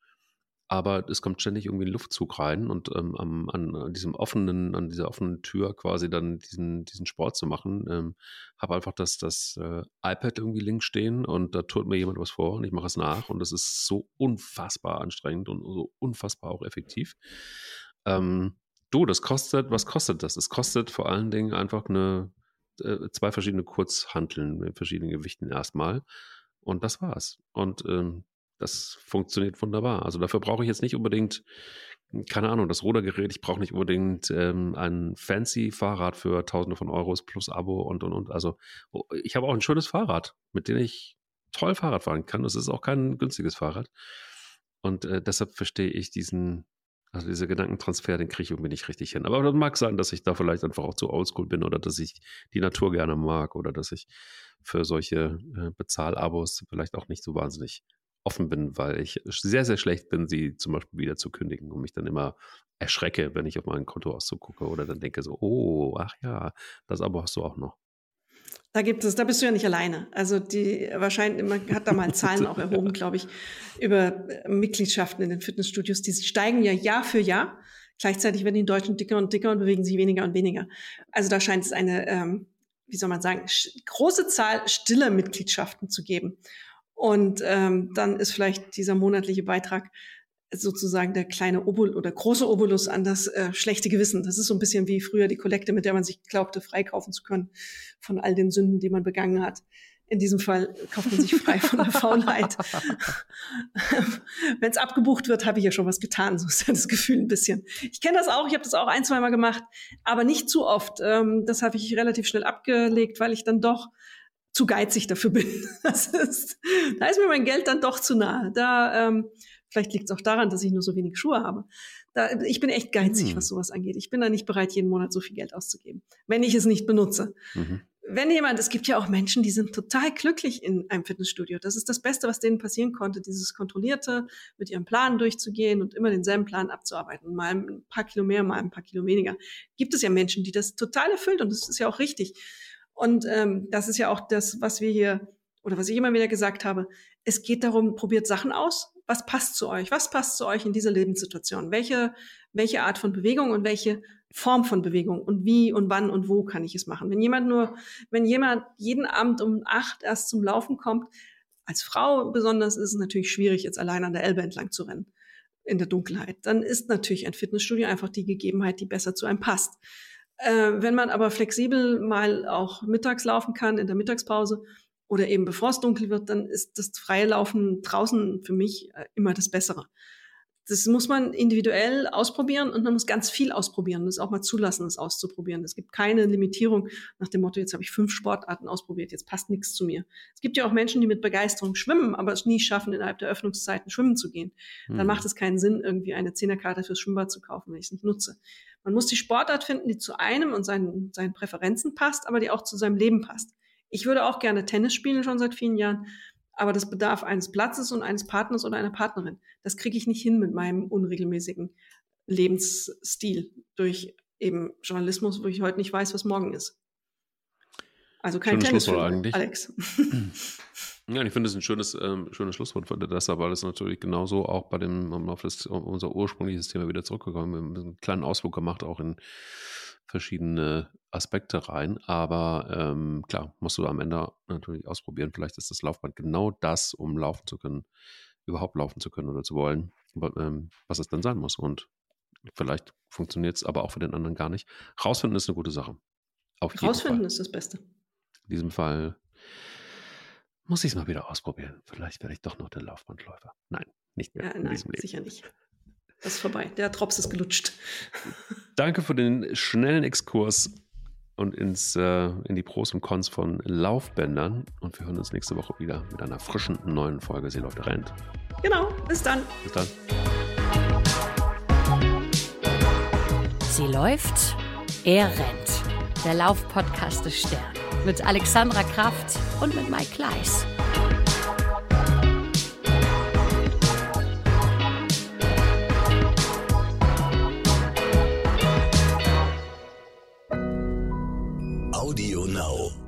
aber 0.67 1.07
es 1.09 1.21
kommt 1.21 1.41
ständig 1.41 1.65
irgendwie 1.65 1.85
ein 1.85 1.91
Luftzug 1.91 2.39
rein 2.39 2.67
und 2.67 2.89
ähm, 2.95 3.15
an, 3.15 3.49
an, 3.75 3.93
diesem 3.93 4.15
offenen, 4.15 4.73
an 4.75 4.89
dieser 4.89 5.07
offenen 5.07 5.43
Tür 5.43 5.75
quasi 5.75 6.09
dann 6.09 6.39
diesen, 6.39 6.85
diesen 6.85 7.05
Sport 7.05 7.35
zu 7.35 7.45
machen, 7.45 7.85
ähm, 7.89 8.15
habe 8.57 8.75
einfach 8.75 8.93
das, 8.93 9.17
das 9.17 9.57
äh, 9.61 9.83
iPad 10.03 10.39
irgendwie 10.39 10.61
links 10.61 10.85
stehen 10.85 11.25
und 11.25 11.53
da 11.53 11.61
tut 11.61 11.87
mir 11.87 11.97
jemand 11.97 12.17
was 12.17 12.31
vor 12.31 12.53
und 12.53 12.63
ich 12.63 12.71
mache 12.71 12.87
es 12.87 12.97
nach 12.97 13.29
und 13.29 13.39
das 13.39 13.51
ist 13.51 13.85
so 13.85 14.09
unfassbar 14.17 15.01
anstrengend 15.01 15.49
und 15.49 15.61
so 15.61 15.93
unfassbar 15.99 16.51
auch 16.51 16.63
effektiv. 16.63 17.15
Ähm, 18.05 18.55
du, 18.95 19.05
das 19.05 19.21
kostet, 19.21 19.69
was 19.71 19.85
kostet 19.85 20.23
das? 20.23 20.37
Es 20.37 20.49
kostet 20.49 20.89
vor 20.89 21.09
allen 21.09 21.29
Dingen 21.29 21.53
einfach 21.53 21.85
eine, 21.87 22.31
äh, 22.81 23.09
zwei 23.11 23.31
verschiedene 23.31 23.63
Kurzhanteln 23.63 24.57
mit 24.57 24.77
verschiedenen 24.77 25.11
Gewichten 25.11 25.51
erstmal. 25.51 26.01
Und 26.61 26.83
das 26.83 27.01
war's. 27.01 27.37
Und 27.51 27.83
ähm, 27.87 28.23
das 28.57 28.97
funktioniert 29.01 29.61
wunderbar. 29.61 30.05
Also 30.05 30.17
dafür 30.17 30.39
brauche 30.39 30.63
ich 30.63 30.67
jetzt 30.67 30.81
nicht 30.81 30.95
unbedingt, 30.95 31.43
keine 32.29 32.49
Ahnung, 32.49 32.69
das 32.69 32.83
Rudergerät. 32.83 33.31
Ich 33.31 33.41
brauche 33.41 33.59
nicht 33.59 33.73
unbedingt 33.73 34.31
ähm, 34.31 34.75
ein 34.75 35.13
fancy 35.17 35.71
Fahrrad 35.71 36.15
für 36.15 36.45
Tausende 36.45 36.77
von 36.77 36.89
Euros 36.89 37.25
plus 37.25 37.49
Abo 37.49 37.81
und 37.81 38.03
und 38.03 38.13
und. 38.13 38.31
Also 38.31 38.57
oh, 38.91 39.03
ich 39.23 39.35
habe 39.35 39.45
auch 39.45 39.53
ein 39.53 39.61
schönes 39.61 39.87
Fahrrad, 39.87 40.33
mit 40.53 40.69
dem 40.69 40.77
ich 40.77 41.17
toll 41.51 41.75
Fahrrad 41.75 42.03
fahren 42.03 42.25
kann. 42.25 42.43
Das 42.43 42.55
ist 42.55 42.69
auch 42.69 42.81
kein 42.81 43.17
günstiges 43.17 43.55
Fahrrad. 43.55 43.89
Und 44.81 45.03
äh, 45.05 45.21
deshalb 45.21 45.55
verstehe 45.55 45.89
ich 45.89 46.11
diesen, 46.11 46.65
also 47.11 47.27
dieser 47.27 47.47
Gedankentransfer, 47.47 48.17
den 48.17 48.27
kriege 48.27 48.43
ich 48.43 48.51
irgendwie 48.51 48.69
nicht 48.69 48.89
richtig 48.89 49.11
hin. 49.11 49.25
Aber 49.25 49.41
das 49.41 49.53
mag 49.53 49.77
sein, 49.77 49.97
dass 49.97 50.11
ich 50.13 50.23
da 50.23 50.33
vielleicht 50.33 50.63
einfach 50.63 50.83
auch 50.83 50.95
zu 50.95 51.09
oldschool 51.09 51.47
bin 51.47 51.63
oder 51.63 51.79
dass 51.79 51.99
ich 51.99 52.21
die 52.53 52.59
Natur 52.59 52.91
gerne 52.91 53.15
mag 53.15 53.55
oder 53.55 53.71
dass 53.71 53.91
ich 53.91 54.07
für 54.61 54.83
solche 54.83 55.37
äh, 55.55 55.71
Bezahlabos 55.77 56.65
vielleicht 56.69 56.95
auch 56.95 57.07
nicht 57.07 57.23
so 57.23 57.35
wahnsinnig 57.35 57.83
offen 58.25 58.49
bin, 58.49 58.75
weil 58.77 58.99
ich 58.99 59.21
sehr, 59.25 59.65
sehr 59.65 59.77
schlecht 59.77 60.09
bin, 60.09 60.27
sie 60.27 60.57
zum 60.57 60.73
Beispiel 60.73 60.99
wieder 60.99 61.15
zu 61.15 61.29
kündigen 61.29 61.71
und 61.71 61.81
mich 61.81 61.93
dann 61.93 62.07
immer 62.07 62.35
erschrecke, 62.79 63.35
wenn 63.35 63.45
ich 63.45 63.59
auf 63.59 63.65
mein 63.65 63.85
Kontoauszug 63.85 64.39
gucke 64.39 64.67
oder 64.67 64.85
dann 64.85 64.99
denke 64.99 65.21
so, 65.21 65.37
oh, 65.39 65.95
ach 65.97 66.13
ja, 66.21 66.51
das 66.87 67.01
Abo 67.01 67.21
hast 67.21 67.35
du 67.35 67.43
auch 67.43 67.55
noch. 67.55 67.77
Da 68.73 68.81
gibt 68.81 69.05
es, 69.05 69.15
da 69.15 69.23
bist 69.23 69.41
du 69.41 69.45
ja 69.45 69.53
nicht 69.53 69.65
alleine. 69.65 70.07
Also 70.11 70.37
die 70.37 70.89
wahrscheinlich, 70.93 71.47
man 71.47 71.61
hat 71.73 71.87
da 71.87 71.93
mal 71.93 72.13
Zahlen 72.13 72.45
auch 72.45 72.57
erhoben, 72.57 72.91
glaube 72.91 73.15
ich, 73.15 73.25
über 73.79 74.29
äh, 74.29 74.49
Mitgliedschaften 74.49 75.23
in 75.23 75.29
den 75.29 75.39
Fitnessstudios. 75.39 76.01
Die 76.01 76.11
steigen 76.11 76.61
ja 76.61 76.73
Jahr 76.73 77.05
für 77.05 77.19
Jahr. 77.19 77.57
Gleichzeitig 77.99 78.43
werden 78.43 78.55
die 78.55 78.65
Deutschen 78.65 78.97
dicker 78.97 79.17
und 79.17 79.31
dicker 79.31 79.51
und 79.51 79.59
bewegen 79.59 79.85
sich 79.85 79.95
weniger 79.95 80.25
und 80.25 80.33
weniger. 80.33 80.67
Also 81.11 81.29
da 81.29 81.39
scheint 81.39 81.63
es 81.63 81.71
eine, 81.71 82.05
ähm, 82.09 82.47
wie 82.87 82.97
soll 82.97 83.07
man 83.07 83.21
sagen, 83.21 83.45
große 83.85 84.27
Zahl 84.27 84.67
stiller 84.67 85.09
Mitgliedschaften 85.09 85.89
zu 85.89 86.03
geben. 86.03 86.37
Und 86.95 87.41
ähm, 87.45 87.93
dann 87.93 88.19
ist 88.19 88.31
vielleicht 88.31 88.75
dieser 88.75 88.95
monatliche 88.95 89.43
Beitrag 89.43 89.89
sozusagen 90.51 91.13
der 91.13 91.25
kleine 91.25 91.65
Obol 91.65 91.95
oder 91.95 92.11
große 92.11 92.47
Obolus 92.47 92.87
an 92.87 93.03
das 93.03 93.27
äh, 93.27 93.53
schlechte 93.53 93.89
Gewissen. 93.89 94.23
Das 94.23 94.37
ist 94.37 94.47
so 94.47 94.53
ein 94.53 94.59
bisschen 94.59 94.87
wie 94.87 95.01
früher 95.01 95.27
die 95.27 95.37
Kollekte, 95.37 95.73
mit 95.73 95.85
der 95.85 95.93
man 95.93 96.03
sich 96.03 96.21
glaubte, 96.23 96.61
freikaufen 96.61 97.13
zu 97.13 97.23
können 97.23 97.49
von 97.99 98.19
all 98.19 98.35
den 98.35 98.51
Sünden, 98.51 98.79
die 98.79 98.89
man 98.89 99.03
begangen 99.03 99.43
hat. 99.43 99.63
In 100.07 100.19
diesem 100.19 100.37
Fall 100.37 100.75
kauft 100.91 101.11
man 101.11 101.19
sich 101.19 101.35
frei 101.35 101.59
von 101.59 101.79
der 101.79 101.91
Faulheit. 101.91 102.55
Wenn 104.59 104.69
es 104.69 104.77
abgebucht 104.77 105.27
wird, 105.27 105.47
habe 105.47 105.57
ich 105.57 105.65
ja 105.65 105.71
schon 105.71 105.87
was 105.87 105.99
getan. 105.99 106.37
So 106.37 106.47
ist 106.47 106.67
ja 106.67 106.75
das 106.75 106.87
Gefühl 106.87 107.17
ein 107.17 107.27
bisschen. 107.27 107.65
Ich 107.81 108.01
kenne 108.01 108.17
das 108.17 108.27
auch, 108.27 108.47
ich 108.47 108.53
habe 108.53 108.63
das 108.63 108.75
auch 108.75 108.85
ein, 108.85 109.03
zwei 109.03 109.19
Mal 109.19 109.31
gemacht, 109.31 109.63
aber 110.03 110.23
nicht 110.23 110.47
zu 110.47 110.63
oft. 110.63 110.99
Ähm, 111.01 111.45
das 111.47 111.63
habe 111.63 111.77
ich 111.77 111.97
relativ 111.97 112.27
schnell 112.27 112.43
abgelegt, 112.43 113.19
weil 113.19 113.33
ich 113.33 113.43
dann 113.43 113.61
doch 113.61 113.87
zu 114.53 114.67
geizig 114.67 115.07
dafür 115.07 115.31
bin. 115.31 115.47
Das 115.83 116.07
ist, 116.07 116.59
da 116.99 117.07
ist 117.07 117.19
mir 117.19 117.27
mein 117.27 117.45
Geld 117.45 117.67
dann 117.67 117.81
doch 117.81 117.99
zu 117.99 118.15
nahe. 118.15 118.51
Da, 118.53 119.07
ähm, 119.07 119.29
vielleicht 119.75 119.91
liegt 119.91 120.05
es 120.05 120.11
auch 120.11 120.21
daran, 120.21 120.49
dass 120.49 120.63
ich 120.63 120.71
nur 120.71 120.81
so 120.81 120.95
wenig 120.95 121.17
Schuhe 121.17 121.43
habe. 121.43 121.65
Da, 122.13 122.29
ich 122.41 122.61
bin 122.61 122.69
echt 122.69 122.93
geizig, 122.93 123.31
hm. 123.31 123.35
was 123.35 123.49
sowas 123.49 123.71
angeht. 123.71 123.97
Ich 123.97 124.09
bin 124.09 124.21
da 124.21 124.29
nicht 124.29 124.45
bereit, 124.45 124.71
jeden 124.71 124.89
Monat 124.89 125.11
so 125.11 125.19
viel 125.19 125.35
Geld 125.35 125.53
auszugeben, 125.53 126.01
wenn 126.27 126.43
ich 126.43 126.55
es 126.55 126.65
nicht 126.65 126.85
benutze. 126.85 127.33
Mhm. 127.53 127.81
Wenn 128.07 128.29
jemand, 128.31 128.59
es 128.59 128.69
gibt 128.69 128.87
ja 128.87 128.97
auch 128.97 129.09
Menschen, 129.09 129.41
die 129.41 129.49
sind 129.49 129.73
total 129.73 130.13
glücklich 130.13 130.63
in 130.63 130.89
einem 130.91 131.03
Fitnessstudio. 131.03 131.57
Das 131.59 131.75
ist 131.75 131.89
das 131.89 132.01
Beste, 132.01 132.27
was 132.27 132.39
denen 132.39 132.59
passieren 132.59 132.93
konnte, 132.93 133.19
dieses 133.19 133.55
kontrollierte, 133.55 134.27
mit 134.57 134.69
ihrem 134.69 134.85
Plan 134.85 135.17
durchzugehen 135.17 135.81
und 135.81 135.95
immer 135.95 136.11
denselben 136.11 136.45
Plan 136.45 136.69
abzuarbeiten. 136.69 137.33
Mal 137.33 137.55
ein 137.55 137.83
paar 137.89 138.03
Kilo 138.03 138.23
mehr, 138.23 138.43
mal 138.43 138.59
ein 138.59 138.69
paar 138.69 138.83
Kilo 138.83 139.05
weniger. 139.05 139.35
Gibt 139.75 139.93
es 139.95 140.03
ja 140.03 140.09
Menschen, 140.09 140.43
die 140.43 140.51
das 140.51 140.75
total 140.75 141.09
erfüllt 141.11 141.41
und 141.41 141.49
das 141.51 141.67
ist 141.67 141.79
ja 141.79 141.87
auch 141.89 141.97
richtig. 141.97 142.39
Und 142.93 143.25
ähm, 143.27 143.67
das 143.71 143.89
ist 143.89 143.97
ja 143.97 144.09
auch 144.09 144.27
das, 144.27 144.61
was 144.61 144.79
wir 144.81 144.91
hier 144.91 145.27
oder 145.63 145.77
was 145.77 145.89
ich 145.89 145.97
immer 145.97 146.13
wieder 146.13 146.27
gesagt 146.27 146.63
habe. 146.63 146.87
Es 147.25 147.41
geht 147.41 147.63
darum, 147.63 147.95
probiert 147.95 148.27
Sachen 148.27 148.51
aus. 148.51 148.93
Was 149.07 149.25
passt 149.25 149.55
zu 149.55 149.67
euch? 149.67 149.91
Was 149.91 150.09
passt 150.09 150.37
zu 150.37 150.47
euch 150.47 150.65
in 150.65 150.73
dieser 150.73 150.91
Lebenssituation? 150.91 151.71
Welche, 151.71 152.13
welche 152.53 152.83
Art 152.83 152.97
von 152.97 153.11
Bewegung 153.11 153.51
und 153.51 153.63
welche 153.63 154.01
Form 154.31 154.63
von 154.63 154.81
Bewegung 154.81 155.21
und 155.21 155.45
wie 155.45 155.73
und 155.73 155.89
wann 155.89 156.09
und 156.09 156.27
wo 156.27 156.43
kann 156.43 156.63
ich 156.63 156.75
es 156.75 156.87
machen? 156.87 157.09
Wenn 157.09 157.21
jemand 157.21 157.47
nur, 157.47 157.75
wenn 158.09 158.25
jemand 158.25 158.63
jeden 158.77 159.05
Abend 159.05 159.41
um 159.41 159.61
acht 159.65 160.03
erst 160.03 160.29
zum 160.29 160.43
Laufen 160.43 160.77
kommt, 160.77 161.05
als 161.65 161.81
Frau 161.81 162.31
besonders 162.31 162.77
ist 162.77 162.93
es 162.93 162.99
natürlich 162.99 163.31
schwierig, 163.31 163.63
jetzt 163.63 163.79
allein 163.79 164.03
an 164.03 164.13
der 164.13 164.23
Elbe 164.23 164.41
entlang 164.41 164.71
zu 164.71 164.83
rennen 164.83 165.11
in 165.63 165.77
der 165.77 165.87
Dunkelheit. 165.87 166.37
Dann 166.43 166.61
ist 166.61 166.89
natürlich 166.89 167.25
ein 167.25 167.33
Fitnessstudio 167.33 167.87
einfach 167.87 168.09
die 168.09 168.25
Gegebenheit, 168.25 168.79
die 168.79 168.85
besser 168.85 169.15
zu 169.15 169.25
einem 169.25 169.39
passt. 169.39 169.73
Äh, 170.37 170.73
wenn 170.77 170.95
man 170.95 171.09
aber 171.09 171.31
flexibel 171.31 171.99
mal 171.99 172.47
auch 172.47 172.83
mittags 172.83 173.23
laufen 173.23 173.53
kann, 173.53 173.77
in 173.77 173.87
der 173.87 173.95
Mittagspause 173.95 174.63
oder 175.07 175.27
eben 175.27 175.45
bevor 175.45 175.69
es 175.69 175.79
dunkel 175.79 176.09
wird, 176.09 176.29
dann 176.29 176.47
ist 176.47 176.77
das 176.77 176.91
freie 176.97 177.27
Laufen 177.27 177.81
draußen 177.81 178.43
für 178.43 178.53
mich 178.53 178.89
äh, 178.95 179.05
immer 179.15 179.33
das 179.33 179.49
Bessere. 179.49 179.85
Das 180.67 180.87
muss 180.87 181.07
man 181.07 181.33
individuell 181.33 182.07
ausprobieren 182.07 182.71
und 182.71 182.83
man 182.83 182.93
muss 182.93 183.05
ganz 183.05 183.29
viel 183.29 183.51
ausprobieren 183.51 184.01
und 184.01 184.07
es 184.07 184.17
auch 184.17 184.31
mal 184.31 184.41
zulassen, 184.41 184.87
es 184.87 184.97
auszuprobieren. 184.97 185.63
Es 185.63 185.75
gibt 185.75 185.91
keine 185.91 186.25
Limitierung 186.25 186.87
nach 187.19 187.27
dem 187.27 187.41
Motto, 187.41 187.59
jetzt 187.59 187.73
habe 187.73 187.83
ich 187.83 187.91
fünf 187.91 188.11
Sportarten 188.11 188.67
ausprobiert, 188.67 189.11
jetzt 189.11 189.27
passt 189.27 189.51
nichts 189.51 189.75
zu 189.75 189.85
mir. 189.85 190.05
Es 190.33 190.41
gibt 190.41 190.57
ja 190.57 190.65
auch 190.65 190.71
Menschen, 190.71 191.01
die 191.01 191.07
mit 191.07 191.21
Begeisterung 191.21 191.75
schwimmen, 191.75 192.15
aber 192.15 192.31
es 192.31 192.47
nie 192.47 192.59
schaffen, 192.59 192.93
innerhalb 192.93 193.19
der 193.19 193.29
Öffnungszeiten 193.29 193.91
schwimmen 193.91 194.17
zu 194.17 194.31
gehen. 194.31 194.53
Dann 194.87 194.97
mhm. 194.97 195.05
macht 195.05 195.23
es 195.25 195.35
keinen 195.35 195.59
Sinn, 195.59 195.81
irgendwie 195.83 196.15
eine 196.15 196.33
Zehnerkarte 196.33 196.83
fürs 196.83 196.99
Schwimmbad 196.99 197.29
zu 197.29 197.41
kaufen, 197.41 197.71
wenn 197.71 197.79
ich 197.79 197.85
es 197.85 197.91
nicht 197.91 198.03
nutze. 198.03 198.39
Man 198.83 198.95
muss 198.95 199.05
die 199.05 199.17
Sportart 199.17 199.63
finden, 199.63 199.87
die 199.87 199.99
zu 199.99 200.17
einem 200.17 200.51
und 200.51 200.63
seinen, 200.63 201.11
seinen 201.13 201.33
Präferenzen 201.33 201.93
passt, 201.93 202.27
aber 202.27 202.39
die 202.39 202.49
auch 202.49 202.63
zu 202.63 202.75
seinem 202.75 202.95
Leben 202.95 203.21
passt. 203.21 203.53
Ich 203.89 204.05
würde 204.05 204.25
auch 204.25 204.39
gerne 204.39 204.65
Tennis 204.65 204.93
spielen, 204.93 205.23
schon 205.23 205.39
seit 205.39 205.55
vielen 205.55 205.77
Jahren, 205.77 206.07
aber 206.53 206.73
das 206.73 206.89
bedarf 206.89 207.23
eines 207.23 207.51
Platzes 207.51 207.91
und 207.91 208.01
eines 208.01 208.25
Partners 208.27 208.65
oder 208.65 208.77
einer 208.77 208.91
Partnerin. 208.91 209.39
Das 209.63 209.77
kriege 209.77 209.97
ich 209.97 210.07
nicht 210.07 210.21
hin 210.21 210.39
mit 210.39 210.53
meinem 210.53 210.85
unregelmäßigen 210.85 211.73
Lebensstil 212.27 213.51
durch 213.75 214.15
eben 214.39 214.71
Journalismus, 214.83 215.43
wo 215.43 215.47
ich 215.47 215.61
heute 215.61 215.77
nicht 215.77 215.93
weiß, 215.93 216.13
was 216.13 216.25
morgen 216.25 216.53
ist. 216.53 216.79
Also 218.19 218.39
kein 218.39 218.59
Schönes 218.59 218.85
Tennis, 218.85 219.33
Alex. 219.33 219.73
Ja, 221.07 221.21
ich 221.21 221.31
finde 221.31 221.47
es 221.47 221.55
ein 221.55 221.61
schönes, 221.61 221.95
ähm, 222.01 222.29
schönes 222.31 222.55
Schlusswort 222.55 222.87
für 222.87 222.97
das, 222.97 223.27
weil 223.27 223.51
es 223.51 223.61
natürlich 223.61 223.99
genauso 223.99 224.45
auch 224.45 224.69
bei 224.69 224.79
dem, 224.79 225.13
auf 225.29 225.43
das, 225.43 225.67
unser 225.67 226.15
ursprüngliches 226.15 226.67
Thema 226.67 226.87
wieder 226.87 227.03
zurückgekommen, 227.03 227.51
wir 227.51 227.57
haben 227.59 227.75
einen 227.75 227.97
kleinen 227.97 228.23
Ausflug 228.23 228.55
gemacht, 228.55 228.83
auch 228.83 228.99
in 228.99 229.15
verschiedene 230.07 230.89
Aspekte 231.11 231.69
rein. 231.69 231.97
Aber 232.05 232.67
ähm, 232.71 233.23
klar, 233.27 233.55
musst 233.59 233.77
du 233.77 233.85
am 233.85 233.99
Ende 233.99 234.31
natürlich 234.47 234.87
ausprobieren. 234.87 235.31
Vielleicht 235.33 235.57
ist 235.57 235.71
das 235.71 235.81
Laufband 235.81 236.15
genau 236.15 236.51
das, 236.51 236.93
um 236.93 237.17
laufen 237.17 237.47
zu 237.47 237.57
können, 237.57 237.85
überhaupt 238.45 238.75
laufen 238.75 238.99
zu 238.99 239.09
können 239.09 239.29
oder 239.29 239.43
zu 239.43 239.55
wollen, 239.55 239.91
ähm, 240.15 240.69
was 240.87 240.99
es 240.99 241.07
dann 241.07 241.21
sein 241.21 241.37
muss. 241.37 241.57
Und 241.57 241.87
vielleicht 242.55 242.93
funktioniert 243.09 243.55
es 243.55 243.63
aber 243.63 243.83
auch 243.83 243.91
für 243.91 243.99
den 243.99 244.13
anderen 244.13 244.35
gar 244.35 244.49
nicht. 244.49 244.67
Rausfinden 245.03 245.35
ist 245.35 245.49
eine 245.49 245.55
gute 245.55 245.71
Sache. 245.71 245.97
Auf 246.59 246.73
jeden 246.73 246.85
Rausfinden 246.85 247.25
ist 247.25 247.39
das 247.39 247.51
Beste. 247.51 247.77
In 247.77 248.49
diesem 248.49 248.71
Fall 248.71 249.17
muss 250.65 250.83
ich 250.83 250.91
es 250.91 250.95
mal 250.95 251.07
wieder 251.07 251.29
ausprobieren. 251.29 251.81
Vielleicht 251.85 252.21
werde 252.21 252.33
ich 252.33 252.41
doch 252.41 252.57
noch 252.57 252.69
der 252.69 252.81
Laufbandläufer. 252.81 253.53
Nein, 253.69 253.85
nicht 254.15 254.35
mehr. 254.35 254.45
Ja, 254.45 254.59
nein, 254.59 254.77
sicher 254.97 255.21
nicht. 255.21 255.43
Das 256.25 256.33
ist 256.33 256.39
vorbei. 256.39 256.71
Der 256.75 256.89
Drops 256.89 257.19
ist 257.19 257.29
gelutscht. 257.29 257.71
Danke 258.75 259.03
für 259.03 259.13
den 259.13 259.55
schnellen 259.55 260.03
Exkurs 260.03 260.71
und 261.35 261.53
ins, 261.53 261.95
äh, 261.95 262.29
in 262.45 262.55
die 262.55 262.63
Pros 262.63 262.95
und 262.95 263.01
Cons 263.01 263.29
von 263.29 263.59
Laufbändern. 263.63 264.65
Und 264.79 264.99
wir 264.99 265.05
hören 265.05 265.19
uns 265.19 265.33
nächste 265.33 265.55
Woche 265.55 265.75
wieder 265.77 266.03
mit 266.09 266.23
einer 266.23 266.39
frischen 266.39 266.79
neuen 266.83 267.19
Folge 267.19 267.51
Sie 267.51 267.59
läuft 267.59 267.85
rennt. 267.85 268.11
Genau, 268.63 268.89
bis 269.07 269.21
dann. 269.21 269.43
Bis 269.63 269.73
dann. 269.73 269.85
Sie 273.69 273.85
läuft, 273.85 274.55
er 275.03 275.27
rennt. 275.27 276.23
Der 276.25 276.33
Laufpodcast 276.33 277.23
des 277.23 277.39
Stern. 277.39 277.61
Mit 278.03 278.25
Alexandra 278.25 278.81
Kraft 278.81 279.37
und 279.61 279.75
mit 279.75 279.91
Mike 279.91 280.09
Kleiss. 280.15 280.65
Audio 292.05 292.45
Now. 292.45 293.04